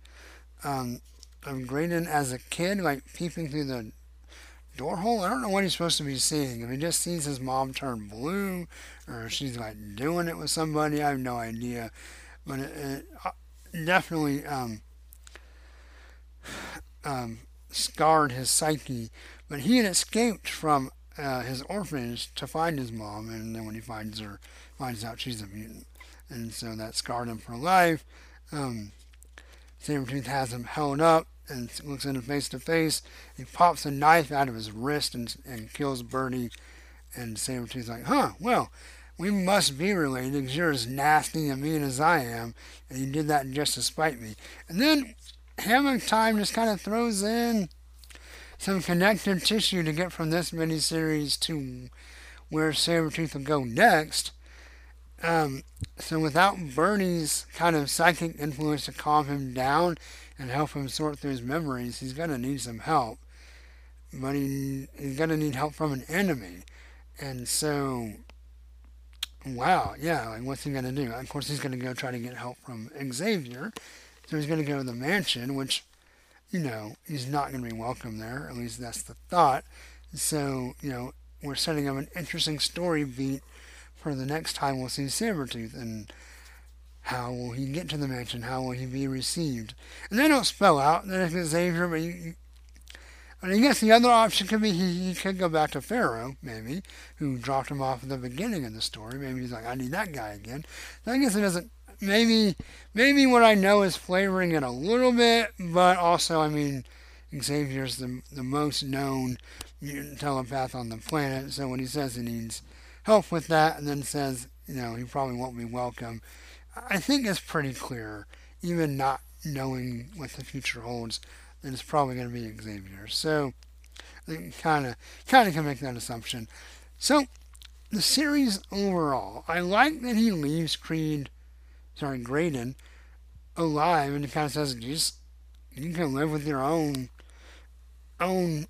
um, 0.63 1.01
of 1.45 1.67
Graydon 1.67 2.07
as 2.07 2.31
a 2.31 2.39
kid, 2.39 2.79
like 2.79 3.03
peeping 3.13 3.49
through 3.49 3.65
the 3.65 3.91
door 4.77 4.97
hole. 4.97 5.21
I 5.21 5.29
don't 5.29 5.41
know 5.41 5.49
what 5.49 5.63
he's 5.63 5.73
supposed 5.73 5.97
to 5.97 6.03
be 6.03 6.15
seeing. 6.15 6.61
If 6.61 6.69
he 6.69 6.77
just 6.77 7.01
sees 7.01 7.25
his 7.25 7.41
mom 7.41 7.73
turn 7.73 8.07
blue, 8.07 8.67
or 9.09 9.27
she's 9.29 9.57
like 9.57 9.75
doing 9.95 10.29
it 10.29 10.37
with 10.37 10.49
somebody, 10.49 11.03
I 11.03 11.09
have 11.09 11.19
no 11.19 11.35
idea. 11.35 11.91
But 12.47 12.59
it, 12.59 12.77
it 12.77 13.05
uh, 13.25 13.31
definitely 13.85 14.45
um, 14.45 14.81
um, 17.03 17.39
scarred 17.69 18.31
his 18.31 18.49
psyche. 18.49 19.09
But 19.49 19.59
he 19.59 19.77
had 19.77 19.85
escaped 19.85 20.47
from 20.47 20.91
uh, 21.17 21.41
his 21.41 21.61
orphanage 21.63 22.33
to 22.35 22.47
find 22.47 22.79
his 22.79 22.91
mom, 22.91 23.29
and 23.29 23.55
then 23.55 23.65
when 23.65 23.75
he 23.75 23.81
finds 23.81 24.19
her, 24.19 24.39
finds 24.77 25.03
out 25.03 25.19
she's 25.19 25.41
a 25.41 25.47
mutant, 25.47 25.87
and 26.29 26.53
so 26.53 26.75
that 26.75 26.95
scarred 26.95 27.27
him 27.27 27.37
for 27.37 27.55
life. 27.55 28.05
Um, 28.51 28.91
Sabretooth 29.83 30.27
has 30.27 30.53
him 30.53 30.65
held 30.65 31.01
up 31.01 31.27
and 31.47 31.71
looks 31.83 32.05
at 32.05 32.15
him 32.15 32.21
face 32.21 32.47
to 32.49 32.59
face. 32.59 33.01
He 33.35 33.45
pops 33.45 33.85
a 33.85 33.91
knife 33.91 34.31
out 34.31 34.47
of 34.47 34.55
his 34.55 34.71
wrist 34.71 35.15
and, 35.15 35.35
and 35.45 35.73
kills 35.73 36.03
Birdie. 36.03 36.51
And 37.15 37.35
Sabretooth's 37.35 37.89
like, 37.89 38.05
huh, 38.05 38.31
well, 38.39 38.71
we 39.17 39.31
must 39.31 39.77
be 39.77 39.93
related 39.93 40.33
because 40.33 40.55
you're 40.55 40.71
as 40.71 40.87
nasty 40.87 41.49
and 41.49 41.61
mean 41.61 41.83
as 41.83 41.99
I 41.99 42.19
am, 42.19 42.55
and 42.89 42.99
you 42.99 43.11
did 43.11 43.27
that 43.27 43.51
just 43.51 43.73
to 43.73 43.81
spite 43.81 44.19
me. 44.19 44.35
And 44.67 44.81
then 44.81 45.15
Hammer 45.59 45.99
Time 45.99 46.37
just 46.37 46.53
kind 46.53 46.69
of 46.69 46.79
throws 46.79 47.21
in 47.21 47.69
some 48.61 48.79
connective 48.79 49.43
tissue 49.43 49.81
to 49.81 49.91
get 49.91 50.11
from 50.11 50.29
this 50.29 50.51
miniseries 50.51 51.39
to 51.39 51.89
where 52.49 52.69
Sabretooth 52.69 53.33
will 53.33 53.41
go 53.41 53.63
next. 53.63 54.29
Um, 55.23 55.63
so 55.97 56.19
without 56.19 56.57
Birdie's 56.75 57.47
kind 57.55 57.75
of 57.75 57.89
psychic 57.89 58.39
influence 58.39 58.85
to 58.85 58.91
calm 58.91 59.25
him 59.25 59.55
down 59.55 59.97
and 60.37 60.51
help 60.51 60.73
him 60.73 60.89
sort 60.89 61.17
through 61.17 61.31
his 61.31 61.41
memories, 61.41 62.01
he's 62.01 62.13
going 62.13 62.29
to 62.29 62.37
need 62.37 62.61
some 62.61 62.77
help. 62.77 63.17
But 64.13 64.35
he, 64.35 64.87
he's 64.95 65.17
going 65.17 65.31
to 65.31 65.37
need 65.37 65.55
help 65.55 65.73
from 65.73 65.91
an 65.91 66.03
enemy. 66.07 66.59
And 67.19 67.47
so, 67.47 68.11
wow, 69.43 69.95
yeah, 69.99 70.29
like 70.29 70.43
what's 70.43 70.65
he 70.65 70.71
going 70.71 70.85
to 70.85 70.91
do? 70.91 71.11
Of 71.11 71.27
course, 71.29 71.47
he's 71.47 71.59
going 71.59 71.71
to 71.71 71.83
go 71.83 71.95
try 71.95 72.11
to 72.11 72.19
get 72.19 72.35
help 72.35 72.57
from 72.63 72.91
Xavier. 73.11 73.73
So 74.27 74.37
he's 74.37 74.45
going 74.45 74.63
to 74.63 74.71
go 74.71 74.77
to 74.77 74.83
the 74.83 74.93
mansion, 74.93 75.55
which 75.55 75.83
you 76.51 76.59
know, 76.59 76.95
he's 77.07 77.27
not 77.27 77.51
going 77.51 77.63
to 77.63 77.69
be 77.69 77.79
welcome 77.79 78.19
there. 78.19 78.47
At 78.49 78.57
least 78.57 78.79
that's 78.79 79.01
the 79.01 79.15
thought. 79.29 79.63
So, 80.13 80.73
you 80.81 80.89
know, 80.89 81.13
we're 81.41 81.55
setting 81.55 81.87
up 81.87 81.97
an 81.97 82.09
interesting 82.15 82.59
story 82.59 83.03
beat 83.03 83.41
for 83.95 84.13
the 84.13 84.25
next 84.25 84.53
time 84.53 84.79
we'll 84.79 84.89
see 84.89 85.03
Sabretooth 85.03 85.73
and 85.73 86.11
how 87.05 87.31
will 87.31 87.51
he 87.51 87.65
get 87.67 87.89
to 87.89 87.97
the 87.97 88.07
mansion? 88.07 88.43
How 88.43 88.61
will 88.61 88.71
he 88.71 88.85
be 88.85 89.07
received? 89.07 89.73
And 90.09 90.19
they 90.19 90.27
don't 90.27 90.45
spell 90.45 90.79
out 90.79 91.07
that 91.07 91.21
if 91.21 91.33
it's 91.33 91.49
Xavier, 91.49 91.87
but 91.87 92.01
you, 92.01 92.11
you 92.11 92.33
I 93.43 93.57
guess 93.57 93.79
the 93.79 93.91
other 93.91 94.09
option 94.09 94.45
could 94.45 94.61
be 94.61 94.71
he, 94.71 95.07
he 95.09 95.15
could 95.15 95.39
go 95.39 95.49
back 95.49 95.71
to 95.71 95.81
Pharaoh, 95.81 96.35
maybe, 96.43 96.83
who 97.15 97.37
dropped 97.37 97.71
him 97.71 97.81
off 97.81 98.03
at 98.03 98.09
the 98.09 98.17
beginning 98.17 98.65
of 98.65 98.75
the 98.75 98.81
story. 98.81 99.17
Maybe 99.17 99.39
he's 99.39 99.51
like, 99.51 99.65
I 99.65 99.73
need 99.73 99.91
that 99.91 100.11
guy 100.13 100.29
again. 100.29 100.63
So 101.03 101.11
I 101.11 101.17
guess 101.17 101.35
it 101.35 101.41
doesn't 101.41 101.71
maybe 102.01 102.55
maybe 102.93 103.25
what 103.25 103.43
I 103.43 103.53
know 103.53 103.83
is 103.83 103.95
flavoring 103.95 104.51
it 104.51 104.63
a 104.63 104.69
little 104.69 105.11
bit, 105.11 105.51
but 105.59 105.97
also 105.97 106.41
I 106.41 106.49
mean 106.49 106.85
Xavier's 107.39 107.97
the 107.97 108.21
the 108.31 108.43
most 108.43 108.83
known 108.83 109.37
mutant 109.79 110.19
telepath 110.19 110.75
on 110.75 110.89
the 110.89 110.97
planet, 110.97 111.53
so 111.53 111.67
when 111.67 111.79
he 111.79 111.85
says 111.85 112.15
he 112.15 112.23
needs 112.23 112.61
help 113.03 113.31
with 113.31 113.47
that 113.47 113.79
and 113.79 113.87
then 113.87 114.03
says, 114.03 114.47
you 114.67 114.75
know, 114.75 114.95
he 114.95 115.03
probably 115.03 115.35
won't 115.35 115.57
be 115.57 115.65
welcome, 115.65 116.21
I 116.89 116.97
think 116.97 117.25
it's 117.25 117.39
pretty 117.39 117.73
clear, 117.73 118.27
even 118.61 118.95
not 118.95 119.21
knowing 119.43 120.09
what 120.15 120.31
the 120.31 120.43
future 120.43 120.81
holds, 120.81 121.19
that 121.61 121.73
it's 121.73 121.81
probably 121.81 122.15
going 122.15 122.27
to 122.27 122.33
be 122.33 122.61
Xavier. 122.61 123.07
So 123.07 123.53
kind 124.59 124.85
of 124.85 124.95
kind 125.27 125.47
of 125.47 125.53
can 125.53 125.65
make 125.65 125.79
that 125.79 125.95
assumption. 125.95 126.47
So 126.97 127.25
the 127.89 128.01
series 128.01 128.61
overall, 128.71 129.43
I 129.47 129.59
like 129.59 130.01
that 130.01 130.15
he 130.15 130.31
leaves 130.31 130.75
Creed 130.75 131.29
sorry, 132.01 132.17
Graydon, 132.17 132.75
alive, 133.55 134.11
and 134.15 134.25
he 134.25 134.31
kind 134.31 134.47
of 134.47 134.51
says, 134.51 134.73
just 134.73 135.17
you 135.71 135.93
can 135.93 136.15
live 136.15 136.31
with 136.31 136.47
your 136.47 136.63
own 136.63 137.09
own 138.19 138.65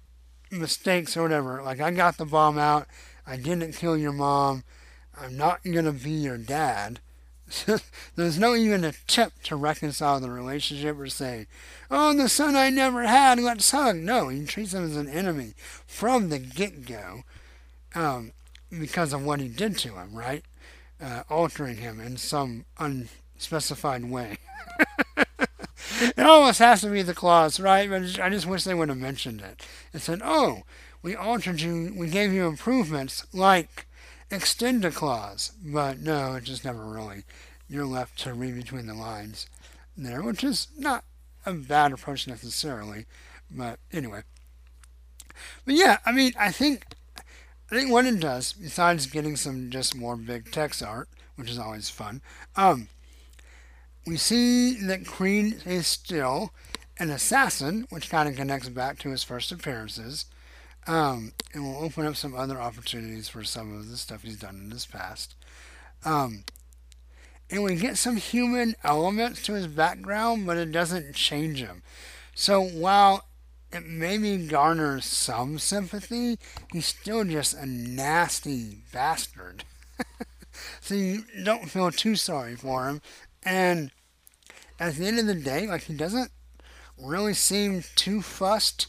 mistakes 0.52 1.16
or 1.16 1.24
whatever. 1.24 1.64
Like 1.64 1.80
I 1.80 1.92
got 1.92 2.18
the 2.18 2.26
bomb 2.26 2.58
out, 2.58 2.88
I 3.26 3.38
didn't 3.38 3.72
kill 3.72 3.96
your 3.96 4.12
mom, 4.12 4.66
I'm 5.18 5.38
not 5.38 5.64
gonna 5.64 5.94
be 5.94 6.12
your 6.12 6.38
dad. 6.38 7.00
There's 8.18 8.38
no 8.38 8.54
even 8.54 8.84
attempt 8.84 9.46
to 9.46 9.56
reconcile 9.56 10.20
the 10.20 10.30
relationship 10.30 11.00
or 11.00 11.08
say, 11.08 11.48
"Oh, 11.90 12.14
the 12.14 12.28
son 12.28 12.58
I 12.58 12.70
never 12.70 13.04
had, 13.04 13.40
let's 13.40 13.72
hug." 13.72 13.96
No, 13.96 14.28
he 14.28 14.46
treats 14.46 14.74
him 14.74 14.84
as 14.84 14.98
an 14.98 15.08
enemy 15.08 15.54
from 15.88 16.28
the 16.28 16.40
get-go 16.40 17.24
um, 17.96 18.34
because 18.70 19.14
of 19.14 19.24
what 19.24 19.40
he 19.40 19.48
did 19.48 19.78
to 19.80 19.96
him, 19.96 20.16
right? 20.16 20.44
Uh, 21.02 21.24
altering 21.30 21.78
him 21.78 22.00
in 22.00 22.16
some 22.16 22.64
un- 22.78 23.10
specified 23.42 24.06
way. 24.06 24.38
it 26.02 26.20
almost 26.20 26.60
has 26.60 26.82
to 26.82 26.90
be 26.90 27.02
the 27.02 27.14
claws, 27.14 27.60
right? 27.60 27.90
But 27.90 28.20
I 28.20 28.30
just 28.30 28.46
wish 28.46 28.64
they 28.64 28.74
would 28.74 28.90
have 28.90 28.98
mentioned 28.98 29.42
it. 29.42 29.66
It 29.94 30.02
said, 30.02 30.22
oh, 30.24 30.64
we 31.02 31.16
altered 31.16 31.62
you, 31.62 31.94
we 31.96 32.08
gave 32.08 32.32
you 32.32 32.48
improvements 32.48 33.26
like 33.34 33.88
extend 34.30 34.86
a 34.86 34.92
claws. 34.92 35.52
But 35.64 36.00
no, 36.00 36.36
it 36.36 36.44
just 36.44 36.66
never 36.66 36.86
really. 36.86 37.24
You're 37.70 37.86
left 37.86 38.20
to 38.20 38.34
read 38.34 38.56
between 38.56 38.88
the 38.88 38.94
lines 38.94 39.48
there, 39.98 40.22
which 40.22 40.44
is 40.44 40.68
not 40.78 41.04
a 41.46 41.54
bad 41.54 41.92
approach 41.92 42.28
necessarily. 42.28 43.06
But 43.50 43.80
anyway. 43.92 44.24
But 45.66 45.76
yeah, 45.76 45.98
I 46.06 46.12
mean, 46.12 46.34
I 46.40 46.52
think 46.52 46.86
I 47.72 47.76
think 47.76 47.90
what 47.90 48.06
it 48.06 48.20
does, 48.20 48.52
besides 48.52 49.08
getting 49.08 49.38
some 49.38 49.70
just 49.70 49.96
more 49.96 50.18
big 50.18 50.52
Tex 50.52 50.82
art, 50.82 51.08
which 51.38 51.50
is 51.50 51.58
always 51.58 51.90
fun, 51.90 52.22
um, 52.58 52.90
we 54.06 54.18
see 54.18 54.74
that 54.86 55.06
Creed 55.06 55.62
is 55.66 55.88
still 55.88 56.52
an 56.98 57.10
assassin, 57.10 57.88
which 57.90 58.10
kind 58.10 58.28
of 58.28 58.36
connects 58.36 58.70
back 58.70 59.00
to 59.00 59.10
his 59.10 59.24
first 59.24 59.52
appearances, 59.52 60.26
um, 60.88 61.34
and 61.54 61.64
will 61.64 61.84
open 61.84 62.06
up 62.06 62.16
some 62.16 62.36
other 62.36 62.60
opportunities 62.60 63.30
for 63.30 63.44
some 63.44 63.76
of 63.76 63.90
the 63.90 63.98
stuff 63.98 64.24
he's 64.24 64.38
done 64.38 64.62
in 64.64 64.72
his 64.72 64.86
past. 64.86 65.36
Um, 66.04 66.44
and 67.50 67.64
we 67.64 67.76
get 67.76 67.98
some 67.98 68.16
human 68.16 68.76
elements 68.84 69.44
to 69.44 69.54
his 69.54 69.68
background, 69.68 70.48
but 70.48 70.58
it 70.58 70.72
doesn't 70.72 71.16
change 71.16 71.60
him. 71.60 71.84
So 72.34 72.62
while 72.62 73.26
it 73.72 73.86
maybe 73.86 74.48
garners 74.48 75.06
some 75.06 75.60
sympathy, 75.60 76.38
he's 76.72 76.86
still 76.86 77.24
just 77.24 77.54
a 77.54 77.66
nasty 77.66 78.78
bastard. 78.92 79.64
so 80.82 80.96
you 80.96 81.24
don't 81.44 81.70
feel 81.70 81.92
too 81.92 82.16
sorry 82.16 82.56
for 82.56 82.88
him. 82.88 83.02
And 83.44 83.92
at 84.80 84.96
the 84.96 85.08
end 85.08 85.20
of 85.20 85.26
the 85.26 85.36
day, 85.36 85.68
like 85.68 85.84
he 85.84 85.94
doesn't 85.94 86.32
really 86.98 87.34
seem 87.34 87.84
too 87.96 88.22
fussed 88.22 88.88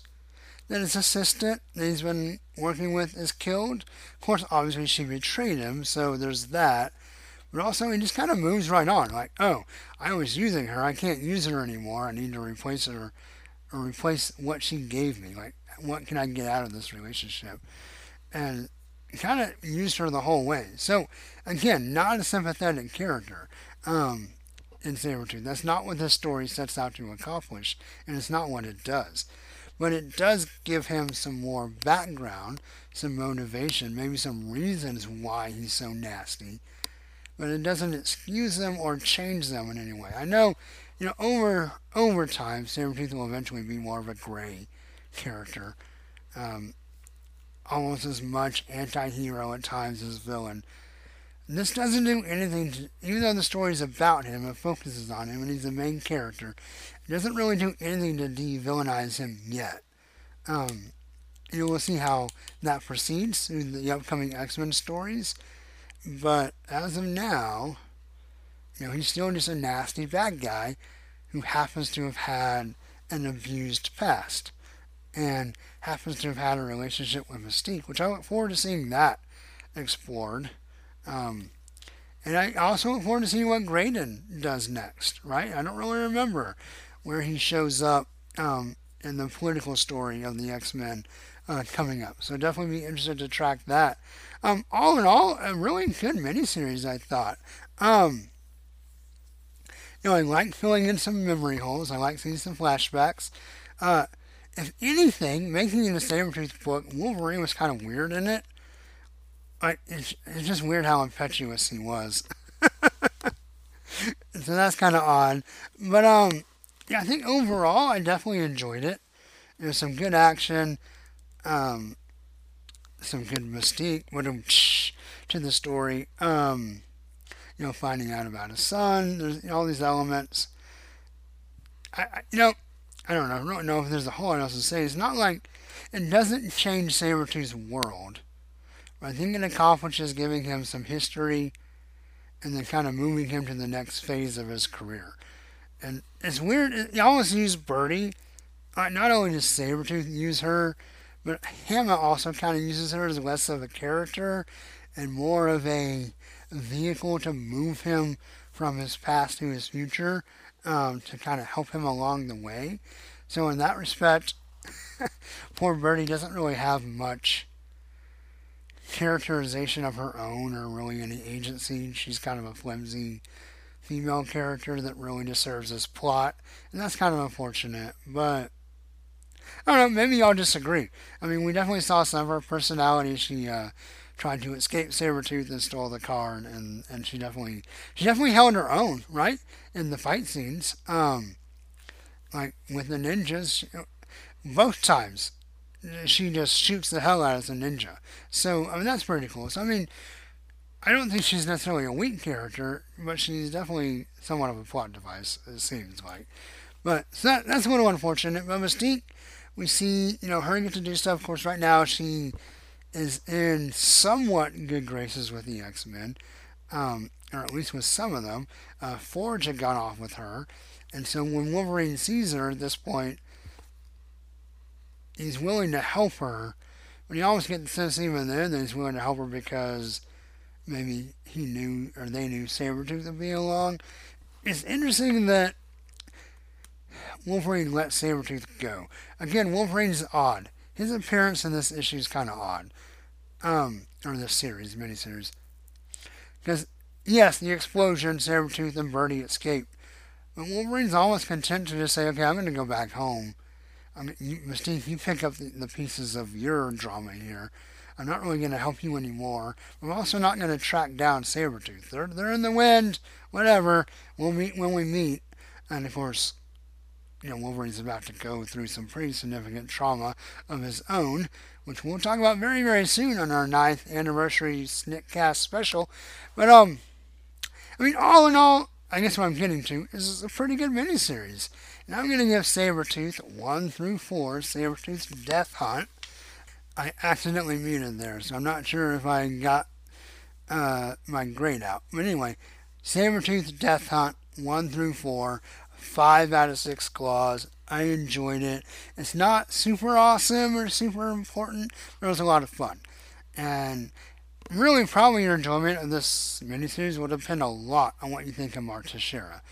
that 0.68 0.80
his 0.80 0.96
assistant 0.96 1.60
that 1.74 1.84
he's 1.84 2.02
been 2.02 2.38
working 2.56 2.92
with 2.92 3.16
is 3.16 3.32
killed. 3.32 3.84
Of 4.14 4.20
course, 4.20 4.44
obviously 4.50 4.86
she 4.86 5.04
betrayed 5.04 5.58
him, 5.58 5.84
so 5.84 6.16
there's 6.16 6.46
that. 6.46 6.92
But 7.52 7.60
also, 7.62 7.90
he 7.90 7.98
just 7.98 8.14
kind 8.14 8.30
of 8.30 8.38
moves 8.38 8.70
right 8.70 8.88
on. 8.88 9.10
Like, 9.10 9.32
oh, 9.38 9.64
I 10.00 10.14
was 10.14 10.38
using 10.38 10.68
her. 10.68 10.82
I 10.82 10.94
can't 10.94 11.20
use 11.20 11.44
her 11.44 11.62
anymore. 11.62 12.08
I 12.08 12.12
need 12.12 12.32
to 12.32 12.40
replace 12.40 12.86
her 12.86 13.12
or 13.72 13.80
replace 13.80 14.32
what 14.38 14.62
she 14.62 14.78
gave 14.78 15.20
me. 15.20 15.34
Like, 15.34 15.54
what 15.78 16.06
can 16.06 16.16
I 16.16 16.26
get 16.26 16.46
out 16.46 16.64
of 16.64 16.72
this 16.72 16.94
relationship? 16.94 17.60
And 18.32 18.70
kind 19.18 19.40
of 19.40 19.52
used 19.62 19.98
her 19.98 20.08
the 20.08 20.22
whole 20.22 20.46
way. 20.46 20.68
So, 20.76 21.08
again, 21.44 21.92
not 21.92 22.20
a 22.20 22.24
sympathetic 22.24 22.94
character 22.94 23.50
um, 23.84 24.28
in 24.84 24.94
Sabretooth. 24.94 25.44
That's 25.44 25.64
not 25.64 25.84
what 25.84 25.98
this 25.98 26.14
story 26.14 26.46
sets 26.46 26.78
out 26.78 26.94
to 26.94 27.12
accomplish, 27.12 27.78
and 28.06 28.16
it's 28.16 28.30
not 28.30 28.50
what 28.50 28.64
it 28.64 28.84
does. 28.84 29.26
But 29.78 29.92
it 29.92 30.16
does 30.16 30.46
give 30.64 30.86
him 30.86 31.12
some 31.12 31.40
more 31.40 31.68
background, 31.68 32.60
some 32.92 33.16
motivation, 33.16 33.96
maybe 33.96 34.16
some 34.16 34.50
reasons 34.50 35.08
why 35.08 35.50
he's 35.50 35.72
so 35.72 35.92
nasty. 35.92 36.60
But 37.38 37.48
it 37.48 37.62
doesn't 37.62 37.94
excuse 37.94 38.58
them 38.58 38.78
or 38.78 38.98
change 38.98 39.48
them 39.48 39.70
in 39.70 39.78
any 39.78 39.92
way. 39.92 40.10
I 40.16 40.24
know 40.24 40.54
you 41.02 41.08
know, 41.08 41.14
over 41.18 41.72
over 41.96 42.28
time, 42.28 42.66
Sabretooth 42.66 43.12
will 43.12 43.26
eventually 43.26 43.62
be 43.62 43.76
more 43.76 43.98
of 43.98 44.08
a 44.08 44.14
gray 44.14 44.68
character. 45.12 45.74
Um, 46.36 46.74
almost 47.68 48.04
as 48.04 48.22
much 48.22 48.64
anti-hero 48.68 49.52
at 49.52 49.64
times 49.64 50.00
as 50.00 50.18
villain. 50.18 50.62
This 51.54 51.74
doesn't 51.74 52.04
do 52.04 52.24
anything 52.24 52.72
to, 52.72 52.88
even 53.02 53.20
though 53.20 53.34
the 53.34 53.42
story 53.42 53.72
is 53.72 53.82
about 53.82 54.24
him, 54.24 54.48
it 54.48 54.56
focuses 54.56 55.10
on 55.10 55.28
him, 55.28 55.42
and 55.42 55.50
he's 55.50 55.64
the 55.64 55.70
main 55.70 56.00
character. 56.00 56.56
It 57.06 57.12
doesn't 57.12 57.34
really 57.34 57.56
do 57.56 57.74
anything 57.78 58.16
to 58.16 58.28
de-villainize 58.28 59.18
him 59.18 59.38
yet. 59.46 59.82
Um, 60.48 60.92
you 61.52 61.68
we'll 61.68 61.78
see 61.78 61.96
how 61.96 62.28
that 62.62 62.82
proceeds 62.82 63.50
in 63.50 63.72
the 63.72 63.92
upcoming 63.92 64.34
X-Men 64.34 64.72
stories. 64.72 65.34
But 66.06 66.54
as 66.70 66.96
of 66.96 67.04
now, 67.04 67.76
you 68.78 68.86
know, 68.86 68.92
he's 68.94 69.08
still 69.08 69.30
just 69.30 69.48
a 69.48 69.54
nasty 69.54 70.06
bad 70.06 70.40
guy 70.40 70.76
who 71.32 71.42
happens 71.42 71.90
to 71.92 72.04
have 72.04 72.16
had 72.16 72.74
an 73.10 73.26
abused 73.26 73.94
past 73.98 74.52
and 75.14 75.54
happens 75.80 76.18
to 76.20 76.28
have 76.28 76.38
had 76.38 76.56
a 76.56 76.62
relationship 76.62 77.28
with 77.28 77.44
Mystique, 77.44 77.88
which 77.88 78.00
I 78.00 78.06
look 78.06 78.24
forward 78.24 78.52
to 78.52 78.56
seeing 78.56 78.88
that 78.88 79.20
explored. 79.76 80.48
Um, 81.06 81.50
and 82.24 82.36
I 82.36 82.52
also 82.52 82.92
look 82.92 83.02
forward 83.02 83.22
to 83.22 83.26
seeing 83.26 83.48
what 83.48 83.66
Graydon 83.66 84.38
does 84.40 84.68
next, 84.68 85.24
right? 85.24 85.52
I 85.52 85.62
don't 85.62 85.76
really 85.76 85.98
remember 85.98 86.56
where 87.02 87.22
he 87.22 87.36
shows 87.36 87.82
up 87.82 88.06
um, 88.38 88.76
in 89.02 89.16
the 89.16 89.28
political 89.28 89.74
story 89.76 90.22
of 90.22 90.38
the 90.38 90.50
X 90.50 90.72
Men 90.72 91.04
uh, 91.48 91.64
coming 91.72 92.02
up. 92.02 92.16
So 92.20 92.36
definitely 92.36 92.78
be 92.78 92.84
interested 92.84 93.18
to 93.18 93.28
track 93.28 93.64
that. 93.66 93.98
Um, 94.42 94.64
all 94.70 94.98
in 94.98 95.04
all, 95.04 95.38
a 95.40 95.54
really 95.54 95.86
good 95.86 96.16
miniseries, 96.16 96.84
I 96.84 96.98
thought. 96.98 97.38
Um, 97.78 98.30
you 100.02 100.10
know, 100.10 100.16
I 100.16 100.22
like 100.22 100.54
filling 100.54 100.86
in 100.86 100.98
some 100.98 101.26
memory 101.26 101.58
holes. 101.58 101.90
I 101.90 101.96
like 101.96 102.18
seeing 102.18 102.36
some 102.36 102.56
flashbacks. 102.56 103.30
Uh, 103.80 104.06
if 104.56 104.72
anything, 104.80 105.50
making 105.52 105.82
the 105.84 105.90
a 105.90 105.94
Sabretooth 105.94 106.62
book, 106.62 106.84
Wolverine 106.92 107.40
was 107.40 107.54
kind 107.54 107.74
of 107.74 107.86
weird 107.86 108.12
in 108.12 108.26
it. 108.26 108.44
It's, 109.62 110.14
it's 110.26 110.46
just 110.46 110.62
weird 110.62 110.84
how 110.84 111.02
impetuous 111.02 111.68
he 111.68 111.78
was. 111.78 112.24
so 114.34 114.54
that's 114.54 114.76
kind 114.76 114.96
of 114.96 115.02
odd. 115.02 115.42
But, 115.80 116.04
um, 116.04 116.44
yeah, 116.88 117.00
I 117.00 117.04
think 117.04 117.24
overall, 117.26 117.88
I 117.88 118.00
definitely 118.00 118.40
enjoyed 118.40 118.84
it. 118.84 119.00
There's 119.58 119.76
some 119.76 119.94
good 119.94 120.14
action, 120.14 120.78
um, 121.44 121.96
some 123.00 123.24
good 123.24 123.44
mystique, 123.44 124.04
what 124.10 124.24
to 125.28 125.38
the 125.38 125.52
story. 125.52 126.08
Um, 126.20 126.82
you 127.62 127.66
know, 127.66 127.72
finding 127.72 128.10
out 128.10 128.26
about 128.26 128.50
his 128.50 128.60
son. 128.60 129.18
There's 129.18 129.48
all 129.48 129.64
these 129.64 129.82
elements. 129.82 130.48
I, 131.96 132.02
I, 132.02 132.20
you 132.30 132.38
know, 132.38 132.54
I 133.08 133.14
don't 133.14 133.28
know. 133.28 133.34
I 133.36 133.54
don't 133.54 133.66
know 133.66 133.80
if 133.80 133.90
there's 133.90 134.06
a 134.06 134.12
whole 134.12 134.28
lot 134.28 134.40
else 134.40 134.54
to 134.54 134.60
say. 134.60 134.82
It's 134.82 134.96
not 134.96 135.16
like 135.16 135.48
it 135.92 136.10
doesn't 136.10 136.50
change 136.52 136.94
Sabretooth's 136.94 137.54
world. 137.54 138.20
But 139.02 139.08
I 139.08 139.12
think 139.14 139.34
it 139.34 139.42
accomplishes 139.42 140.12
giving 140.12 140.44
him 140.44 140.64
some 140.64 140.84
history 140.84 141.52
and 142.40 142.54
then 142.54 142.64
kind 142.64 142.86
of 142.86 142.94
moving 142.94 143.30
him 143.30 143.44
to 143.46 143.54
the 143.54 143.66
next 143.66 144.04
phase 144.04 144.38
of 144.38 144.46
his 144.46 144.68
career. 144.68 145.14
And 145.82 146.02
it's 146.20 146.40
weird. 146.40 146.94
You 146.94 147.02
always 147.02 147.34
use 147.34 147.56
Birdie. 147.56 148.12
Uh, 148.76 148.90
not 148.90 149.10
only 149.10 149.32
does 149.32 149.44
Sabretooth 149.44 150.08
use 150.08 150.40
her, 150.40 150.76
but 151.24 151.44
Hama 151.68 151.96
also 151.96 152.32
kind 152.32 152.56
of 152.56 152.62
uses 152.62 152.92
her 152.92 153.04
as 153.06 153.18
less 153.18 153.48
of 153.48 153.60
a 153.60 153.66
character 153.66 154.46
and 154.94 155.12
more 155.12 155.48
of 155.48 155.66
a 155.66 156.12
vehicle 156.52 157.18
to 157.18 157.32
move 157.32 157.80
him 157.80 158.18
from 158.52 158.78
his 158.78 158.96
past 158.96 159.38
to 159.38 159.46
his 159.46 159.66
future 159.66 160.22
um, 160.64 161.00
to 161.00 161.18
kind 161.18 161.40
of 161.40 161.48
help 161.48 161.70
him 161.70 161.82
along 161.82 162.28
the 162.28 162.36
way. 162.36 162.78
So, 163.26 163.48
in 163.48 163.58
that 163.58 163.76
respect, 163.76 164.34
poor 165.56 165.74
Birdie 165.74 166.06
doesn't 166.06 166.34
really 166.34 166.54
have 166.54 166.84
much 166.84 167.48
characterization 168.92 169.84
of 169.84 169.96
her 169.96 170.16
own 170.18 170.54
or 170.54 170.68
really 170.68 171.02
any 171.02 171.22
agency. 171.22 171.92
She's 171.92 172.18
kind 172.18 172.38
of 172.38 172.44
a 172.44 172.54
flimsy 172.54 173.22
female 173.80 174.24
character 174.24 174.80
that 174.80 174.96
really 174.96 175.24
just 175.24 175.40
serves 175.40 175.72
as 175.72 175.86
plot, 175.86 176.36
and 176.70 176.80
that's 176.80 176.96
kind 176.96 177.14
of 177.14 177.20
unfortunate. 177.20 177.94
But 178.06 178.50
I 179.66 179.76
don't 179.76 179.92
know, 179.92 180.00
maybe 180.00 180.16
y'all 180.16 180.34
disagree. 180.34 180.90
I 181.20 181.26
mean, 181.26 181.44
we 181.44 181.52
definitely 181.52 181.80
saw 181.80 182.04
some 182.04 182.22
of 182.22 182.28
her 182.28 182.40
personality. 182.40 183.16
She 183.16 183.48
uh, 183.48 183.70
tried 184.16 184.42
to 184.42 184.54
escape 184.54 184.90
Sabretooth 184.90 185.50
and 185.50 185.62
stole 185.62 185.88
the 185.88 185.98
car, 185.98 186.34
and, 186.34 186.46
and, 186.46 186.84
and 186.88 187.06
she 187.06 187.18
definitely 187.18 187.64
she 187.94 188.04
definitely 188.04 188.32
held 188.32 188.54
her 188.54 188.70
own, 188.70 189.04
right, 189.08 189.38
in 189.74 189.90
the 189.90 189.98
fight 189.98 190.26
scenes. 190.26 190.76
Um, 190.86 191.36
like 192.32 192.54
with 192.70 192.88
the 192.88 192.96
ninjas, 192.96 193.64
both 194.44 194.80
times 194.80 195.32
she 196.04 196.30
just 196.30 196.56
shoots 196.56 196.90
the 196.90 197.00
hell 197.00 197.22
out 197.22 197.36
of 197.36 197.46
the 197.46 197.54
ninja. 197.54 197.98
So 198.30 198.68
I 198.68 198.76
mean 198.76 198.84
that's 198.84 199.04
pretty 199.04 199.28
cool. 199.28 199.50
So 199.50 199.60
I 199.60 199.64
mean, 199.64 199.88
I 200.82 200.92
don't 200.92 201.10
think 201.10 201.22
she's 201.22 201.46
necessarily 201.46 201.84
a 201.84 201.92
weak 201.92 202.22
character, 202.22 202.84
but 202.98 203.20
she's 203.20 203.50
definitely 203.50 204.06
somewhat 204.20 204.50
of 204.50 204.58
a 204.58 204.64
plot 204.64 204.92
device. 204.92 205.38
It 205.46 205.60
seems 205.60 206.02
like. 206.02 206.26
But 206.82 207.06
so 207.12 207.28
that, 207.28 207.46
that's 207.46 207.66
a 207.66 207.70
little 207.70 207.88
unfortunate. 207.88 208.46
But 208.46 208.60
Mystique, 208.60 209.02
we 209.56 209.66
see 209.66 210.18
you 210.20 210.28
know 210.28 210.40
her 210.40 210.58
get 210.60 210.74
to 210.74 210.80
do 210.80 210.94
stuff. 210.94 211.20
Of 211.20 211.26
course, 211.26 211.44
right 211.44 211.60
now 211.60 211.84
she 211.84 212.32
is 212.92 213.20
in 213.26 213.72
somewhat 213.72 214.66
good 214.66 214.86
graces 214.86 215.32
with 215.32 215.44
the 215.44 215.60
X 215.60 215.86
Men, 215.86 216.16
um, 216.70 217.10
or 217.32 217.40
at 217.40 217.52
least 217.52 217.72
with 217.72 217.84
some 217.84 218.14
of 218.14 218.22
them. 218.22 218.48
Uh, 218.80 218.96
Forge 218.96 219.46
had 219.46 219.58
gone 219.58 219.76
off 219.76 219.98
with 219.98 220.14
her, 220.14 220.46
and 220.92 221.06
so 221.06 221.22
when 221.22 221.52
Wolverine 221.52 221.96
sees 221.96 222.32
her 222.32 222.50
at 222.50 222.58
this 222.58 222.76
point, 222.76 223.18
he's 225.16 225.40
willing 225.40 225.72
to 225.72 225.80
help 225.80 226.14
her. 226.14 226.54
But 227.08 227.16
he 227.16 227.22
always 227.22 227.46
gets 227.46 227.64
the 227.64 227.68
sense 227.68 228.00
even 228.00 228.28
then 228.28 228.50
that 228.52 228.60
he's 228.60 228.74
willing 228.74 228.94
to 228.94 229.00
help 229.00 229.18
her 229.18 229.26
because 229.26 230.00
maybe 230.66 231.08
he 231.24 231.44
knew 231.44 231.92
or 231.96 232.06
they 232.06 232.28
knew 232.28 232.44
Sabretooth 232.44 233.04
would 233.04 233.18
be 233.18 233.32
along. 233.32 233.80
It's 234.44 234.64
interesting 234.64 235.26
that 235.26 235.54
Wolverine 237.26 237.72
let 237.72 237.88
Sabretooth 237.88 238.46
go. 238.58 238.86
Again, 239.20 239.52
Wolverine's 239.52 240.04
odd 240.12 240.48
his 240.74 240.90
appearance 240.90 241.44
in 241.44 241.52
this 241.52 241.70
issue 241.72 241.98
is 241.98 242.08
kind 242.08 242.30
of 242.30 242.38
odd. 242.38 242.72
Um, 243.42 243.82
or 244.04 244.16
this 244.16 244.32
series, 244.32 244.74
miniseries. 244.74 245.32
Because, 246.42 246.66
yes, 247.04 247.38
the 247.38 247.50
explosion, 247.50 248.18
Sabretooth 248.18 248.76
and 248.76 248.92
Birdie 248.92 249.20
escape. 249.20 249.66
But 250.34 250.48
Wolverine's 250.48 250.94
almost 250.94 251.26
content 251.26 251.68
to 251.68 251.76
just 251.76 251.94
say, 251.94 252.06
okay, 252.08 252.24
I'm 252.24 252.34
going 252.34 252.46
to 252.46 252.52
go 252.52 252.64
back 252.64 252.92
home. 252.92 253.34
I 253.94 254.02
mean, 254.02 254.16
you, 254.18 254.38
Mystique, 254.38 254.86
you 254.86 254.96
pick 254.96 255.22
up 255.22 255.34
the, 255.34 255.50
the 255.50 255.68
pieces 255.68 256.16
of 256.16 256.36
your 256.36 256.70
drama 256.70 257.12
here. 257.12 257.50
I'm 257.98 258.06
not 258.06 258.22
really 258.22 258.38
going 258.38 258.52
to 258.52 258.58
help 258.58 258.82
you 258.82 258.96
anymore. 258.96 259.54
I'm 259.82 259.92
also 259.92 260.18
not 260.18 260.38
going 260.38 260.50
to 260.50 260.62
track 260.62 260.96
down 260.96 261.24
Sabretooth. 261.24 261.90
They're, 261.90 262.06
they're 262.06 262.32
in 262.32 262.42
the 262.42 262.50
wind, 262.50 262.98
whatever. 263.30 263.86
We'll 264.16 264.32
meet 264.32 264.56
when 264.56 264.72
we 264.72 264.84
meet. 264.84 265.22
And 265.68 265.84
of 265.84 265.94
course, 265.94 266.34
you 267.22 267.30
know, 267.30 267.36
Wolverine's 267.36 267.78
about 267.78 268.04
to 268.06 268.12
go 268.12 268.44
through 268.44 268.66
some 268.66 268.86
pretty 268.86 269.12
significant 269.12 269.68
trauma 269.68 270.16
of 270.48 270.62
his 270.62 270.82
own, 270.88 271.28
which 271.64 271.84
we'll 271.84 271.98
talk 271.98 272.18
about 272.18 272.38
very, 272.38 272.62
very 272.62 272.86
soon 272.86 273.18
on 273.18 273.30
our 273.30 273.46
ninth 273.46 273.90
anniversary 273.92 274.62
Sniktcast 274.62 275.36
special. 275.36 275.88
But, 276.34 276.48
um, 276.48 276.78
I 277.78 277.82
mean, 277.84 277.94
all 277.96 278.26
in 278.26 278.34
all, 278.34 278.70
I 278.90 279.00
guess 279.00 279.16
what 279.16 279.24
I'm 279.24 279.34
getting 279.34 279.62
to 279.64 279.86
is 279.92 280.22
a 280.22 280.28
pretty 280.28 280.56
good 280.56 280.70
miniseries. 280.70 281.48
And 281.92 282.00
I'm 282.00 282.06
going 282.06 282.20
to 282.20 282.24
give 282.24 282.44
Sabretooth 282.44 283.22
1 283.34 283.68
through 283.68 283.98
4, 283.98 284.38
Sabretooth's 284.38 285.04
Death 285.08 285.52
Hunt. 285.56 285.90
I 286.74 286.92
accidentally 287.02 287.58
muted 287.58 287.98
there, 287.98 288.18
so 288.20 288.34
I'm 288.34 288.42
not 288.42 288.66
sure 288.66 288.94
if 288.94 289.04
I 289.04 289.28
got 289.28 289.66
uh, 290.48 290.94
my 291.06 291.26
grade 291.26 291.62
out. 291.62 291.82
But 291.92 292.06
anyway, 292.06 292.38
Sabretooth 292.82 293.58
Death 293.58 293.88
Hunt 293.88 294.16
1 294.38 294.70
through 294.70 294.94
4, 294.94 295.42
5 295.74 296.32
out 296.32 296.48
of 296.48 296.58
6 296.58 296.88
claws. 296.88 297.46
I 297.68 297.82
enjoyed 297.82 298.42
it. 298.42 298.64
It's 298.96 299.14
not 299.14 299.52
super 299.52 299.98
awesome 299.98 300.56
or 300.56 300.70
super 300.70 301.10
important, 301.10 301.74
but 302.00 302.06
it 302.06 302.08
was 302.08 302.20
a 302.20 302.24
lot 302.24 302.42
of 302.42 302.48
fun. 302.48 302.80
And 303.36 303.92
really, 304.50 304.86
probably 304.86 305.24
your 305.24 305.34
enjoyment 305.34 305.78
of 305.78 305.90
this 305.90 306.42
miniseries 306.42 306.96
will 306.96 307.08
depend 307.08 307.42
a 307.42 307.48
lot 307.48 307.96
on 308.00 308.10
what 308.10 308.24
you 308.24 308.32
think 308.32 308.56
of 308.56 308.66
Art 308.70 308.86
Texeira. 308.86 309.42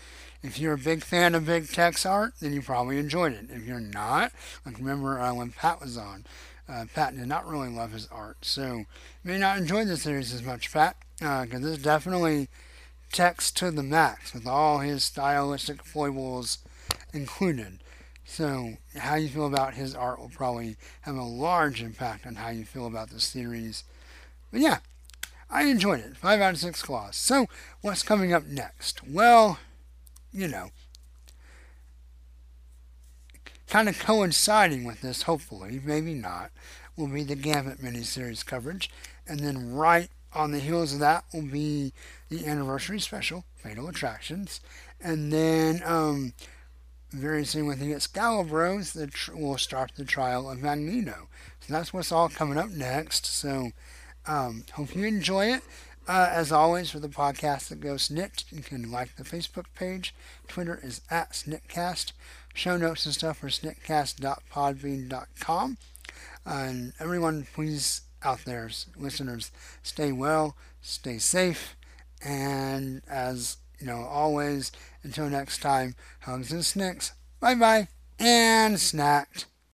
If 0.43 0.59
you're 0.59 0.73
a 0.73 0.77
big 0.77 1.03
fan 1.03 1.35
of 1.35 1.45
big 1.45 1.69
Tex 1.69 2.05
art, 2.05 2.33
then 2.39 2.53
you 2.53 2.61
probably 2.61 2.97
enjoyed 2.97 3.33
it. 3.33 3.45
If 3.49 3.65
you're 3.65 3.79
not, 3.79 4.31
like 4.65 4.77
remember 4.77 5.19
uh, 5.19 5.33
when 5.33 5.51
Pat 5.51 5.79
was 5.79 5.97
on, 5.97 6.25
uh, 6.67 6.85
Pat 6.93 7.15
did 7.15 7.27
not 7.27 7.47
really 7.47 7.69
love 7.69 7.91
his 7.91 8.07
art, 8.11 8.37
so 8.41 8.77
you 8.77 8.85
may 9.23 9.37
not 9.37 9.57
enjoy 9.57 9.85
the 9.85 9.97
series 9.97 10.33
as 10.33 10.41
much, 10.41 10.71
Pat, 10.71 10.95
because 11.19 11.53
uh, 11.53 11.59
this 11.59 11.77
definitely 11.77 12.47
Tex 13.11 13.51
to 13.51 13.71
the 13.71 13.83
max 13.83 14.33
with 14.33 14.47
all 14.47 14.79
his 14.79 15.03
stylistic 15.03 15.83
foibles 15.83 16.59
included. 17.13 17.79
So, 18.23 18.77
how 18.95 19.15
you 19.15 19.27
feel 19.27 19.47
about 19.47 19.73
his 19.73 19.93
art 19.93 20.19
will 20.19 20.29
probably 20.29 20.77
have 21.01 21.17
a 21.17 21.23
large 21.23 21.83
impact 21.83 22.25
on 22.25 22.35
how 22.35 22.49
you 22.49 22.63
feel 22.63 22.87
about 22.87 23.09
the 23.09 23.19
series. 23.19 23.83
But 24.49 24.61
yeah, 24.61 24.77
I 25.49 25.63
enjoyed 25.63 25.99
it. 25.99 26.15
Five 26.15 26.39
out 26.39 26.53
of 26.53 26.59
six 26.59 26.81
claws. 26.81 27.17
So, 27.17 27.47
what's 27.81 28.03
coming 28.03 28.31
up 28.31 28.45
next? 28.45 29.05
Well, 29.05 29.59
you 30.31 30.47
know, 30.47 30.69
kind 33.67 33.87
of 33.87 33.99
coinciding 33.99 34.83
with 34.83 35.01
this, 35.01 35.23
hopefully, 35.23 35.79
maybe 35.83 36.13
not, 36.13 36.51
will 36.97 37.07
be 37.07 37.23
the 37.23 37.35
Gambit 37.35 37.79
miniseries 37.79 38.45
coverage. 38.45 38.89
And 39.27 39.39
then 39.39 39.73
right 39.73 40.09
on 40.33 40.51
the 40.51 40.59
heels 40.59 40.93
of 40.93 40.99
that 40.99 41.23
will 41.33 41.43
be 41.43 41.93
the 42.29 42.45
anniversary 42.45 42.99
special, 42.99 43.45
Fatal 43.55 43.87
Attractions. 43.87 44.61
And 44.99 45.31
then 45.31 45.81
um, 45.85 46.33
very 47.11 47.45
soon 47.45 47.65
with 47.65 47.79
the 47.79 47.93
Excalibros, 47.93 48.93
the 48.93 49.07
tr- 49.07 49.35
we'll 49.35 49.57
start 49.57 49.93
the 49.95 50.05
trial 50.05 50.49
of 50.49 50.61
Magneto. 50.61 51.27
So 51.61 51.73
that's 51.73 51.93
what's 51.93 52.11
all 52.11 52.29
coming 52.29 52.57
up 52.57 52.69
next. 52.69 53.25
So 53.25 53.71
um, 54.25 54.65
hope 54.73 54.95
you 54.95 55.05
enjoy 55.05 55.47
it. 55.47 55.61
Uh, 56.07 56.29
as 56.31 56.51
always, 56.51 56.89
for 56.89 56.99
the 56.99 57.07
podcast 57.07 57.69
that 57.69 57.79
goes 57.79 58.09
Snikt, 58.09 58.51
you 58.51 58.61
can 58.61 58.91
like 58.91 59.15
the 59.15 59.23
Facebook 59.23 59.65
page. 59.75 60.13
Twitter 60.47 60.79
is 60.83 61.01
at 61.09 61.31
Sniktcast. 61.33 62.11
Show 62.53 62.75
notes 62.77 63.05
and 63.05 63.13
stuff 63.13 63.43
are 63.43 63.47
sniktcast.podbean.com. 63.47 65.77
And 66.45 66.93
everyone, 66.99 67.47
please, 67.53 68.01
out 68.23 68.43
there, 68.45 68.69
listeners, 68.97 69.51
stay 69.83 70.11
well, 70.11 70.55
stay 70.81 71.17
safe, 71.17 71.75
and 72.23 73.01
as 73.07 73.57
you 73.79 73.87
know, 73.87 74.01
always, 74.03 74.71
until 75.03 75.29
next 75.29 75.61
time, 75.61 75.95
hugs 76.21 76.51
and 76.51 76.65
snicks. 76.65 77.13
Bye 77.39 77.55
bye, 77.55 77.87
and 78.19 78.75
snacked. 78.75 79.45